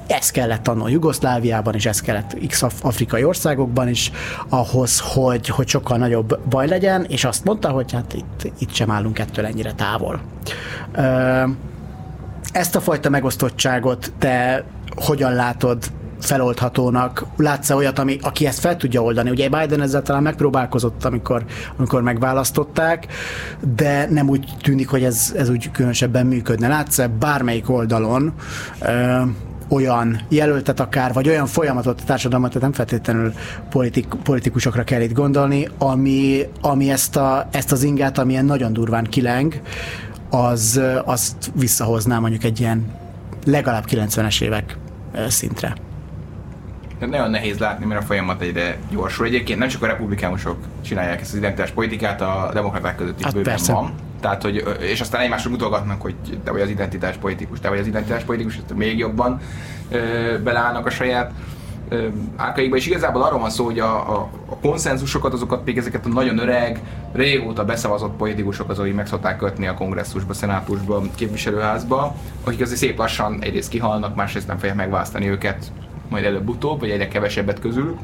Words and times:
ez 0.06 0.30
kellett 0.30 0.68
annó 0.68 0.88
Jugoszláviában, 0.88 1.74
és 1.74 1.86
ez 1.86 2.00
kellett 2.00 2.36
X 2.48 2.62
afrikai 2.82 3.24
országokban 3.24 3.88
is, 3.88 4.12
ahhoz, 4.48 5.00
hogy, 5.00 5.48
hogy 5.48 5.68
sokkal 5.68 5.98
nagyobb 5.98 6.38
baj 6.48 6.68
legyen, 6.68 7.04
és 7.08 7.24
azt 7.24 7.44
mondta, 7.44 7.68
hogy 7.68 7.92
hát 7.92 8.12
itt, 8.14 8.52
itt 8.58 8.74
sem 8.74 8.90
állunk 8.90 9.18
ettől 9.18 9.46
ennyire 9.46 9.72
távol. 9.72 10.20
Ezt 12.52 12.76
a 12.76 12.80
fajta 12.80 13.08
megosztottságot 13.08 14.12
te 14.18 14.64
hogyan 14.96 15.32
látod 15.32 15.84
feloldhatónak? 16.20 17.26
Látsz 17.36 17.70
-e 17.70 17.74
olyat, 17.74 17.98
ami, 17.98 18.18
aki 18.22 18.46
ezt 18.46 18.58
fel 18.58 18.76
tudja 18.76 19.02
oldani? 19.02 19.30
Ugye 19.30 19.48
Biden 19.48 19.80
ezzel 19.80 20.02
talán 20.02 20.22
megpróbálkozott, 20.22 21.04
amikor, 21.04 21.44
amikor 21.76 22.02
megválasztották, 22.02 23.06
de 23.76 24.06
nem 24.10 24.28
úgy 24.28 24.48
tűnik, 24.62 24.88
hogy 24.88 25.04
ez, 25.04 25.34
ez 25.36 25.48
úgy 25.48 25.70
különösebben 25.70 26.26
működne. 26.26 26.68
Látsz-e 26.68 27.08
bármelyik 27.08 27.70
oldalon 27.70 28.32
ö, 28.80 29.22
olyan 29.68 30.20
jelöltet 30.28 30.80
akár, 30.80 31.12
vagy 31.12 31.28
olyan 31.28 31.46
folyamatot 31.46 32.00
a 32.00 32.04
társadalmat, 32.04 32.48
tehát 32.48 32.62
nem 32.62 32.72
feltétlenül 32.72 33.32
politik, 33.70 34.06
politikusokra 34.22 34.84
kell 34.84 35.00
itt 35.00 35.12
gondolni, 35.12 35.68
ami, 35.78 36.42
ami 36.60 36.90
ezt, 36.90 37.16
a, 37.16 37.48
ezt 37.50 37.72
az 37.72 37.82
ingát, 37.82 38.18
amilyen 38.18 38.44
nagyon 38.44 38.72
durván 38.72 39.04
kileng, 39.04 39.60
az, 40.30 40.80
azt 41.04 41.52
visszahozná 41.54 42.18
mondjuk 42.18 42.44
egy 42.44 42.60
ilyen 42.60 42.86
legalább 43.44 43.84
90-es 43.90 44.42
évek 44.42 44.76
szintre. 45.28 45.74
Nagyon 46.98 47.30
nehéz 47.30 47.58
látni, 47.58 47.84
mert 47.84 48.00
a 48.00 48.04
folyamat 48.04 48.40
egyre 48.40 48.78
gyorsul. 48.90 49.26
Egyébként 49.26 49.58
nem 49.58 49.68
csak 49.68 49.82
a 49.82 49.86
republikánusok 49.86 50.56
csinálják 50.84 51.20
ezt 51.20 51.32
az 51.32 51.38
identitás 51.38 51.70
politikát, 51.70 52.20
a 52.20 52.50
demokraták 52.52 52.96
között 52.96 53.18
is 53.18 53.24
hát 53.24 53.34
bőven 53.34 53.52
persze. 53.52 53.72
van. 53.72 53.92
Tehát, 54.20 54.42
hogy, 54.42 54.64
és 54.80 55.00
aztán 55.00 55.20
egymásra 55.20 55.50
mutogatnak, 55.50 56.02
hogy 56.02 56.14
te 56.44 56.50
vagy 56.50 56.60
az 56.60 56.68
identitás 56.68 57.16
politikus, 57.16 57.60
te 57.60 57.68
vagy 57.68 57.78
az 57.78 57.86
identitás 57.86 58.22
politikus, 58.22 58.60
még 58.74 58.98
jobban 58.98 59.40
ö, 59.90 59.98
beleállnak 60.42 60.86
a 60.86 60.90
saját 60.90 61.32
árkaikba, 62.36 62.76
és 62.76 62.86
igazából 62.86 63.22
arról 63.22 63.38
van 63.38 63.50
szó, 63.50 63.64
hogy 63.64 63.78
a, 63.78 64.16
a, 64.16 64.30
a 64.46 64.56
konszenzusokat, 64.56 65.32
azokat 65.32 65.64
még 65.64 65.78
ezeket 65.78 66.06
a 66.06 66.08
nagyon 66.08 66.38
öreg, 66.38 66.80
régóta 67.12 67.64
beszavazott 67.64 68.16
politikusok 68.16 68.70
azok 68.70 68.94
meg 68.94 69.06
szokták 69.06 69.36
kötni 69.36 69.66
a 69.66 69.74
kongresszusba, 69.74 70.32
szenátusba, 70.32 71.02
képviselőházba, 71.14 72.14
akik 72.44 72.60
azért 72.60 72.78
szép 72.78 72.98
lassan 72.98 73.38
egyrészt 73.40 73.68
kihalnak, 73.68 74.14
másrészt 74.14 74.46
nem 74.46 74.58
fogják 74.58 74.76
megválasztani 74.76 75.28
őket 75.28 75.72
majd 76.08 76.24
előbb-utóbb, 76.24 76.80
vagy 76.80 76.90
egyre 76.90 77.08
kevesebbet 77.08 77.60
közül. 77.60 77.98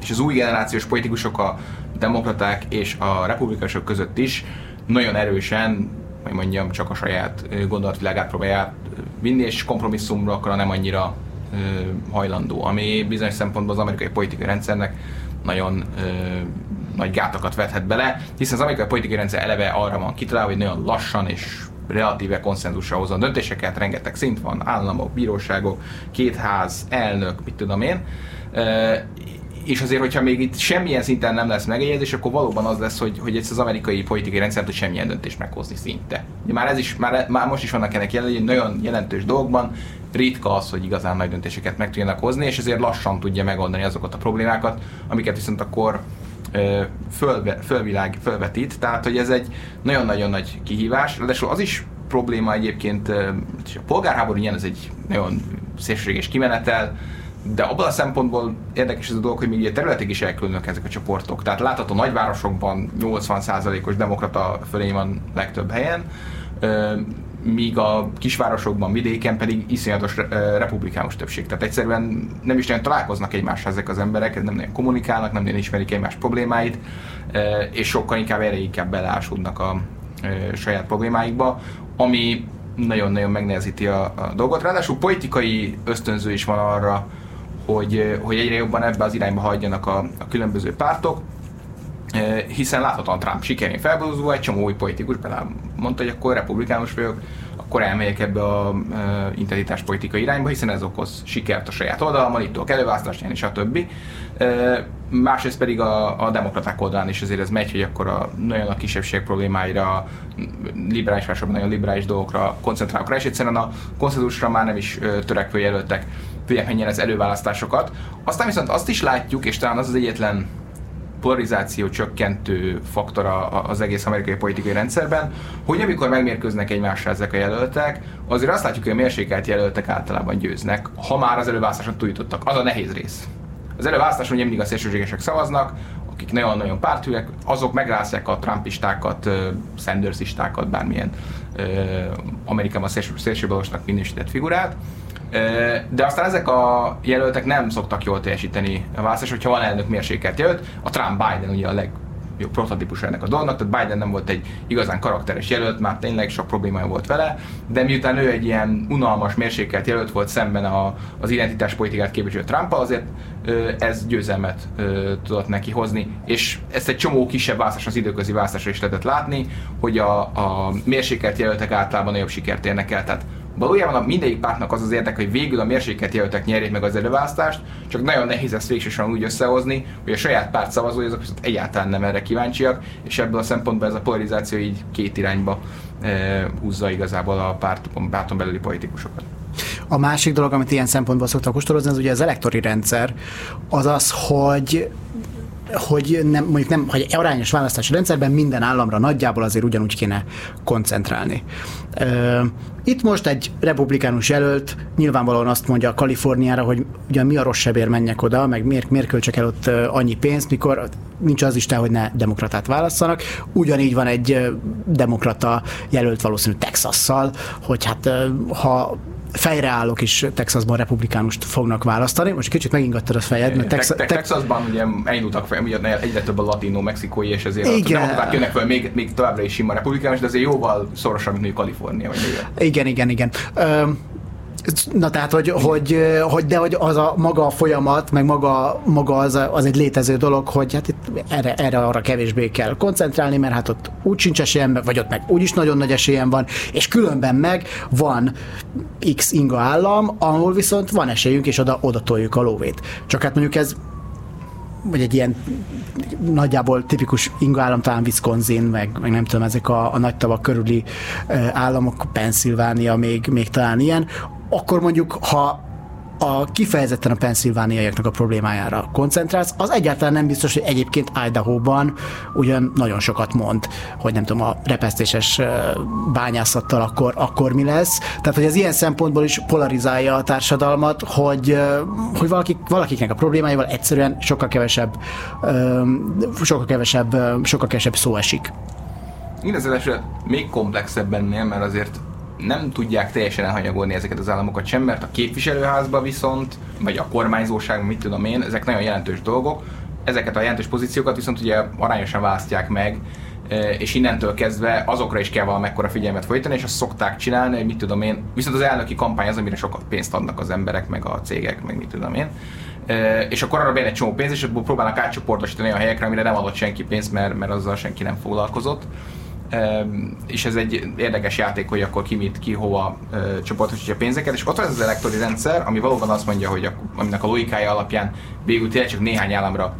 És 0.00 0.10
az 0.10 0.18
új 0.18 0.34
generációs 0.34 0.84
politikusok, 0.84 1.38
a 1.38 1.58
demokraták 1.98 2.64
és 2.68 2.96
a 2.98 3.26
republikánusok 3.26 3.84
között 3.84 4.18
is 4.18 4.44
nagyon 4.86 5.16
erősen, 5.16 5.90
hogy 6.22 6.32
mondjam, 6.32 6.70
csak 6.70 6.90
a 6.90 6.94
saját 6.94 7.68
gondolatvilágát 7.68 8.28
próbálják 8.28 8.72
vinni, 9.20 9.42
és 9.42 9.64
kompromisszumra 9.64 10.54
nem 10.54 10.70
annyira 10.70 11.16
hajlandó, 12.10 12.64
ami 12.64 13.06
bizonyos 13.08 13.34
szempontból 13.34 13.74
az 13.74 13.80
amerikai 13.80 14.08
politikai 14.08 14.46
rendszernek 14.46 14.94
nagyon 15.44 15.84
ö, 15.98 16.08
nagy 16.96 17.10
gátakat 17.10 17.54
vethet 17.54 17.86
bele, 17.86 18.20
hiszen 18.38 18.54
az 18.54 18.60
amerikai 18.60 18.86
politikai 18.86 19.16
rendszer 19.16 19.42
eleve 19.42 19.68
arra 19.68 19.98
van 19.98 20.14
kitalálva, 20.14 20.50
hogy 20.50 20.58
nagyon 20.58 20.82
lassan 20.84 21.28
és 21.28 21.58
relatíve 21.88 22.40
konszenzusra 22.40 22.96
hozzon 22.96 23.20
döntéseket, 23.20 23.78
rengeteg 23.78 24.14
szint 24.14 24.40
van, 24.40 24.62
államok, 24.64 25.10
bíróságok, 25.10 25.82
két 26.10 26.36
ház, 26.36 26.86
elnök, 26.88 27.44
mit 27.44 27.54
tudom 27.54 27.80
én. 27.80 28.00
És 29.64 29.80
azért, 29.80 30.00
hogyha 30.00 30.22
még 30.22 30.40
itt 30.40 30.56
semmilyen 30.56 31.02
szinten 31.02 31.34
nem 31.34 31.48
lesz 31.48 31.64
megegyezés, 31.64 32.12
akkor 32.12 32.32
valóban 32.32 32.64
az 32.64 32.78
lesz, 32.78 32.98
hogy, 32.98 33.18
hogy 33.18 33.36
ez 33.36 33.50
az 33.50 33.58
amerikai 33.58 34.02
politikai 34.02 34.38
rendszer 34.38 34.64
tud 34.64 34.74
semmilyen 34.74 35.08
döntést 35.08 35.38
meghozni 35.38 35.76
szinte. 35.76 36.24
Már 36.46 36.66
ez 36.66 36.78
is, 36.78 36.96
már, 36.96 37.26
már 37.28 37.48
most 37.48 37.62
is 37.62 37.70
vannak 37.70 37.94
ennek 37.94 38.12
jelen, 38.12 38.42
nagyon 38.42 38.80
jelentős 38.82 39.24
dolgokban, 39.24 39.72
ritka 40.12 40.54
az, 40.54 40.70
hogy 40.70 40.84
igazán 40.84 41.16
nagy 41.16 41.30
döntéseket 41.30 41.78
meg 41.78 41.86
tudjanak 41.86 42.18
hozni, 42.18 42.46
és 42.46 42.58
ezért 42.58 42.80
lassan 42.80 43.20
tudja 43.20 43.44
megoldani 43.44 43.82
azokat 43.82 44.14
a 44.14 44.18
problémákat, 44.18 44.82
amiket 45.08 45.36
viszont 45.36 45.60
akkor 45.60 46.00
fölve, 47.12 47.56
fölvilág, 47.56 48.18
fölvetít, 48.22 48.78
tehát 48.78 49.04
hogy 49.04 49.16
ez 49.16 49.30
egy 49.30 49.46
nagyon-nagyon 49.82 50.30
nagy 50.30 50.60
kihívás, 50.64 51.16
de 51.16 51.34
az 51.48 51.58
is 51.58 51.86
probléma 52.08 52.52
egyébként, 52.52 53.08
a 53.08 53.80
polgárháború 53.86 54.38
ilyen, 54.38 54.54
ez 54.54 54.64
egy 54.64 54.90
nagyon 55.08 55.40
szélsőséges 55.78 56.28
kimenetel, 56.28 56.96
de 57.42 57.62
abban 57.62 57.86
a 57.86 57.90
szempontból 57.90 58.54
érdekes 58.72 59.08
ez 59.08 59.16
a 59.16 59.20
dolog, 59.20 59.38
hogy 59.38 59.48
még 59.48 59.72
területig 59.72 60.10
is 60.10 60.22
elkülönök 60.22 60.66
ezek 60.66 60.84
a 60.84 60.88
csoportok. 60.88 61.42
Tehát 61.42 61.60
látható 61.60 61.94
nagyvárosokban 61.94 62.90
80%-os 63.00 63.96
demokrata 63.96 64.58
fölény 64.70 64.92
van 64.92 65.20
legtöbb 65.34 65.70
helyen, 65.70 66.04
míg 67.42 67.78
a 67.78 68.10
kisvárosokban, 68.18 68.92
vidéken 68.92 69.36
pedig 69.36 69.64
iszonyatos 69.66 70.16
republikánus 70.58 71.16
többség. 71.16 71.46
Tehát 71.46 71.62
egyszerűen 71.62 72.30
nem 72.42 72.58
is 72.58 72.66
nagyon 72.66 72.82
találkoznak 72.82 73.34
egymással 73.34 73.72
ezek 73.72 73.88
az 73.88 73.98
emberek, 73.98 74.42
nem 74.42 74.54
nagyon 74.54 74.72
kommunikálnak, 74.72 75.32
nem 75.32 75.42
nagyon 75.42 75.58
ismerik 75.58 75.90
egymás 75.90 76.14
problémáit, 76.14 76.78
és 77.70 77.88
sokkal 77.88 78.18
inkább 78.18 78.40
erre 78.40 78.58
inkább 78.58 78.90
beleásódnak 78.90 79.58
a 79.58 79.80
saját 80.54 80.86
problémáikba, 80.86 81.60
ami 81.96 82.44
nagyon-nagyon 82.76 83.30
megnehezíti 83.30 83.86
a, 83.86 84.02
a 84.02 84.32
dolgot. 84.34 84.62
Ráadásul 84.62 84.96
politikai 84.96 85.78
ösztönző 85.84 86.32
is 86.32 86.44
van 86.44 86.58
arra, 86.58 87.06
hogy, 87.66 88.18
hogy 88.22 88.38
egyre 88.38 88.54
jobban 88.54 88.82
ebbe 88.82 89.04
az 89.04 89.14
irányba 89.14 89.40
hagyjanak 89.40 89.86
a, 89.86 89.98
a 90.18 90.28
különböző 90.28 90.74
pártok, 90.74 91.20
hiszen 92.48 92.80
láthatóan 92.80 93.18
Trump 93.18 93.42
sikerén 93.42 93.78
felbozulva 93.78 94.32
egy 94.32 94.40
csomó 94.40 94.62
új 94.62 94.74
politikus 94.74 95.16
mondta, 95.76 96.02
hogy 96.02 96.12
akkor 96.12 96.34
republikánus 96.34 96.94
vagyok, 96.94 97.20
akkor 97.56 97.82
elmegyek 97.82 98.18
ebbe 98.18 98.42
a 98.42 98.74
e, 98.94 99.32
integritás 99.36 99.82
politikai 99.82 100.22
irányba, 100.22 100.48
hiszen 100.48 100.70
ez 100.70 100.82
okoz 100.82 101.22
sikert 101.24 101.68
a 101.68 101.70
saját 101.70 102.00
oldalamon, 102.00 102.40
itt 102.40 102.52
tudok 102.52 102.70
előválasztást 102.70 103.20
nyerni, 103.20 103.36
stb. 103.36 103.78
E, 104.38 104.86
másrészt 105.10 105.58
pedig 105.58 105.80
a, 105.80 106.24
a 106.26 106.30
demokraták 106.30 106.80
oldalán 106.80 107.08
is 107.08 107.22
azért 107.22 107.40
ez 107.40 107.50
megy, 107.50 107.70
hogy 107.70 107.82
akkor 107.82 108.06
a, 108.06 108.30
nagyon 108.36 108.66
a 108.66 108.76
kisebbség 108.76 109.22
problémáira, 109.22 110.06
liberális 110.88 111.26
vásárban 111.26 111.54
nagyon 111.54 111.68
liberális 111.68 112.06
dolgokra 112.06 112.56
koncentrálok 112.60 113.08
rá, 113.08 113.16
és 113.16 113.24
egyszerűen 113.24 113.56
a 113.56 113.70
konszenzusra 113.98 114.48
már 114.48 114.64
nem 114.64 114.76
is 114.76 114.98
törekvő 115.26 115.58
jelöltek 115.58 116.06
tudják 116.46 116.66
menjen 116.66 116.88
az 116.88 116.98
előválasztásokat. 116.98 117.92
Aztán 118.24 118.46
viszont 118.46 118.68
azt 118.68 118.88
is 118.88 119.02
látjuk, 119.02 119.44
és 119.44 119.58
talán 119.58 119.78
az 119.78 119.88
az 119.88 119.94
egyetlen 119.94 120.46
polarizáció 121.20 121.88
csökkentő 121.88 122.80
faktora 122.90 123.48
az 123.48 123.80
egész 123.80 124.06
amerikai 124.06 124.34
politikai 124.34 124.72
rendszerben, 124.72 125.32
hogy 125.64 125.80
amikor 125.80 126.08
megmérkőznek 126.08 126.70
egymással 126.70 127.12
ezek 127.12 127.32
a 127.32 127.36
jelöltek, 127.36 128.00
azért 128.28 128.52
azt 128.52 128.64
látjuk, 128.64 128.84
hogy 128.84 128.92
a 128.92 128.96
mérsékelt 128.96 129.46
jelöltek 129.46 129.88
általában 129.88 130.38
győznek, 130.38 130.88
ha 131.08 131.18
már 131.18 131.38
az 131.38 131.48
előválasztáson 131.48 131.96
túljutottak. 131.96 132.42
Az 132.44 132.56
a 132.56 132.62
nehéz 132.62 132.92
rész. 132.92 133.28
Az 133.78 133.86
előválasztáson 133.86 134.34
ugye 134.34 134.44
mindig 134.44 134.60
a 134.60 134.64
szélsőségesek 134.64 135.20
szavaznak, 135.20 135.72
akik 136.12 136.32
nagyon-nagyon 136.32 136.80
pártűek, 136.80 137.28
azok 137.44 137.72
megrázják 137.72 138.28
a 138.28 138.38
trumpistákat, 138.38 139.28
Sandersistákat, 139.78 140.68
bármilyen 140.68 141.10
Amerikában 142.44 142.88
szélsőbalosnak 143.16 143.86
minősített 143.86 144.30
figurát, 144.30 144.76
de 145.90 146.04
aztán 146.04 146.24
ezek 146.24 146.48
a 146.48 146.98
jelöltek 147.02 147.44
nem 147.44 147.68
szoktak 147.68 148.04
jól 148.04 148.20
teljesíteni 148.20 148.86
a 148.96 149.02
választás, 149.02 149.30
hogyha 149.30 149.50
van 149.50 149.62
elnök 149.62 149.88
mérsékelt 149.88 150.38
jelölt. 150.38 150.66
A 150.82 150.90
Trump-Biden 150.90 151.54
ugye 151.54 151.68
a 151.68 151.72
legjobb 151.72 152.50
prototípus 152.52 153.02
ennek 153.02 153.22
a 153.22 153.28
dolognak, 153.28 153.56
tehát 153.56 153.82
Biden 153.82 153.98
nem 153.98 154.10
volt 154.10 154.28
egy 154.28 154.46
igazán 154.66 155.00
karakteres 155.00 155.50
jelölt, 155.50 155.80
már 155.80 155.98
tényleg 155.98 156.30
sok 156.30 156.46
problémája 156.46 156.86
volt 156.86 157.06
vele, 157.06 157.38
de 157.66 157.82
miután 157.82 158.16
ő 158.16 158.30
egy 158.30 158.44
ilyen 158.44 158.86
unalmas, 158.88 159.34
mérsékelt 159.34 159.86
jelölt 159.86 160.10
volt 160.10 160.28
szemben 160.28 160.64
a, 160.64 160.94
az 161.20 161.34
politikát 161.76 162.10
képviselő 162.10 162.44
trump 162.44 162.72
azért 162.72 163.04
ez 163.78 164.06
győzelmet 164.06 164.68
tudott 165.24 165.48
neki 165.48 165.70
hozni, 165.70 166.20
és 166.24 166.58
ezt 166.72 166.88
egy 166.88 166.96
csomó 166.96 167.26
kisebb 167.26 167.56
választás 167.58 167.86
az 167.86 167.96
időközi 167.96 168.32
választásra 168.32 168.70
is 168.70 168.80
lehetett 168.80 169.04
látni, 169.04 169.46
hogy 169.80 169.98
a, 169.98 170.20
a 170.20 170.72
mérsékelt 170.84 171.38
jelöltek 171.38 171.70
általában 171.70 172.12
nagyobb 172.12 172.28
sikert 172.28 172.66
érnek 172.66 172.90
el, 172.90 173.04
tehát 173.04 173.24
Valójában 173.58 173.94
a 173.94 174.06
mindegyik 174.06 174.40
pártnak 174.40 174.72
az 174.72 174.82
az 174.82 174.90
érdek, 174.90 175.16
hogy 175.16 175.30
végül 175.30 175.60
a 175.60 175.64
mérséket 175.64 176.14
jelöltek 176.14 176.44
nyerjék 176.44 176.70
meg 176.70 176.82
az 176.82 176.96
előválasztást, 176.96 177.60
csak 177.88 178.02
nagyon 178.02 178.26
nehéz 178.26 178.52
ezt 178.52 178.68
végsősorban 178.68 179.14
úgy 179.14 179.22
összehozni, 179.22 179.86
hogy 180.04 180.12
a 180.12 180.16
saját 180.16 180.50
párt 180.50 180.70
szavazói 180.70 181.06
azok 181.06 181.20
viszont 181.20 181.38
egyáltalán 181.42 181.88
nem 181.88 182.04
erre 182.04 182.22
kíváncsiak, 182.22 182.82
és 183.02 183.18
ebből 183.18 183.40
a 183.40 183.42
szempontból 183.42 183.88
ez 183.88 183.94
a 183.94 184.00
polarizáció 184.00 184.58
így 184.58 184.84
két 184.92 185.16
irányba 185.16 185.58
e, 186.00 186.46
húzza 186.60 186.90
igazából 186.90 187.38
a 187.38 187.54
párt, 187.54 187.88
párton 188.10 188.36
belüli 188.36 188.58
politikusokat. 188.58 189.22
A 189.88 189.98
másik 189.98 190.34
dolog, 190.34 190.52
amit 190.52 190.70
ilyen 190.70 190.86
szempontból 190.86 191.26
szoktak 191.26 191.52
kustorozni, 191.52 191.90
az 191.90 191.98
ugye 191.98 192.10
az 192.10 192.20
elektori 192.20 192.60
rendszer, 192.60 193.14
az 193.68 193.86
az, 193.86 194.12
hogy 194.28 194.90
hogy 195.72 196.20
nem, 196.24 196.44
mondjuk 196.44 196.68
nem, 196.68 196.88
hogy 196.88 197.06
arányos 197.10 197.50
választási 197.50 197.92
rendszerben 197.92 198.30
minden 198.30 198.62
államra 198.62 198.98
nagyjából 198.98 199.42
azért 199.42 199.64
ugyanúgy 199.64 199.96
kéne 199.96 200.24
koncentrálni. 200.64 201.42
Itt 202.84 203.02
most 203.02 203.26
egy 203.26 203.50
republikánus 203.60 204.28
jelölt 204.28 204.76
nyilvánvalóan 204.96 205.46
azt 205.46 205.68
mondja 205.68 205.88
a 205.88 205.94
Kaliforniára, 205.94 206.62
hogy 206.62 206.86
ugye 207.08 207.24
mi 207.24 207.36
a 207.36 207.42
rossz 207.42 207.58
sebér 207.58 207.88
menjek 207.88 208.22
oda, 208.22 208.46
meg 208.46 208.64
miért, 208.64 208.90
miért 208.90 209.06
költsek 209.06 209.36
el 209.36 209.46
ott 209.46 209.66
annyi 209.66 210.14
pénzt, 210.14 210.50
mikor 210.50 210.88
nincs 211.18 211.42
az 211.42 211.56
Isten, 211.56 211.78
hogy 211.78 211.90
ne 211.90 212.10
demokratát 212.14 212.66
válasszanak. 212.66 213.22
Ugyanígy 213.52 213.94
van 213.94 214.06
egy 214.06 214.56
demokrata 214.86 215.62
jelölt 215.90 216.20
valószínű 216.20 216.56
Texasszal, 216.56 217.30
hogy 217.62 217.84
hát 217.84 218.10
ha 218.48 218.98
fejreállók 219.32 220.00
is 220.00 220.26
Texasban 220.34 220.76
republikánust 220.76 221.44
fognak 221.44 221.84
választani. 221.84 222.30
Most 222.30 222.48
kicsit 222.48 222.72
megingattad 222.72 223.16
a 223.16 223.20
fejed, 223.20 223.56
mert 223.56 223.68
Tex- 223.68 223.94
Tex- 223.96 224.12
Texasban 224.12 224.66
ugye 224.70 224.84
elindultak 225.04 225.46
fel, 225.46 225.62
ugye 225.62 225.98
egyre 226.00 226.20
több 226.22 226.38
a 226.38 226.42
latino, 226.42 226.80
mexikói, 226.80 227.28
és 227.28 227.44
ezért 227.44 227.66
Igen. 227.66 227.96
a 227.96 228.00
demokraták 228.00 228.32
jönnek 228.32 228.50
fel 228.50 228.66
még, 228.66 228.90
még 228.94 229.14
továbbra 229.14 229.42
is 229.42 229.52
sima 229.52 229.72
republikánus, 229.72 230.20
de 230.20 230.26
azért 230.26 230.44
jóval 230.44 230.90
szorosabb, 230.96 231.38
mint 231.40 231.54
Kalifornia. 231.54 232.08
Vagy. 232.08 232.66
Igen, 232.66 232.86
igen, 232.86 233.08
igen. 233.08 233.30
Ö, 233.54 233.82
Na 234.92 235.10
tehát, 235.10 235.32
hogy, 235.32 235.48
hogy, 235.48 235.98
hogy, 236.20 236.46
de 236.46 236.56
hogy 236.56 236.76
az 236.78 236.96
a 236.96 237.14
maga 237.16 237.46
a 237.46 237.50
folyamat, 237.50 238.10
meg 238.10 238.24
maga, 238.24 238.80
maga 238.84 239.16
az, 239.16 239.38
az 239.52 239.64
egy 239.64 239.76
létező 239.76 240.16
dolog, 240.16 240.48
hogy 240.48 240.72
hát 240.72 240.88
itt 240.88 241.10
erre, 241.28 241.54
erre 241.54 241.78
arra 241.78 242.00
kevésbé 242.00 242.50
kell 242.50 242.76
koncentrálni, 242.76 243.36
mert 243.36 243.54
hát 243.54 243.68
ott 243.68 243.90
úgy 244.02 244.18
sincs 244.18 244.40
esélyem, 244.40 244.78
vagy 244.84 244.98
ott 244.98 245.08
meg 245.08 245.22
úgyis 245.26 245.52
nagyon 245.52 245.76
nagy 245.76 245.90
esélyem 245.90 246.30
van, 246.30 246.46
és 246.72 246.88
különben 246.88 247.34
meg 247.34 247.66
van 247.90 248.32
X 249.16 249.32
inga 249.32 249.58
állam, 249.58 250.16
ahol 250.18 250.52
viszont 250.52 250.90
van 250.90 251.08
esélyünk, 251.08 251.46
és 251.46 251.58
oda, 251.58 251.78
oda 251.80 252.00
toljuk 252.00 252.36
a 252.36 252.42
lóvét. 252.42 252.80
Csak 253.06 253.22
hát 253.22 253.34
mondjuk 253.34 253.54
ez 253.54 253.74
vagy 254.82 255.00
egy 255.00 255.14
ilyen 255.14 255.34
nagyjából 256.20 256.86
tipikus 256.86 257.30
inga 257.38 257.62
állam, 257.62 257.80
talán 257.80 258.02
Wisconsin, 258.02 258.62
meg, 258.62 258.98
meg 259.00 259.10
nem 259.10 259.24
tudom, 259.24 259.42
ezek 259.42 259.68
a, 259.68 259.94
a 259.94 259.98
nagy 259.98 260.16
tavak 260.16 260.42
körüli 260.42 260.84
államok, 261.52 262.06
Pennsylvania 262.12 262.96
még, 262.96 263.26
még 263.26 263.48
talán 263.48 263.80
ilyen, 263.80 264.06
akkor 264.48 264.80
mondjuk, 264.80 265.12
ha 265.20 265.66
a 266.18 266.44
kifejezetten 266.44 267.12
a 267.12 267.14
penszilvániaiaknak 267.14 268.06
a 268.06 268.10
problémájára 268.10 268.88
koncentrálsz, 268.92 269.54
az 269.56 269.70
egyáltalán 269.70 270.12
nem 270.12 270.26
biztos, 270.26 270.54
hogy 270.54 270.62
egyébként 270.66 271.12
Idaho-ban 271.26 271.94
ugyan 272.34 272.72
nagyon 272.74 273.00
sokat 273.00 273.34
mond, 273.34 273.68
hogy 273.98 274.12
nem 274.12 274.24
tudom, 274.24 274.42
a 274.42 274.56
repesztéses 274.64 275.40
bányászattal 276.12 276.80
akkor, 276.80 277.12
akkor 277.16 277.52
mi 277.52 277.64
lesz. 277.64 277.98
Tehát, 277.98 278.34
hogy 278.34 278.44
ez 278.44 278.54
ilyen 278.54 278.72
szempontból 278.72 279.24
is 279.24 279.40
polarizálja 279.46 280.14
a 280.14 280.22
társadalmat, 280.22 281.02
hogy, 281.06 281.58
hogy 282.14 282.28
valakik, 282.28 282.56
valakiknek 282.68 283.10
a 283.10 283.14
problémáival 283.14 283.66
egyszerűen 283.66 284.16
sokkal 284.20 284.48
kevesebb, 284.48 284.98
sokkal 286.42 286.66
kevesebb, 286.66 287.16
sokkal 287.42 287.68
kevesebb 287.68 287.96
szó 287.96 288.16
esik. 288.16 288.52
Ez 289.54 289.64
eset 289.64 290.02
még 290.24 290.50
komplexebb 290.50 291.12
ennél, 291.12 291.44
mert 291.44 291.62
azért 291.62 292.00
nem 292.38 292.72
tudják 292.72 293.12
teljesen 293.12 293.44
elhanyagolni 293.44 293.94
ezeket 293.94 294.18
az 294.18 294.28
államokat 294.28 294.66
sem, 294.66 294.82
mert 294.82 295.02
a 295.02 295.08
képviselőházban 295.10 296.02
viszont, 296.02 296.58
vagy 296.80 296.96
a 296.96 297.06
kormányzóság, 297.06 297.84
mit 297.84 297.98
tudom 297.98 298.24
én, 298.24 298.42
ezek 298.42 298.64
nagyon 298.64 298.82
jelentős 298.82 299.22
dolgok. 299.22 299.62
Ezeket 300.04 300.36
a 300.36 300.40
jelentős 300.40 300.66
pozíciókat 300.66 301.16
viszont 301.16 301.40
ugye 301.40 301.62
arányosan 301.78 302.20
választják 302.20 302.68
meg, 302.68 302.98
eh, 303.48 303.80
és 303.80 303.94
innentől 303.94 304.34
kezdve 304.34 304.82
azokra 304.86 305.20
is 305.20 305.30
kell 305.30 305.44
valamekkora 305.44 305.88
figyelmet 305.88 306.24
folytani, 306.24 306.54
és 306.54 306.62
azt 306.62 306.74
szokták 306.74 307.16
csinálni, 307.16 307.56
hogy 307.56 307.66
mit 307.66 307.78
tudom 307.78 308.02
én. 308.02 308.22
Viszont 308.34 308.56
az 308.56 308.62
elnöki 308.62 308.94
kampány 308.94 309.28
az, 309.28 309.36
amire 309.36 309.56
sokat 309.56 309.82
pénzt 309.88 310.14
adnak 310.14 310.40
az 310.40 310.50
emberek, 310.50 310.88
meg 310.88 311.04
a 311.04 311.20
cégek, 311.20 311.62
meg 311.62 311.76
mit 311.76 311.88
tudom 311.88 312.14
én. 312.14 312.28
Eh, 312.86 313.26
És 313.30 313.42
akkor 313.42 313.60
arra 313.60 313.72
bejön 313.72 313.88
egy 313.88 313.94
csomó 313.94 314.14
pénz, 314.14 314.32
és 314.32 314.48
próbálnak 314.64 314.98
átcsoportosítani 314.98 315.68
olyan 315.68 315.80
helyekre, 315.80 316.06
amire 316.06 316.22
nem 316.22 316.36
adott 316.36 316.54
senki 316.54 316.84
pénzt, 316.84 317.12
mert, 317.12 317.38
mert 317.38 317.52
azzal 317.52 317.76
senki 317.76 318.02
nem 318.02 318.16
foglalkozott. 318.22 318.82
És 320.26 320.44
ez 320.44 320.54
egy 320.54 320.92
érdekes 320.96 321.38
játék, 321.38 321.68
hogy 321.68 321.82
akkor 321.82 322.02
ki 322.02 322.14
mit, 322.14 322.38
ki 322.38 322.52
hova 322.52 322.98
csoportosítja 323.42 323.96
pénzeket, 323.96 324.34
és 324.34 324.46
ott 324.46 324.56
van 324.56 324.66
ez 324.66 324.72
az 324.72 324.80
elektori 324.80 325.18
rendszer, 325.18 325.62
ami 325.66 325.80
valóban 325.80 326.10
azt 326.10 326.26
mondja, 326.26 326.48
hogy 326.48 326.64
a, 326.64 326.72
aminek 326.96 327.22
a 327.22 327.26
logikája 327.26 327.70
alapján 327.70 328.12
végül 328.44 328.68
tényleg 328.68 328.90
csak 328.90 329.00
néhány 329.00 329.32
államra 329.32 329.76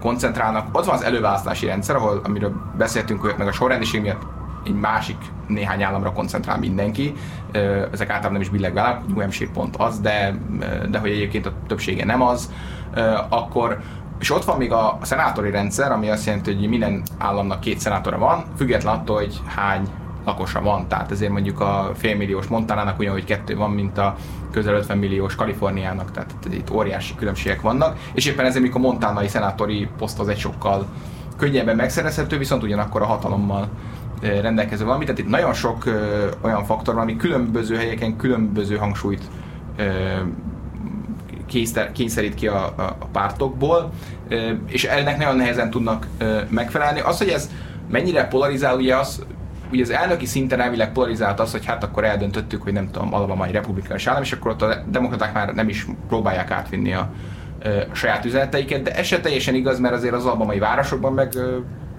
koncentrálnak. 0.00 0.78
Ott 0.78 0.84
van 0.84 0.94
az 0.94 1.02
előválasztási 1.02 1.66
rendszer, 1.66 1.96
ahol, 1.96 2.20
amiről 2.24 2.52
beszéltünk, 2.78 3.20
hogy 3.20 3.34
meg 3.38 3.46
a 3.46 3.52
sorrendiség 3.52 4.00
miatt 4.00 4.22
egy 4.64 4.74
másik 4.74 5.16
néhány 5.46 5.82
államra 5.82 6.12
koncentrál 6.12 6.58
mindenki. 6.58 7.12
Ezek 7.92 8.08
általában 8.08 8.32
nem 8.32 8.40
is 8.40 8.48
billeg 8.48 8.76
államok, 8.76 9.08
New 9.08 9.20
Hampshire 9.20 9.50
pont 9.50 9.76
az, 9.76 10.00
de, 10.00 10.38
de 10.90 10.98
hogy 10.98 11.10
egyébként 11.10 11.46
a 11.46 11.52
többsége 11.66 12.04
nem 12.04 12.22
az, 12.22 12.52
akkor 13.28 13.80
és 14.20 14.30
ott 14.30 14.44
van 14.44 14.56
még 14.56 14.72
a 14.72 14.98
szenátori 15.02 15.50
rendszer, 15.50 15.92
ami 15.92 16.10
azt 16.10 16.26
jelenti, 16.26 16.54
hogy 16.54 16.68
minden 16.68 17.02
államnak 17.18 17.60
két 17.60 17.80
szenátora 17.80 18.18
van, 18.18 18.44
független 18.56 18.94
attól, 18.94 19.16
hogy 19.16 19.40
hány 19.56 19.88
lakosa 20.24 20.60
van. 20.60 20.88
Tehát 20.88 21.10
ezért 21.10 21.32
mondjuk 21.32 21.60
a 21.60 21.90
félmilliós 21.94 22.46
Montanának 22.46 22.98
ugyanúgy 22.98 23.24
kettő 23.24 23.56
van, 23.56 23.70
mint 23.70 23.98
a 23.98 24.16
közel 24.50 24.74
50 24.74 24.98
milliós 24.98 25.34
Kaliforniának, 25.34 26.10
tehát 26.10 26.34
itt 26.50 26.70
óriási 26.70 27.14
különbségek 27.14 27.60
vannak, 27.60 27.98
és 28.12 28.26
éppen 28.26 28.44
ezért 28.44 28.64
mikor 28.64 28.80
montánai 28.80 29.28
szenátori 29.28 29.88
poszt 29.98 30.18
az 30.18 30.28
egy 30.28 30.38
sokkal 30.38 30.86
könnyebben 31.36 31.76
megszerezhető, 31.76 32.38
viszont 32.38 32.62
ugyanakkor 32.62 33.02
a 33.02 33.06
hatalommal 33.06 33.68
rendelkező 34.20 34.84
valami. 34.84 35.04
Tehát 35.04 35.20
itt 35.20 35.28
nagyon 35.28 35.52
sok 35.52 35.84
olyan 36.40 36.64
faktor 36.64 36.94
van, 36.94 37.02
ami 37.02 37.16
különböző 37.16 37.76
helyeken 37.76 38.16
különböző 38.16 38.76
hangsúlyt 38.76 39.22
kényszer- 41.50 41.92
kényszerít 41.92 42.34
ki 42.34 42.46
a, 42.46 42.64
a, 42.76 42.82
a 42.98 43.06
pártokból, 43.12 43.90
és 44.66 44.84
ennek 44.84 45.18
nagyon 45.18 45.36
nehezen 45.36 45.70
tudnak 45.70 46.06
megfelelni. 46.48 47.00
Az, 47.00 47.18
hogy 47.18 47.28
ez 47.28 47.50
mennyire 47.90 48.24
polarizál, 48.28 48.76
ugye 48.76 48.96
az, 48.96 49.24
ugye 49.72 49.82
az 49.82 49.90
elnöki 49.90 50.26
szinten 50.26 50.60
elvileg 50.60 50.92
polarizált 50.92 51.40
az, 51.40 51.50
hogy 51.50 51.66
hát 51.66 51.84
akkor 51.84 52.04
eldöntöttük, 52.04 52.62
hogy 52.62 52.72
nem 52.72 52.90
tudom, 52.90 53.14
Alabama 53.14 53.44
egy 53.46 53.52
republikánus 53.52 54.06
állam, 54.06 54.22
és 54.22 54.32
akkor 54.32 54.50
ott 54.50 54.62
a 54.62 54.82
demokraták 54.88 55.34
már 55.34 55.54
nem 55.54 55.68
is 55.68 55.86
próbálják 56.08 56.50
átvinni 56.50 56.92
a, 56.92 57.10
a 57.90 57.94
saját 57.94 58.24
üzeneteiket, 58.24 58.82
de 58.82 58.94
ez 58.94 59.06
se 59.06 59.20
teljesen 59.20 59.54
igaz, 59.54 59.78
mert 59.78 59.94
azért 59.94 60.14
az 60.14 60.24
alabamai 60.24 60.58
városokban 60.58 61.12
meg 61.12 61.32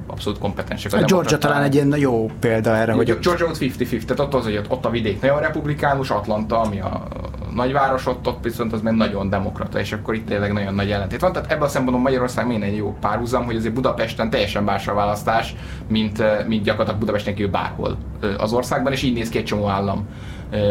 abszolút 0.08 0.40
kompetensek 0.40 0.94
A 0.94 0.96
Georgia 0.96 1.16
demokraták. 1.16 1.40
talán 1.52 1.64
egy 1.64 1.74
ilyen 1.76 1.94
jó 1.98 2.30
példa 2.40 2.76
erre, 2.76 2.94
Hogy 2.94 3.18
Georgia 3.22 3.48
ott 3.48 3.58
50-50, 3.58 3.90
tehát 3.90 4.20
ott 4.20 4.34
az, 4.34 4.44
hogy 4.44 4.58
ott, 4.58 4.70
ott 4.72 4.86
a 4.86 4.90
vidék 4.90 5.22
nagyon 5.22 5.40
republikánus, 5.40 6.10
Atlanta, 6.10 6.62
ami 6.62 6.80
a 6.80 7.08
nagyváros, 7.56 8.08
ott, 8.08 8.28
ott 8.28 8.44
viszont 8.44 8.74
az 8.74 8.82
meg 8.82 8.96
nagyon 8.96 9.30
demokrata, 9.30 9.80
és 9.80 9.92
akkor 9.92 10.16
itt 10.16 10.26
tényleg 10.26 10.54
nagyon 10.54 10.74
nagy 10.74 10.92
ellentét 10.92 11.20
van. 11.20 11.32
Tehát 11.34 11.52
ebből 11.52 11.66
a 11.66 11.70
szempontból 11.70 12.04
Magyarország 12.04 12.64
egy 12.64 12.76
jó 12.76 12.96
párhuzam, 13.00 13.46
hogy 13.46 13.56
azért 13.56 13.74
Budapesten 13.74 14.30
teljesen 14.30 14.64
más 14.64 14.88
a 14.88 14.94
választás, 14.94 15.56
mint, 15.88 16.20
eh, 16.20 16.46
mint 16.48 16.64
gyakorlatilag 16.64 17.00
Budapesten 17.00 17.36
kívül 17.36 17.52
bárhol 17.52 17.98
eh, 18.22 18.30
az 18.38 18.54
országban, 18.54 18.92
és 18.92 19.02
így 19.02 19.14
néz 19.14 19.30
ki 19.30 19.38
egy 19.38 19.46
csomó 19.46 19.68
állam 19.68 20.08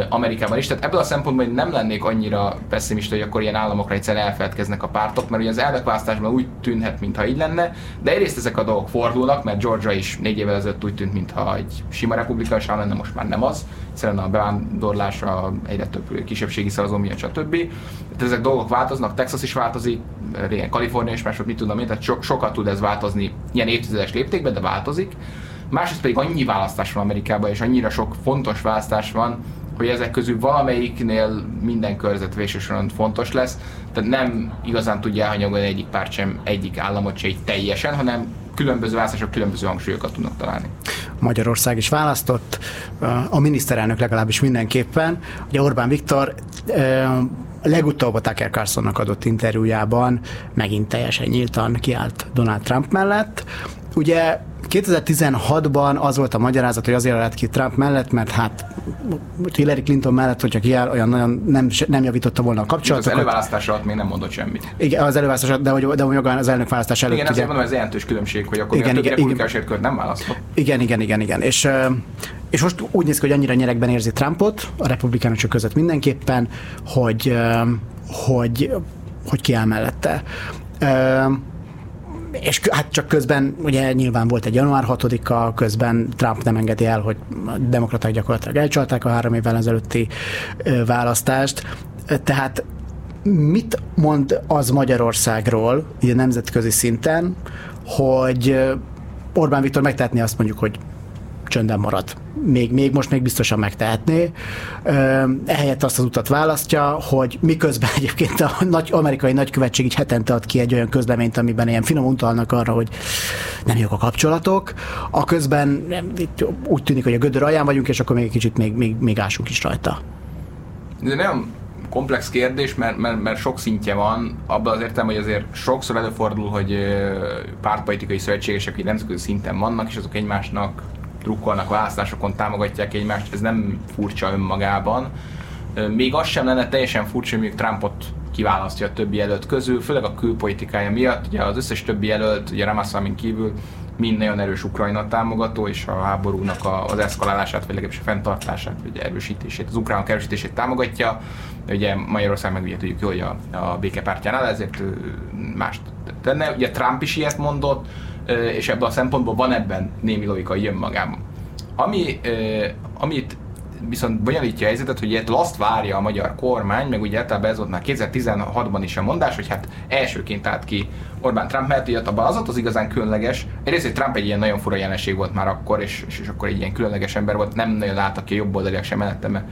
Amerikában 0.09 0.59
is. 0.59 0.67
Tehát 0.67 0.85
ebből 0.85 1.01
a 1.01 1.05
szempontból 1.05 1.45
hogy 1.45 1.55
nem 1.55 1.73
lennék 1.73 2.05
annyira 2.05 2.57
pessimista, 2.69 3.15
hogy 3.15 3.25
akkor 3.25 3.43
ilyen 3.43 3.55
államokra 3.55 3.95
egyszerűen 3.95 4.27
elfeledkeznek 4.27 4.83
a 4.83 4.89
pártok, 4.89 5.31
mert 5.31 5.43
ugye 5.43 5.51
az 5.51 5.59
elnökválasztásban 5.59 6.33
úgy 6.33 6.47
tűnhet, 6.61 7.01
mintha 7.01 7.27
így 7.27 7.37
lenne, 7.37 7.75
de 8.03 8.11
egyrészt 8.11 8.37
ezek 8.37 8.59
a 8.59 8.65
dolgok 8.65 8.89
fordulnak, 8.89 9.45
mert 9.45 9.61
Georgia 9.61 9.91
is 9.91 10.19
négy 10.19 10.39
évvel 10.39 10.55
ezelőtt 10.55 10.85
úgy 10.85 10.95
tűnt, 10.95 11.13
mintha 11.13 11.57
egy 11.57 11.85
sima 11.89 12.15
republikánus 12.15 12.69
állam 12.69 12.81
lenne, 12.81 12.95
most 12.95 13.15
már 13.15 13.29
nem 13.29 13.43
az, 13.43 13.67
egyszerűen 13.91 14.19
a 14.19 14.29
bevándorlás, 14.29 15.23
a 15.23 15.53
egyre 15.67 15.87
több 15.87 16.25
kisebbségi 16.25 16.69
szavazó 16.69 16.97
miatt, 16.97 17.19
stb. 17.19 17.57
Tehát 17.57 18.23
ezek 18.23 18.41
dolgok 18.41 18.69
változnak, 18.69 19.15
Texas 19.15 19.43
is 19.43 19.53
változik, 19.53 20.01
régen 20.49 20.71
Kalifornia 20.71 21.13
is 21.13 21.23
mások, 21.23 21.47
mit 21.47 21.57
tudom 21.57 21.79
én, 21.79 21.87
tehát 21.87 22.03
so, 22.03 22.23
sokat 22.23 22.53
tud 22.53 22.67
ez 22.67 22.81
változni 22.81 23.33
ilyen 23.53 23.69
évtizedes 23.69 24.13
léptékben, 24.13 24.53
de 24.53 24.61
változik. 24.61 25.17
Másrészt 25.71 26.01
pedig 26.01 26.19
annyi 26.19 26.45
választás 26.45 26.93
van 26.93 27.03
Amerikában, 27.03 27.51
és 27.51 27.61
annyira 27.61 27.91
sok 27.91 28.15
fontos 28.23 28.61
választás 28.61 29.13
van, 29.13 29.39
hogy 29.81 29.89
ezek 29.89 30.11
közül 30.11 30.39
valamelyiknél 30.39 31.45
minden 31.63 31.97
körzet 31.97 32.35
végsősoron 32.35 32.89
fontos 32.89 33.33
lesz, 33.33 33.59
tehát 33.93 34.11
nem 34.11 34.53
igazán 34.65 35.01
tudja 35.01 35.25
elhanyagolni 35.25 35.67
egyik 35.67 35.87
párt 35.87 36.13
sem, 36.13 36.41
egyik 36.45 36.79
államot 36.79 37.17
se 37.17 37.29
így 37.29 37.39
teljesen, 37.45 37.95
hanem 37.95 38.27
különböző 38.55 38.95
választások 38.95 39.31
különböző 39.31 39.67
hangsúlyokat 39.67 40.13
tudnak 40.13 40.37
találni. 40.37 40.67
Magyarország 41.19 41.77
is 41.77 41.89
választott, 41.89 42.59
a 43.31 43.39
miniszterelnök 43.39 43.99
legalábbis 43.99 44.41
mindenképpen. 44.41 45.19
Ugye 45.49 45.63
Orbán 45.63 45.89
Viktor 45.89 46.35
legutóbb 47.63 48.15
a 48.15 48.21
Tucker 48.21 48.51
Carlsonnak 48.51 48.99
adott 48.99 49.25
interjújában 49.25 50.21
megint 50.55 50.89
teljesen 50.89 51.29
nyíltan 51.29 51.73
kiállt 51.73 52.27
Donald 52.35 52.61
Trump 52.61 52.93
mellett. 52.93 53.45
Ugye 53.95 54.41
2016-ban 54.71 55.99
az 55.99 56.17
volt 56.17 56.35
a 56.35 56.39
magyarázat, 56.39 56.85
hogy 56.85 56.95
azért 56.95 57.17
lett 57.17 57.35
ki 57.35 57.49
Trump 57.49 57.77
mellett, 57.77 58.11
mert 58.11 58.31
hát 58.31 58.65
Hillary 59.55 59.83
Clinton 59.83 60.15
mellett, 60.15 60.41
hogyha 60.41 60.61
kiáll, 60.61 60.89
olyan 60.91 61.09
nagyon 61.09 61.43
nem, 61.47 61.69
nem 61.87 62.03
javította 62.05 62.43
volna 62.43 62.61
a 62.61 62.63
Az 62.63 62.69
kapcsolatokat. 62.69 63.13
előválasztás 63.19 63.69
alatt 63.69 63.85
még 63.85 63.97
nem 63.97 64.07
mondott 64.07 64.31
semmit. 64.31 64.75
Igen, 64.77 65.03
az 65.05 65.17
előválasztás, 65.17 65.61
de 65.61 65.71
hogy, 65.71 65.87
de 65.87 66.03
hogy 66.03 66.17
az 66.17 66.49
elnök 66.49 66.69
választás 66.69 67.03
előtt. 67.03 67.15
Igen, 67.17 67.27
ugye- 67.27 67.35
azért 67.35 67.47
mondom, 67.49 67.67
ez 67.67 67.73
jelentős 67.73 68.05
különbség, 68.05 68.47
hogy 68.47 68.59
akkor 68.59 68.79
Igen, 68.79 68.97
igen, 68.97 69.19
igen, 69.19 69.65
kört 69.65 69.81
nem 69.81 69.97
választott. 69.97 70.39
Igen, 70.55 70.81
igen, 70.81 71.01
igen, 71.01 71.21
igen. 71.21 71.41
És, 71.43 71.69
és 72.51 72.63
most 72.63 72.85
úgy 72.91 73.07
néz 73.07 73.19
ki, 73.19 73.27
hogy 73.27 73.37
annyira 73.37 73.55
nyerekben 73.55 73.89
érzi 73.89 74.13
Trumpot, 74.13 74.69
a 74.79 74.87
republikánusok 74.87 75.51
között 75.51 75.75
mindenképpen, 75.75 76.49
hogy, 76.87 77.37
hogy, 78.07 78.73
hogy 79.29 79.41
kiáll 79.41 79.65
mellette. 79.65 80.23
És 82.33 82.61
hát 82.71 82.91
csak 82.91 83.09
közben, 83.09 83.57
ugye 83.63 83.93
nyilván 83.93 84.29
volt 84.29 84.47
egy 84.47 84.55
január 84.55 84.85
6-a, 84.89 85.55
közben 85.55 86.09
Trump 86.17 86.43
nem 86.43 86.57
engedi 86.57 86.87
el, 86.87 87.01
hogy 87.01 87.17
a 87.47 87.59
demokraták 87.59 88.13
gyakorlatilag 88.13 88.57
elcsalták 88.57 89.05
a 89.05 89.09
három 89.09 89.35
évvel 89.35 89.57
ezelőtti 89.57 90.09
választást. 90.87 91.63
Tehát 92.25 92.65
mit 93.23 93.83
mond 93.95 94.41
az 94.47 94.71
Magyarországról, 94.71 95.85
ugye 96.03 96.15
nemzetközi 96.15 96.71
szinten, 96.71 97.37
hogy 97.87 98.59
Orbán 99.35 99.63
Viktor 99.63 99.83
megtehetné 99.83 100.21
azt 100.21 100.39
mondjuk, 100.39 100.59
hogy 100.59 100.79
csöndben 101.51 101.79
marad. 101.79 102.17
Még, 102.45 102.73
még 102.73 102.93
most 102.93 103.11
még 103.11 103.23
biztosan 103.23 103.59
megtehetné. 103.59 104.31
Ehelyett 105.45 105.83
azt 105.83 105.99
az 105.99 106.05
utat 106.05 106.29
választja, 106.29 106.99
hogy 107.01 107.39
miközben 107.41 107.91
egyébként 107.97 108.41
a 108.41 108.57
nagy, 108.69 108.89
amerikai 108.93 109.33
nagykövetség 109.33 109.85
így 109.85 109.95
hetente 109.95 110.35
ad 110.35 110.47
ki 110.47 110.61
egy 110.61 110.75
olyan 110.75 110.89
közleményt, 110.89 111.37
amiben 111.37 111.69
ilyen 111.69 111.83
finom 111.83 112.07
utalnak 112.07 112.53
arra, 112.53 112.73
hogy 112.73 112.89
nem 113.65 113.77
jók 113.77 113.93
a 113.93 113.97
kapcsolatok, 113.97 114.73
a 115.11 115.25
közben 115.25 115.85
úgy 116.65 116.83
tűnik, 116.83 117.05
hogy 117.05 117.15
a 117.15 117.19
gödör 117.19 117.43
alján 117.43 117.65
vagyunk, 117.65 117.89
és 117.89 118.01
akkor 118.01 118.17
még 118.17 118.25
egy 118.25 118.31
kicsit 118.31 118.57
még, 118.57 118.73
még, 118.73 118.97
még 119.01 119.19
ásunk 119.19 119.51
is 119.51 119.63
rajta. 119.63 119.99
De 121.03 121.15
nem 121.15 121.59
komplex 121.91 122.31
kérdés, 122.31 122.75
mert, 122.75 122.97
mert, 122.97 123.23
mert 123.23 123.39
sok 123.39 123.59
szintje 123.59 123.95
van, 123.95 124.39
abban 124.47 124.75
az 124.75 124.83
értem, 124.83 125.07
hogy 125.07 125.17
azért 125.17 125.45
sokszor 125.53 125.97
előfordul, 125.97 126.49
hogy 126.49 126.79
pártpolitikai 127.61 128.19
szövetségesek 128.19 128.79
így 128.79 128.85
nemzetközi 128.85 129.25
szinten 129.25 129.59
vannak, 129.59 129.89
és 129.89 129.97
azok 129.97 130.15
egymásnak 130.15 130.83
drukkolnak 131.23 131.69
választásokon, 131.69 132.37
támogatják 132.37 132.95
egymást, 132.95 133.33
ez 133.33 133.41
nem 133.41 133.81
furcsa 133.95 134.33
önmagában. 134.33 135.09
Még 135.89 136.15
az 136.15 136.27
sem 136.27 136.47
lenne 136.47 136.69
teljesen 136.69 137.05
furcsa, 137.05 137.39
hogy 137.39 137.55
Trumpot 137.55 138.05
kiválasztja 138.33 138.87
a 138.87 138.93
többi 138.93 139.17
jelölt 139.17 139.47
közül, 139.47 139.81
főleg 139.81 140.05
a 140.05 140.15
külpolitikája 140.15 140.91
miatt. 140.91 141.27
Ugye 141.27 141.43
az 141.43 141.57
összes 141.57 141.83
többi 141.83 142.07
jelölt, 142.07 142.51
ugye 142.51 142.65
Ramaswamy 142.65 143.15
kívül 143.15 143.53
mind 143.97 144.19
nagyon 144.19 144.41
erős 144.41 144.65
Ukrajna 144.65 145.09
támogató, 145.09 145.69
és 145.69 145.87
a 145.87 146.03
háborúnak 146.03 146.59
az 146.87 146.99
eszkalálását, 146.99 147.61
vagy 147.67 147.75
legalábbis 147.75 147.99
a 147.99 148.03
fenntartását, 148.03 148.75
vagy 148.83 148.99
erősítését, 148.99 149.69
az 149.69 149.77
ukránok 149.77 150.09
erősítését 150.09 150.53
támogatja. 150.53 151.21
Ugye 151.69 151.95
Magyarország 151.95 152.53
meg 152.53 152.63
ugye 152.63 152.77
tudjuk 152.77 153.05
hogy 153.05 153.21
a, 153.21 153.37
a 153.57 153.79
békepártyánál, 153.79 154.47
ezért 154.47 154.83
más 155.57 155.81
tenne. 156.23 156.51
Ugye 156.51 156.71
Trump 156.71 157.03
is 157.03 157.17
ilyet 157.17 157.39
mondott, 157.39 157.87
és 158.57 158.69
ebből 158.69 158.89
a 158.89 158.91
szempontból 158.91 159.35
van 159.35 159.53
ebben 159.53 159.91
némi 160.01 160.27
logika 160.27 160.55
jön 160.55 160.75
magában. 160.75 161.19
Ami, 161.77 162.21
amit 162.99 163.37
viszont 163.89 164.23
bonyolítja 164.23 164.67
a 164.67 164.69
helyzetet, 164.69 164.99
hogy 164.99 165.11
ilyet 165.11 165.31
azt 165.31 165.57
várja 165.57 165.97
a 165.97 166.01
magyar 166.01 166.35
kormány, 166.35 166.89
meg 166.89 167.01
ugye 167.01 167.19
általában 167.19 167.51
ez 167.51 167.57
volt 167.57 167.71
már 167.71 167.83
2016-ban 167.87 168.81
is 168.83 168.97
a 168.97 169.03
mondás, 169.03 169.35
hogy 169.35 169.49
hát 169.49 169.69
elsőként 169.89 170.47
állt 170.47 170.65
ki 170.65 170.89
Orbán 171.21 171.49
Trump, 171.49 171.69
mert 171.69 171.89
ugye 171.89 171.99
abban 171.99 172.27
az 172.27 172.43
az 172.49 172.57
igazán 172.57 172.89
különleges. 172.89 173.47
Egyrészt, 173.65 173.85
hogy 173.85 173.93
Trump 173.93 174.17
egy 174.17 174.25
ilyen 174.25 174.39
nagyon 174.39 174.59
fura 174.59 174.77
jelenség 174.77 175.17
volt 175.17 175.35
már 175.35 175.49
akkor, 175.49 175.83
és, 175.83 176.05
és, 176.09 176.19
és 176.19 176.29
akkor 176.29 176.49
egy 176.49 176.59
ilyen 176.59 176.73
különleges 176.73 177.17
ember 177.17 177.37
volt, 177.37 177.55
nem 177.55 177.71
nagyon 177.71 177.95
láttak 177.95 178.25
ki 178.25 178.35
a 178.35 178.37
jobb 178.37 178.57
oldaliak 178.57 178.85
sem 178.85 178.99
mellette, 178.99 179.29
mert 179.29 179.45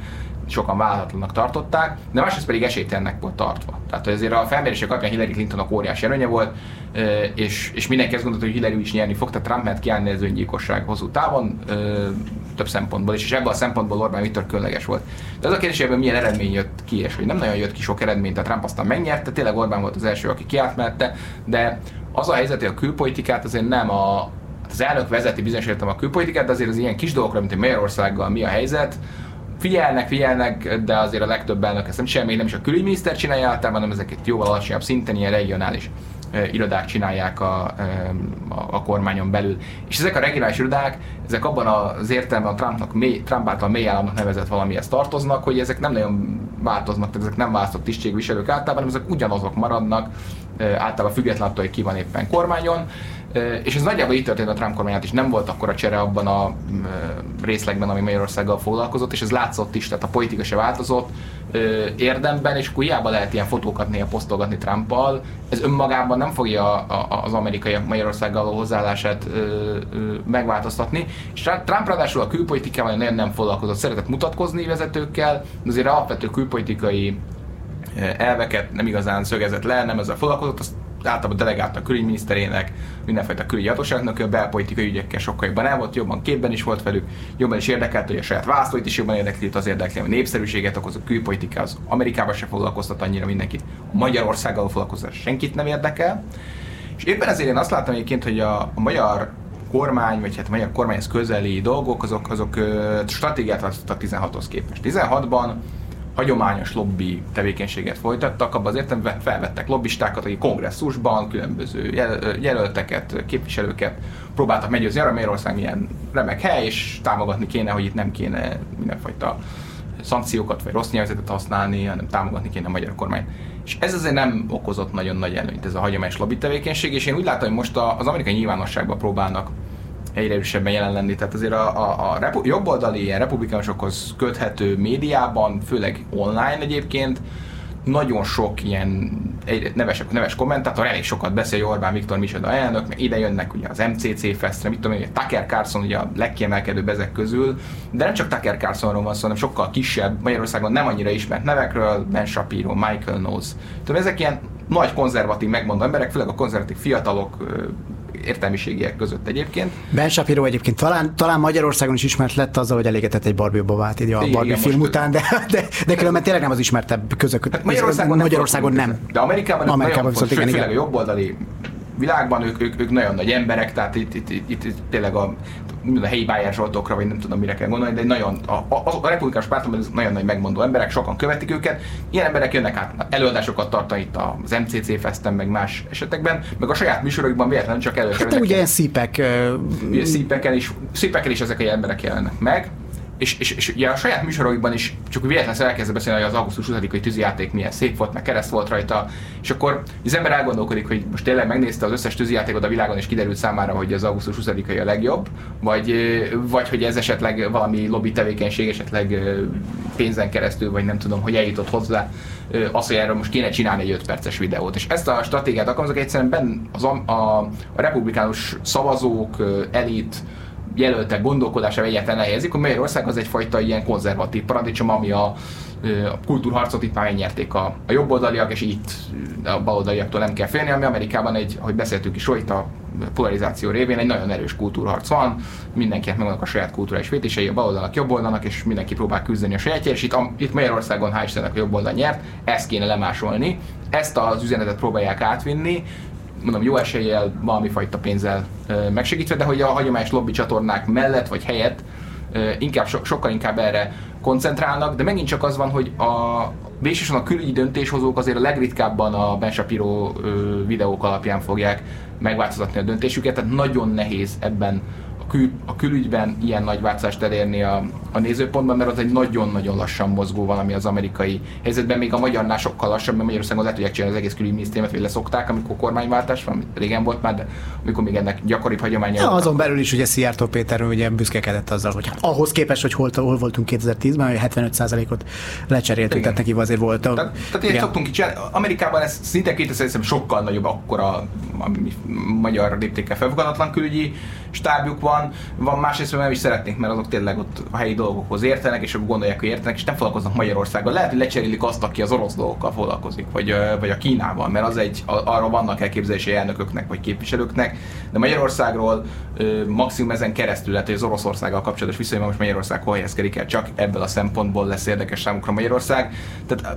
sokan 0.51 0.77
vállalhatlanak 0.77 1.33
tartották, 1.33 1.99
de 2.12 2.20
másrészt 2.20 2.47
pedig 2.47 2.62
esélytelennek 2.62 3.20
volt 3.20 3.35
tartva. 3.35 3.79
Tehát 3.91 4.07
azért 4.07 4.33
a 4.33 4.47
felmérések 4.47 4.91
alapján 4.91 5.11
Hillary 5.11 5.33
Clintonnak 5.33 5.70
óriási 5.70 6.05
előnye 6.05 6.27
volt, 6.27 6.57
és, 7.35 7.70
és 7.75 7.87
mindenki 7.87 8.15
azt 8.15 8.23
gondolta, 8.23 8.47
hogy 8.47 8.55
Hillary 8.55 8.81
is 8.81 8.93
nyerni 8.93 9.15
fog, 9.15 9.31
tehát 9.31 9.47
Trump 9.47 9.65
mert 9.65 9.79
kiállni 9.79 10.11
az 10.11 10.23
öngyilkosság 10.23 10.85
hosszú 10.87 11.09
távon, 11.09 11.59
több 12.57 12.69
szempontból 12.69 13.15
is, 13.15 13.25
és 13.25 13.33
ebből 13.33 13.49
a 13.49 13.55
szempontból 13.55 13.99
Orbán 13.99 14.23
Viktor 14.23 14.47
különleges 14.47 14.85
volt. 14.85 15.03
De 15.41 15.49
az 15.49 15.55
a 15.55 15.57
kérdés, 15.57 15.87
hogy 15.87 15.99
milyen 15.99 16.16
eredmény 16.16 16.53
jött 16.53 16.85
ki, 16.85 17.01
és 17.01 17.16
hogy 17.16 17.27
nem 17.27 17.37
nagyon 17.37 17.57
jött 17.57 17.73
ki 17.73 17.83
sok 17.83 18.01
eredmény, 18.01 18.33
tehát 18.33 18.49
Trump 18.49 18.65
aztán 18.65 18.87
megnyerte, 18.87 19.33
tényleg 19.33 19.57
Orbán 19.57 19.81
volt 19.81 19.97
az 19.97 20.05
első, 20.05 20.29
aki 20.29 20.47
kiállt 20.47 20.77
mellette, 20.77 21.15
de 21.45 21.81
az 22.12 22.29
a 22.29 22.35
helyzet, 22.35 22.61
hogy 22.61 22.69
a 22.69 22.75
külpolitikát 22.75 23.45
azért 23.45 23.69
nem 23.69 23.91
a, 23.91 24.31
az 24.70 24.81
elnök 24.81 25.09
vezeti 25.09 25.43
bizonyos 25.43 25.66
értem 25.66 25.89
a 25.89 25.97
külpolitikát, 25.97 26.47
de 26.47 26.53
azért 26.53 26.70
az 26.70 26.77
ilyen 26.77 26.97
kis 26.97 27.12
dolgokra, 27.12 27.39
mint 27.39 27.53
hogy 27.53 27.61
Magyarországgal 27.61 28.29
mi 28.29 28.45
a 28.45 28.49
helyzet, 28.49 28.95
figyelnek, 29.59 30.09
figyelnek, 30.09 30.76
de 30.85 30.98
azért 30.98 31.22
a 31.22 31.26
legtöbb 31.26 31.64
elnök 31.64 31.89
ezt 31.89 32.14
nem 32.14 32.26
még 32.26 32.36
nem 32.36 32.47
is 32.47 32.55
a 32.55 32.60
külügyminiszter 32.60 33.16
csinálja 33.16 33.48
általában, 33.48 33.80
hanem 33.80 33.90
ezeket 33.98 34.26
jóval 34.26 34.47
alacsonyabb 34.47 34.82
szinten, 34.82 35.16
ilyen 35.16 35.30
regionális 35.30 35.90
irodák 36.52 36.85
csinálják 36.85 37.40
a, 37.40 37.62
a, 38.48 38.66
a 38.70 38.82
kormányon 38.82 39.30
belül. 39.30 39.56
És 39.89 39.98
ezek 39.98 40.16
a 40.16 40.20
regionális 40.20 40.59
irodák, 40.59 40.98
ezek 41.26 41.44
abban 41.44 41.66
az 41.66 42.10
értelemben 42.10 42.52
a 42.52 42.55
Trumpnak 42.55 42.94
mély, 42.94 43.22
Trump 43.22 43.48
által 43.48 43.68
mély 43.68 43.89
államnak 43.89 44.14
nevezett 44.14 44.48
valamihez 44.48 44.89
tartoznak, 44.89 45.44
hogy 45.44 45.59
ezek 45.59 45.80
nem 45.80 45.93
nagyon 45.93 46.40
változnak, 46.62 47.10
tehát 47.10 47.26
ezek 47.26 47.39
nem 47.39 47.52
választott 47.52 47.85
tisztségviselők 47.85 48.48
általában, 48.48 48.74
hanem 48.74 48.89
ezek 48.89 49.10
ugyanazok 49.10 49.55
maradnak, 49.55 50.09
általában 50.59 51.12
függetlenül 51.12 51.47
attól, 51.47 51.64
hogy 51.64 51.72
ki 51.72 51.82
van 51.82 51.97
éppen 51.97 52.28
kormányon. 52.28 52.86
És 53.62 53.74
ez 53.74 53.82
nagyjából 53.82 54.14
így 54.14 54.24
történt 54.24 54.48
a 54.48 54.52
Trump 54.52 54.74
kormányát 54.74 55.05
is, 55.05 55.10
nem 55.10 55.30
volt 55.30 55.48
akkor 55.48 55.68
a 55.68 55.74
csere 55.74 56.00
abban 56.00 56.26
a 56.26 56.55
részlegben, 57.42 57.88
ami 57.88 58.00
Magyarországgal 58.00 58.59
foglalkozott, 58.59 59.12
és 59.12 59.22
ez 59.22 59.30
látszott 59.30 59.74
is, 59.74 59.88
tehát 59.88 60.05
a 60.05 60.09
politika 60.09 60.44
se 60.44 60.56
változott 60.56 61.09
érdemben, 61.96 62.56
és 62.56 62.68
akkor 62.68 62.84
hiába 62.84 63.10
lehet 63.10 63.32
ilyen 63.32 63.46
fotókat 63.46 63.88
néha 63.88 64.06
posztolgatni 64.06 64.59
Trumpal, 64.59 65.20
ez 65.48 65.62
önmagában 65.62 66.18
nem 66.18 66.30
fogja 66.30 66.74
az 67.09 67.32
amerikai 67.32 67.76
Magyarországgal 67.86 68.44
való 68.44 68.56
hozzáállását 68.56 69.26
megváltoztatni. 70.26 71.06
És 71.34 71.42
Trump 71.42 71.88
ráadásul 71.88 72.20
a 72.20 72.26
külpolitikával 72.26 72.96
nagyon 72.96 73.14
nem 73.14 73.30
foglalkozott, 73.30 73.76
szeretett 73.76 74.09
mutatkozni 74.09 74.66
vezetőkkel, 74.66 75.44
de 75.62 75.70
azért 75.70 75.86
alapvető 75.86 76.26
külpolitikai 76.26 77.18
elveket 78.16 78.72
nem 78.72 78.86
igazán 78.86 79.24
szögezett 79.24 79.64
le, 79.64 79.84
nem 79.84 79.98
ezzel 79.98 80.16
foglalkozott, 80.16 80.59
azt 80.59 80.72
általában 81.03 81.37
delegálta 81.37 81.79
a 81.79 81.83
külügyminiszterének, 81.83 82.73
mindenfajta 83.05 83.47
külügyi 83.47 83.69
hatóságnak, 83.69 84.19
a 84.19 84.29
belpolitikai 84.29 84.87
ügyekkel 84.87 85.20
sokkal 85.20 85.49
jobban 85.49 85.66
el 85.66 85.79
volt, 85.79 85.95
jobban 85.95 86.23
képben 86.23 86.53
is 86.53 86.62
volt 86.62 86.83
velük, 86.83 87.05
jobban 87.37 87.59
is 87.59 87.69
érdekelt, 87.69 88.07
hogy 88.07 88.16
a 88.16 88.23
saját 88.23 88.45
választóit 88.45 88.87
is 88.87 88.97
jobban 88.97 89.16
érdekli, 89.16 89.51
az 89.53 89.66
érdekli, 89.66 90.01
hogy 90.01 90.09
népszerűséget 90.09 90.77
okoz 90.77 90.97
a 90.97 91.01
külpolitika, 91.05 91.61
az 91.61 91.79
Amerikában 91.87 92.35
se 92.35 92.47
foglalkoztat 92.47 93.03
annyira 93.03 93.27
mindenkit, 93.27 93.62
a 93.93 93.97
Magyarországgal 93.97 94.69
foglalkoztat 94.69 95.12
senkit 95.12 95.55
nem 95.55 95.66
érdekel. 95.66 96.25
És 96.97 97.05
éppen 97.05 97.29
ezért 97.29 97.49
én 97.49 97.57
azt 97.57 97.70
látom 97.70 97.95
egyébként, 97.95 98.25
hogy 98.25 98.41
a, 98.41 98.61
a 98.61 98.81
magyar 98.81 99.31
kormány, 99.70 100.20
vagy 100.20 100.37
hát 100.37 100.47
a 100.47 100.51
magyar 100.51 100.73
kormányhoz 100.73 101.07
közeli 101.07 101.61
dolgok, 101.61 102.03
azok, 102.03 102.31
azok 102.31 102.57
stratégiát 103.07 103.61
változtattak 103.61 104.03
16-hoz 104.05 104.49
képest. 104.49 104.81
16-ban 104.85 105.53
hagyományos 106.19 106.74
lobby 106.74 107.23
tevékenységet 107.32 107.99
folytattak, 107.99 108.55
abban 108.55 108.66
az 108.66 108.74
értelemben 108.74 109.20
felvettek 109.20 109.69
lobbistákat, 109.69 110.24
akik 110.24 110.39
kongresszusban 110.39 111.28
különböző 111.28 111.93
jelölteket, 112.40 113.24
képviselőket 113.27 113.99
próbáltak 114.35 114.70
meggyőzni 114.70 115.01
arra, 115.01 115.12
Magyarország 115.12 115.55
milyen 115.55 115.89
remek 116.12 116.40
hely, 116.40 116.65
és 116.65 117.01
támogatni 117.03 117.47
kéne, 117.47 117.70
hogy 117.70 117.85
itt 117.85 117.95
nem 117.95 118.11
kéne 118.11 118.59
mindenfajta 118.78 119.39
szankciókat 120.03 120.62
vagy 120.62 120.73
rossz 120.73 120.90
nyelvezetet 120.90 121.28
használni, 121.28 121.85
hanem 121.85 122.09
támogatni 122.09 122.51
kéne 122.51 122.66
a 122.66 122.70
magyar 122.70 122.95
kormány. 122.95 123.27
És 123.65 123.77
ez 123.81 123.95
azért 123.95 124.15
nem 124.15 124.47
okozott 124.51 124.93
nagyon 124.93 125.16
nagy 125.16 125.35
előnyt, 125.35 125.65
ez 125.65 125.74
a 125.74 125.81
hagyományos 125.81 126.19
lobby 126.19 126.39
tevékenység, 126.39 126.93
és 126.93 127.07
én 127.07 127.15
úgy 127.15 127.24
látom, 127.24 127.49
hogy 127.49 127.57
most 127.57 127.77
az 127.77 128.07
amerikai 128.07 128.32
nyilvánosságban 128.32 128.99
próbálnak 128.99 129.51
egyre 130.19 130.35
erősebben 130.35 130.73
jelen 130.73 130.93
lenni. 130.93 131.15
Tehát 131.15 131.35
azért 131.35 131.53
a, 131.53 131.77
a, 131.77 132.12
a 132.12 132.19
repu- 132.19 132.47
jobboldali 132.47 133.03
ilyen 133.03 133.19
republikánusokhoz 133.19 134.15
köthető 134.16 134.77
médiában, 134.77 135.61
főleg 135.61 136.05
online 136.11 136.59
egyébként, 136.61 137.20
nagyon 137.85 138.24
sok 138.24 138.65
ilyen 138.65 139.11
egy 139.45 139.73
neves, 139.74 140.05
neves 140.11 140.35
kommentátor 140.35 140.86
elég 140.86 141.05
sokat 141.05 141.35
beszél, 141.35 141.66
Orbán 141.66 141.93
Viktor 141.93 142.19
micsoda 142.19 142.53
elnök, 142.53 142.89
meg 142.89 143.01
ide 143.01 143.19
jönnek 143.19 143.55
ugye 143.55 143.69
az 143.69 143.78
MCC 143.78 144.39
Festre, 144.39 144.69
mit 144.69 144.81
tudom 144.81 144.97
én, 144.97 145.12
Tucker 145.12 145.47
Carlson 145.47 145.82
ugye 145.82 145.97
a 145.97 146.11
legkiemelkedőbb 146.16 146.89
ezek 146.89 147.12
közül, 147.12 147.59
de 147.90 148.05
nem 148.05 148.15
csak 148.15 148.28
Tucker 148.28 148.57
Carlsonról 148.57 149.03
van 149.03 149.15
szó, 149.15 149.20
hanem 149.20 149.36
sokkal 149.36 149.70
kisebb, 149.70 150.23
Magyarországon 150.23 150.73
nem 150.73 150.86
annyira 150.86 151.11
ismert 151.11 151.45
nevekről, 151.45 152.07
Ben 152.11 152.27
Shapiro, 152.27 152.74
Michael 152.74 153.19
Knowles. 153.19 153.47
Tudom, 153.85 154.01
ezek 154.01 154.20
ilyen 154.20 154.40
nagy 154.69 154.93
konzervatív 154.93 155.49
megmondó 155.49 155.85
emberek, 155.85 156.11
főleg 156.11 156.28
a 156.28 156.35
konzervatív 156.35 156.77
fiatalok 156.77 157.36
értelmiségiek 158.28 158.96
között 158.96 159.28
egyébként. 159.28 159.72
Ben 159.90 160.09
Shapiro 160.09 160.44
egyébként 160.44 160.76
talán, 160.76 161.16
talán 161.16 161.40
Magyarországon 161.40 161.94
is 161.94 162.02
ismert 162.02 162.34
lett 162.34 162.56
azzal, 162.56 162.76
hogy 162.76 162.86
elégetett 162.86 163.24
egy 163.24 163.34
Barbie-ba 163.34 163.76
vált 163.76 164.00
így 164.00 164.12
a 164.12 164.18
Barbie 164.18 164.42
igen, 164.42 164.56
film 164.59 164.80
után, 164.80 165.10
de, 165.10 165.22
de, 165.50 165.68
de 165.86 165.94
különben 165.94 166.22
tényleg 166.22 166.42
nem 166.42 166.50
az 166.50 166.59
ismertebb 166.59 167.16
közök. 167.16 167.48
Hát 167.52 167.64
Magyarországon, 167.64 168.18
Magyarországon 168.18 168.72
nem. 168.72 168.88
nem. 168.88 168.98
De 169.12 169.20
Amerikában, 169.20 169.68
Amerikában 169.68 170.10
viszont 170.10 170.30
igen, 170.30 170.48
igen. 170.48 170.68
a 170.68 170.72
jobboldali 170.72 171.36
világban 171.99 172.43
ők, 172.43 172.62
ők, 172.62 172.81
ők, 172.81 172.91
nagyon 172.91 173.15
nagy 173.15 173.31
emberek, 173.31 173.73
tehát 173.73 173.95
itt, 173.95 174.15
itt, 174.15 174.31
itt, 174.31 174.65
itt, 174.65 174.77
tényleg 174.91 175.15
a 175.15 175.35
a 176.03 176.07
helyi 176.07 176.25
Bayer 176.25 176.55
Zsoltokra, 176.55 176.95
vagy 176.95 177.07
nem 177.07 177.19
tudom 177.19 177.39
mire 177.39 177.55
kell 177.55 177.69
gondolni, 177.69 177.95
de 177.95 178.05
nagyon, 178.05 178.39
a, 178.47 178.53
a, 178.53 178.99
a 179.03 179.09
republikánus 179.09 179.49
párton 179.49 179.85
nagyon 179.95 180.12
nagy 180.12 180.25
megmondó 180.25 180.62
emberek, 180.62 180.91
sokan 180.91 181.16
követik 181.16 181.51
őket. 181.51 181.83
Ilyen 182.11 182.27
emberek 182.27 182.53
jönnek 182.53 182.77
át 182.77 183.07
előadásokat 183.11 183.70
tartani 183.70 184.01
itt 184.01 184.16
az 184.16 184.51
MCC 184.51 185.01
Festen, 185.01 185.35
meg 185.35 185.49
más 185.49 185.85
esetekben, 185.91 186.43
meg 186.59 186.70
a 186.70 186.75
saját 186.75 187.03
műsorokban 187.03 187.49
véletlenül 187.49 187.83
csak 187.83 187.97
előkerülnek. 187.97 188.33
Hát 188.33 188.43
ugye 188.43 188.55
ilyen 188.55 188.66
szípek. 188.66 189.16
Uh... 189.91 190.05
Szípeken 190.05 190.55
is, 190.55 190.73
szípeken 190.93 191.31
is 191.31 191.41
ezek 191.41 191.61
a 191.61 191.62
emberek 191.62 192.03
jelennek 192.03 192.39
meg 192.39 192.70
és, 193.19 193.39
és, 193.39 193.51
és 193.51 193.69
ugye 193.69 193.89
a 193.89 193.97
saját 193.97 194.23
műsorokban 194.23 194.73
is 194.73 194.97
csak 195.09 195.27
véletlenül 195.27 195.62
elkezdve 195.62 195.93
beszélni, 195.93 196.20
hogy 196.20 196.28
az 196.28 196.36
augusztus 196.36 196.66
20-ai 196.70 197.01
tűzijáték 197.01 197.53
milyen 197.53 197.70
szép 197.70 197.97
volt, 197.97 198.12
meg 198.12 198.23
kereszt 198.23 198.51
volt 198.51 198.69
rajta, 198.69 199.07
és 199.43 199.51
akkor 199.51 199.82
az 200.05 200.16
ember 200.16 200.32
elgondolkodik, 200.32 200.86
hogy 200.86 201.05
most 201.11 201.24
tényleg 201.24 201.47
megnézte 201.47 201.86
az 201.86 201.93
összes 201.93 202.15
tűzijátékot 202.15 202.65
a 202.65 202.69
világon, 202.69 202.97
és 202.97 203.07
kiderült 203.07 203.36
számára, 203.36 203.73
hogy 203.73 203.93
az 203.93 204.05
augusztus 204.05 204.36
20-ai 204.40 204.81
a 204.81 204.85
legjobb, 204.85 205.28
vagy, 205.61 205.95
vagy 206.43 206.69
hogy 206.69 206.82
ez 206.82 206.97
esetleg 206.97 207.51
valami 207.51 207.86
lobby 207.86 208.12
tevékenység, 208.12 208.69
esetleg 208.69 209.19
pénzen 209.97 210.31
keresztül, 210.31 210.70
vagy 210.70 210.85
nem 210.85 210.99
tudom, 210.99 211.20
hogy 211.20 211.35
eljutott 211.36 211.70
hozzá 211.70 212.11
az, 212.73 212.86
hogy 212.86 212.97
erről 212.97 213.15
most 213.15 213.31
kéne 213.31 213.51
csinálni 213.51 213.82
egy 213.82 213.90
5 213.90 214.07
perces 214.07 214.39
videót. 214.39 214.74
És 214.74 214.86
ezt 214.89 215.09
a 215.09 215.23
stratégiát 215.23 215.69
alkalmazok 215.69 215.99
egyszerűen 215.99 216.31
ben 216.31 216.69
az 216.73 216.85
a, 216.85 217.03
a, 217.07 217.39
a 217.74 217.81
republikánus 217.81 218.57
szavazók, 218.62 219.36
elit, 219.70 220.16
jelöltek 220.78 221.22
gondolkodása 221.22 221.84
egyáltalán 221.84 222.18
elhelyezik, 222.18 222.50
hogy 222.50 222.60
Magyarország 222.60 223.09
az 223.09 223.16
egyfajta 223.16 223.60
ilyen 223.60 223.84
konzervatív 223.84 224.44
paradicsom, 224.44 224.90
ami 224.90 225.10
a, 225.10 225.24
a 225.84 226.18
kultúrharcot 226.26 226.82
itt 226.82 226.94
már 226.94 227.05
megnyerték 227.05 227.55
a, 227.55 227.74
a 227.86 227.92
jobboldaliak, 227.92 228.52
és 228.52 228.60
itt 228.60 228.90
a 229.44 229.62
baloldaliaktól 229.62 230.20
nem 230.20 230.32
kell 230.32 230.46
félni, 230.46 230.70
ami 230.70 230.84
Amerikában 230.84 231.34
egy, 231.34 231.56
ahogy 231.60 231.74
beszéltük 231.74 232.16
is, 232.16 232.28
itt 232.28 232.50
a 232.50 232.66
polarizáció 233.14 233.70
révén 233.70 233.98
egy 233.98 234.06
nagyon 234.06 234.30
erős 234.30 234.56
kultúrharc 234.56 235.09
van, 235.09 235.36
mindenkinek 235.74 236.18
megvannak 236.18 236.42
a 236.42 236.46
saját 236.46 236.70
kulturális 236.70 237.09
vétései, 237.09 237.48
a 237.48 237.52
baloldalak 237.52 237.94
jobboldalnak, 237.94 238.44
és 238.44 238.64
mindenki 238.64 238.94
próbál 238.94 239.22
küzdeni 239.22 239.55
a 239.55 239.59
sajátjáért, 239.59 239.98
és 239.98 240.05
itt, 240.05 240.12
a, 240.12 240.30
itt 240.36 240.52
Magyarországon 240.52 241.12
hál' 241.14 241.24
Istennek 241.24 241.55
a 241.55 241.59
jobboldal 241.59 241.92
nyert, 241.92 242.20
ezt 242.44 242.68
kéne 242.68 242.86
lemásolni, 242.86 243.59
ezt 243.90 244.16
az 244.16 244.42
üzenetet 244.42 244.76
próbálják 244.76 245.20
átvinni, 245.20 245.82
mondom, 246.43 246.62
jó 246.62 246.77
eséllyel 246.77 247.32
valami 247.40 247.69
fajta 247.69 247.98
pénzzel 247.98 248.47
megsegítve, 248.93 249.36
de 249.36 249.44
hogy 249.44 249.60
a 249.60 249.66
hagyományos 249.66 250.10
lobby 250.10 250.32
csatornák 250.32 250.86
mellett 250.86 251.28
vagy 251.28 251.44
helyett 251.44 251.85
inkább, 252.59 252.86
so, 252.86 252.98
sokkal 253.05 253.31
inkább 253.31 253.59
erre 253.59 253.93
koncentrálnak, 254.20 254.97
de 254.97 255.02
megint 255.02 255.28
csak 255.28 255.43
az 255.43 255.56
van, 255.56 255.70
hogy 255.70 255.93
a 255.98 256.43
végsősorban 256.81 257.24
a 257.24 257.28
külügyi 257.28 257.52
döntéshozók 257.52 258.19
azért 258.19 258.36
a 258.36 258.40
legritkábban 258.40 259.15
a 259.15 259.36
Ben 259.36 259.51
Shapiro 259.51 260.12
videók 260.66 261.05
alapján 261.05 261.40
fogják 261.40 261.82
megváltoztatni 262.19 262.81
a 262.81 262.82
döntésüket, 262.82 263.35
tehát 263.35 263.51
nagyon 263.51 263.89
nehéz 263.89 264.36
ebben 264.40 264.82
kül, 265.28 265.50
a 265.64 265.76
külügyben 265.76 266.36
ilyen 266.42 266.62
nagy 266.62 266.80
változást 266.80 267.22
elérni 267.22 267.62
a, 267.62 267.82
a 268.12 268.18
nézőpontban, 268.18 268.76
mert 268.76 268.90
az 268.90 268.98
egy 268.98 269.12
nagyon-nagyon 269.12 269.76
lassan 269.76 270.09
mozgó 270.09 270.44
valami 270.44 270.72
az 270.72 270.86
amerikai 270.86 271.40
helyzetben, 271.62 271.98
még 271.98 272.12
a 272.12 272.18
magyarnál 272.18 272.59
sokkal 272.59 272.88
lassabb, 272.88 273.14
mert 273.14 273.24
Magyarországon 273.24 273.64
le 273.64 273.72
tudják 273.72 273.92
csinálni 273.92 274.16
az 274.16 274.22
egész 274.22 274.34
külügyminisztériumot, 274.34 274.92
vagy 274.92 275.00
leszokták, 275.00 275.50
amikor 275.50 275.76
kormányváltás 275.76 276.44
van, 276.44 276.64
régen 276.74 277.05
volt 277.05 277.22
már, 277.22 277.34
de 277.34 277.46
amikor 277.82 278.05
még 278.05 278.14
ennek 278.14 278.40
gyakoribb 278.44 278.80
hagyománya. 278.80 279.20
Ja, 279.20 279.30
azon 279.30 279.56
belül 279.56 279.78
is 279.78 279.92
ugye 279.92 280.05
Szijjártó 280.05 280.46
Péter 280.46 280.82
ugye 280.82 281.10
büszkekedett 281.10 281.70
azzal, 281.70 281.92
hogy 281.92 282.06
hát 282.06 282.18
ahhoz 282.20 282.52
képest, 282.52 282.82
hogy 282.82 282.92
hol, 282.92 283.10
hol 283.14 283.36
voltunk 283.36 283.68
2010-ben, 283.70 284.28
hogy 284.28 284.38
75%-ot 284.55 285.24
lecseréltünk, 285.68 286.22
tehát 286.22 286.38
neki 286.38 286.52
azért 286.52 286.80
volt. 286.80 287.06
A, 287.06 287.14
tehát, 287.14 287.32
tehát 287.32 287.62
ilyen 287.62 287.80
szoktunk 287.80 288.06
kicsinálni. 288.06 288.36
Amerikában 288.50 289.00
ez 289.00 289.18
szinte 289.22 289.55
2000 289.55 290.02
sokkal 290.02 290.40
nagyobb 290.40 290.64
akkor 290.64 291.00
a, 291.00 291.16
a 291.59 291.70
magyar 292.40 292.78
léptékkel 292.80 293.16
felfogadatlan 293.16 293.70
külügyi 293.70 294.14
stábjuk 294.51 295.01
van, 295.01 295.33
van 295.57 295.79
másrészt 295.79 296.16
nem 296.16 296.31
is 296.31 296.39
szeretnék, 296.39 296.77
mert 296.77 296.93
azok 296.93 297.09
tényleg 297.09 297.39
ott 297.39 297.62
a 297.70 297.77
helyi 297.77 297.95
dolgokhoz 297.95 298.43
értenek, 298.43 298.83
és 298.83 298.95
akkor 298.95 299.07
gondolják, 299.07 299.41
hogy 299.41 299.49
értenek, 299.49 299.77
és 299.77 299.85
nem 299.85 299.95
foglalkoznak 299.95 300.35
Magyarországgal. 300.35 300.93
Lehet, 300.93 301.11
hogy 301.11 301.19
lecserélik 301.19 301.62
azt, 301.62 301.83
aki 301.83 302.03
az 302.03 302.12
orosz 302.12 302.35
dolgokkal 302.35 302.73
foglalkozik, 302.73 303.27
vagy, 303.33 303.55
vagy 303.81 303.91
a 303.91 303.99
Kínával, 303.99 304.49
mert 304.49 304.66
az 304.66 304.77
egy, 304.77 305.03
arra 305.07 305.49
vannak 305.49 305.81
elképzelési 305.81 306.35
elnököknek, 306.35 306.89
vagy 306.89 307.01
képviselőknek, 307.01 307.77
de 308.11 308.19
Magyarországról 308.19 309.05
maximum 309.66 310.11
ezen 310.11 310.33
keresztül 310.33 310.73
lehet, 310.73 310.87
hogy 310.87 310.97
az 310.97 311.03
Oroszországgal 311.03 311.61
kapcsolatos 311.61 311.99
viszonyban 311.99 312.27
most 312.27 312.39
Magyarország 312.39 312.83
hol 312.83 312.95
helyezkedik 312.95 313.37
el, 313.37 313.47
csak 313.47 313.69
ebből 313.75 314.03
a 314.03 314.07
szempontból 314.07 314.66
lesz 314.66 314.87
érdekes 314.87 315.20
számukra 315.20 315.53
Magyarország. 315.53 316.15
Tehát 316.47 316.77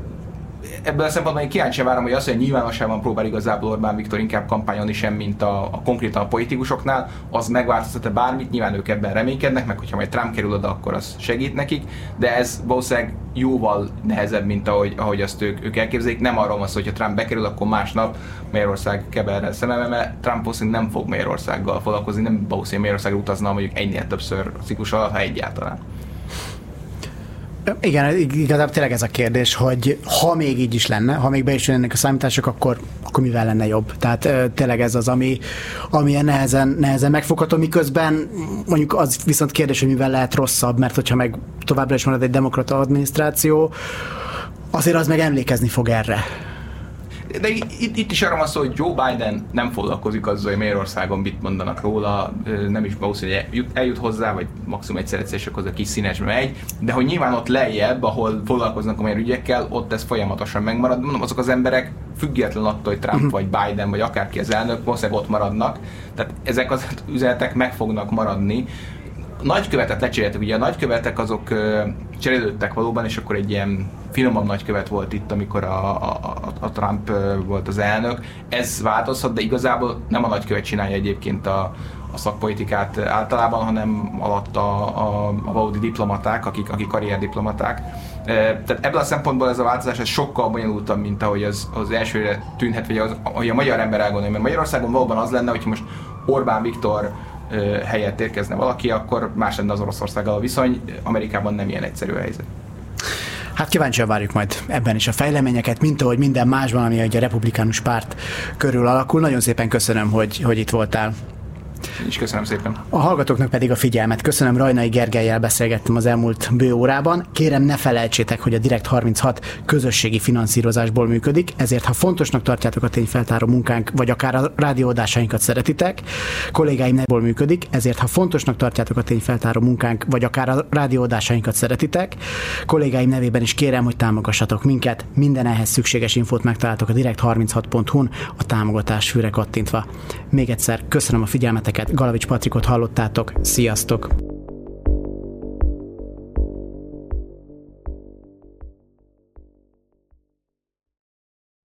ebből 0.83 1.05
a 1.05 1.09
szempontból 1.09 1.43
én 1.43 1.49
kíváncsi 1.49 1.81
várom, 1.81 2.03
hogy 2.03 2.11
azt, 2.11 2.27
hogy 2.27 2.37
nyilvánosságban 2.37 3.01
próbál 3.01 3.25
igazából 3.25 3.69
Orbán 3.69 3.95
Viktor 3.95 4.19
inkább 4.19 4.47
kampányolni 4.47 4.93
sem, 4.93 5.13
mint 5.13 5.41
a, 5.41 5.63
a 5.63 5.81
konkrétan 5.83 6.21
a 6.21 6.27
politikusoknál, 6.27 7.09
az 7.29 7.47
megváltoztat-e 7.47 8.09
bármit, 8.09 8.51
nyilván 8.51 8.73
ők 8.73 8.87
ebben 8.87 9.13
reménykednek, 9.13 9.65
meg 9.65 9.77
hogyha 9.77 9.95
majd 9.95 10.09
Trump 10.09 10.35
kerül 10.35 10.53
oda, 10.53 10.69
akkor 10.69 10.93
az 10.93 11.15
segít 11.19 11.53
nekik, 11.53 11.83
de 12.17 12.35
ez 12.35 12.61
valószínűleg 12.65 13.13
jóval 13.33 13.89
nehezebb, 14.03 14.45
mint 14.45 14.67
ahogy, 14.67 14.93
ahogy 14.97 15.21
azt 15.21 15.41
ők, 15.41 15.65
ők 15.65 15.77
elképzelik. 15.77 16.19
Nem 16.19 16.37
arról 16.37 16.57
van 16.57 16.67
szó, 16.67 16.73
hogy 16.73 16.85
ha 16.85 16.93
Trump 16.93 17.15
bekerül, 17.15 17.45
akkor 17.45 17.67
másnap 17.67 18.17
Magyarország 18.51 19.03
keberre 19.09 19.51
szemembe, 19.51 19.87
mert 19.87 20.13
Trump 20.15 20.43
valószínűleg 20.43 20.81
nem 20.81 20.89
fog 20.89 21.07
Magyarországgal 21.07 21.81
foglalkozni, 21.81 22.21
nem 22.21 22.45
valószínűleg 22.47 22.81
Magyarországra 22.81 23.19
utazna 23.19 23.53
mondjuk 23.53 23.79
ennél 23.79 24.07
többször 24.07 24.51
ciklus 24.63 24.91
alatt, 24.91 25.11
ha 25.11 25.19
egyáltalán. 25.19 25.79
Igen, 27.81 28.17
igazából 28.17 28.73
tényleg 28.73 28.91
ez 28.91 29.01
a 29.01 29.07
kérdés, 29.07 29.55
hogy 29.55 29.99
ha 30.03 30.35
még 30.35 30.59
így 30.59 30.73
is 30.73 30.87
lenne, 30.87 31.13
ha 31.13 31.29
még 31.29 31.43
be 31.43 31.53
is 31.53 31.67
jönnek 31.67 31.93
a 31.93 31.95
számítások, 31.95 32.47
akkor, 32.47 32.79
akkor 33.03 33.23
mivel 33.23 33.45
lenne 33.45 33.67
jobb? 33.67 33.97
Tehát 33.97 34.51
tényleg 34.53 34.81
ez 34.81 34.95
az, 34.95 35.07
ami, 35.07 35.39
ami 35.89 36.11
nehezen, 36.13 36.75
nehezen 36.79 37.11
megfogható, 37.11 37.57
miközben 37.57 38.29
mondjuk 38.65 38.93
az 38.93 39.17
viszont 39.25 39.51
kérdés, 39.51 39.79
hogy 39.79 39.89
mivel 39.89 40.09
lehet 40.09 40.35
rosszabb, 40.35 40.79
mert 40.79 40.95
hogyha 40.95 41.15
meg 41.15 41.35
továbbra 41.65 41.95
is 41.95 42.05
marad 42.05 42.23
egy 42.23 42.29
demokrata 42.29 42.79
adminisztráció, 42.79 43.73
azért 44.71 44.95
az 44.95 45.07
meg 45.07 45.19
emlékezni 45.19 45.67
fog 45.67 45.89
erre 45.89 46.23
de 47.41 47.47
itt, 47.79 47.97
itt 47.97 48.11
is 48.11 48.21
arra 48.21 48.37
van 48.37 48.47
szó, 48.47 48.59
hogy 48.59 48.71
Joe 48.75 48.89
Biden 48.89 49.45
nem 49.51 49.71
foglalkozik 49.71 50.27
azzal, 50.27 50.49
hogy 50.49 50.59
Magyarországon 50.59 51.19
mit 51.19 51.41
mondanak 51.41 51.81
róla, 51.81 52.33
nem 52.69 52.85
is 52.85 52.93
valószínű, 52.99 53.33
hogy 53.33 53.45
eljut, 53.49 53.69
eljut 53.73 53.97
hozzá, 53.97 54.33
vagy 54.33 54.47
maximum 54.65 55.01
egyszer 55.01 55.19
egyszer 55.19 55.39
csak 55.39 55.57
az 55.57 55.65
a 55.65 55.73
kis 55.73 55.87
színesbe 55.87 56.25
megy, 56.25 56.55
de 56.79 56.91
hogy 56.91 57.05
nyilván 57.05 57.33
ott 57.33 57.47
lejjebb, 57.47 58.03
ahol 58.03 58.41
foglalkoznak 58.45 58.99
a 58.99 59.01
magyar 59.01 59.17
ügyekkel, 59.17 59.67
ott 59.69 59.93
ez 59.93 60.03
folyamatosan 60.03 60.63
megmarad. 60.63 61.01
Mondom, 61.01 61.21
azok 61.21 61.37
az 61.37 61.49
emberek 61.49 61.91
független 62.17 62.65
attól, 62.65 62.93
hogy 62.93 62.99
Trump 62.99 63.23
uh-huh. 63.23 63.31
vagy 63.31 63.47
Biden 63.47 63.89
vagy 63.89 64.01
akárki 64.01 64.39
az 64.39 64.53
elnök, 64.53 64.83
valószínűleg 64.83 65.21
ott 65.21 65.29
maradnak. 65.29 65.79
Tehát 66.15 66.33
ezek 66.43 66.71
az 66.71 66.87
üzenetek 67.11 67.53
meg 67.53 67.73
fognak 67.73 68.11
maradni 68.11 68.65
nagykövetet 69.43 70.01
lecseréltek, 70.01 70.41
ugye 70.41 70.55
a 70.55 70.57
nagykövetek 70.57 71.19
azok 71.19 71.41
cserélődtek 72.19 72.73
valóban, 72.73 73.05
és 73.05 73.17
akkor 73.17 73.35
egy 73.35 73.49
ilyen 73.49 73.89
finomabb 74.11 74.45
nagykövet 74.45 74.87
volt 74.87 75.13
itt, 75.13 75.31
amikor 75.31 75.63
a, 75.63 76.01
a, 76.01 76.19
a 76.59 76.71
Trump 76.71 77.11
volt 77.45 77.67
az 77.67 77.77
elnök. 77.77 78.19
Ez 78.49 78.81
változhat, 78.81 79.33
de 79.33 79.41
igazából 79.41 80.01
nem 80.07 80.23
a 80.23 80.27
nagykövet 80.27 80.63
csinálja 80.63 80.95
egyébként 80.95 81.47
a, 81.47 81.73
a 82.13 82.17
szakpolitikát 82.17 82.97
általában, 82.97 83.63
hanem 83.63 84.17
alatt 84.19 84.55
a, 84.55 84.97
a, 84.97 85.27
a 85.45 85.51
valódi 85.51 85.79
diplomaták, 85.79 86.45
akik, 86.45 86.69
akik 86.69 86.87
karrierdiplomaták. 86.87 87.81
Tehát 88.25 88.85
ebből 88.85 88.99
a 88.99 89.03
szempontból 89.03 89.49
ez 89.49 89.59
a 89.59 89.63
változás 89.63 89.99
ez 89.99 90.07
sokkal 90.07 90.49
bonyolultabb, 90.49 91.01
mint 91.01 91.23
ahogy 91.23 91.43
az, 91.43 91.69
az 91.73 91.91
elsőre 91.91 92.43
tűnhet, 92.57 92.87
vagy 92.87 92.97
az, 92.97 93.15
ahogy 93.23 93.49
a 93.49 93.53
magyar 93.53 93.79
ember 93.79 93.99
elgondolja. 93.99 94.31
Mert 94.31 94.43
Magyarországon 94.43 94.91
valóban 94.91 95.17
az 95.17 95.31
lenne, 95.31 95.49
hogy 95.51 95.61
most 95.65 95.83
Orbán 96.25 96.61
Viktor 96.61 97.11
helyett 97.85 98.19
érkezne 98.19 98.55
valaki, 98.55 98.89
akkor 98.89 99.31
más 99.35 99.57
lenne 99.57 99.71
az 99.71 99.79
Oroszországgal 99.79 100.33
a 100.33 100.39
viszony. 100.39 100.81
Amerikában 101.03 101.53
nem 101.53 101.69
ilyen 101.69 101.83
egyszerű 101.83 102.13
a 102.13 102.19
helyzet. 102.19 102.45
Hát 103.53 103.69
kíváncsian 103.69 104.07
várjuk 104.07 104.33
majd 104.33 104.55
ebben 104.67 104.95
is 104.95 105.07
a 105.07 105.11
fejleményeket, 105.11 105.81
mint 105.81 106.01
ahogy 106.01 106.17
minden 106.17 106.47
másban, 106.47 106.85
ami 106.85 107.01
a 107.01 107.19
republikánus 107.19 107.81
párt 107.81 108.15
körül 108.57 108.87
alakul. 108.87 109.21
Nagyon 109.21 109.39
szépen 109.39 109.69
köszönöm, 109.69 110.11
hogy, 110.11 110.41
hogy 110.41 110.57
itt 110.57 110.69
voltál. 110.69 111.13
És 112.07 112.17
köszönöm 112.17 112.43
szépen. 112.43 112.75
A 112.89 112.99
hallgatóknak 112.99 113.49
pedig 113.49 113.71
a 113.71 113.75
figyelmet. 113.75 114.21
Köszönöm, 114.21 114.57
Rajnai 114.57 114.87
Gergelyel 114.87 115.39
beszélgettem 115.39 115.95
az 115.95 116.05
elmúlt 116.05 116.49
bő 116.51 116.73
órában. 116.73 117.25
Kérem, 117.33 117.63
ne 117.63 117.75
felejtsétek, 117.75 118.41
hogy 118.41 118.53
a 118.53 118.57
Direkt 118.57 118.85
36 118.85 119.61
közösségi 119.65 120.19
finanszírozásból 120.19 121.07
működik, 121.07 121.53
ezért 121.55 121.83
ha 121.83 121.93
fontosnak 121.93 122.41
tartjátok 122.41 122.83
a 122.83 122.89
tényfeltáró 122.89 123.47
munkánk, 123.47 123.91
vagy 123.95 124.09
akár 124.09 124.35
a 124.35 124.53
rádióadásainkat 124.55 125.41
szeretitek, 125.41 126.01
kollégáim 126.51 126.95
nevéből 126.95 127.21
működik, 127.21 127.67
ezért 127.69 127.99
ha 127.99 128.07
fontosnak 128.07 128.57
tartjátok 128.57 128.97
a 128.97 129.03
tényfeltáró 129.03 129.61
munkánk, 129.61 130.05
vagy 130.09 130.23
akár 130.23 130.49
a 130.49 130.65
rádióadásainkat 130.69 131.55
szeretitek, 131.55 132.15
kollégáim 132.65 133.09
nevében 133.09 133.41
is 133.41 133.53
kérem, 133.53 133.83
hogy 133.83 133.95
támogassatok 133.95 134.63
minket. 134.63 135.05
Minden 135.15 135.45
ehhez 135.45 135.69
szükséges 135.69 136.15
infót 136.15 136.43
megtaláltok 136.43 136.89
a 136.89 136.93
direkt36.hu-n 136.93 138.09
a 138.37 138.45
támogatás 138.45 139.11
fűre 139.11 139.29
kattintva. 139.29 139.85
Még 140.29 140.49
egyszer 140.49 140.81
köszönöm 140.87 141.21
a 141.21 141.25
figyelmeteket, 141.71 141.93
Galavics 141.95 142.25
Patrikot 142.25 142.65
hallottátok, 142.65 143.33
sziasztok! 143.41 144.07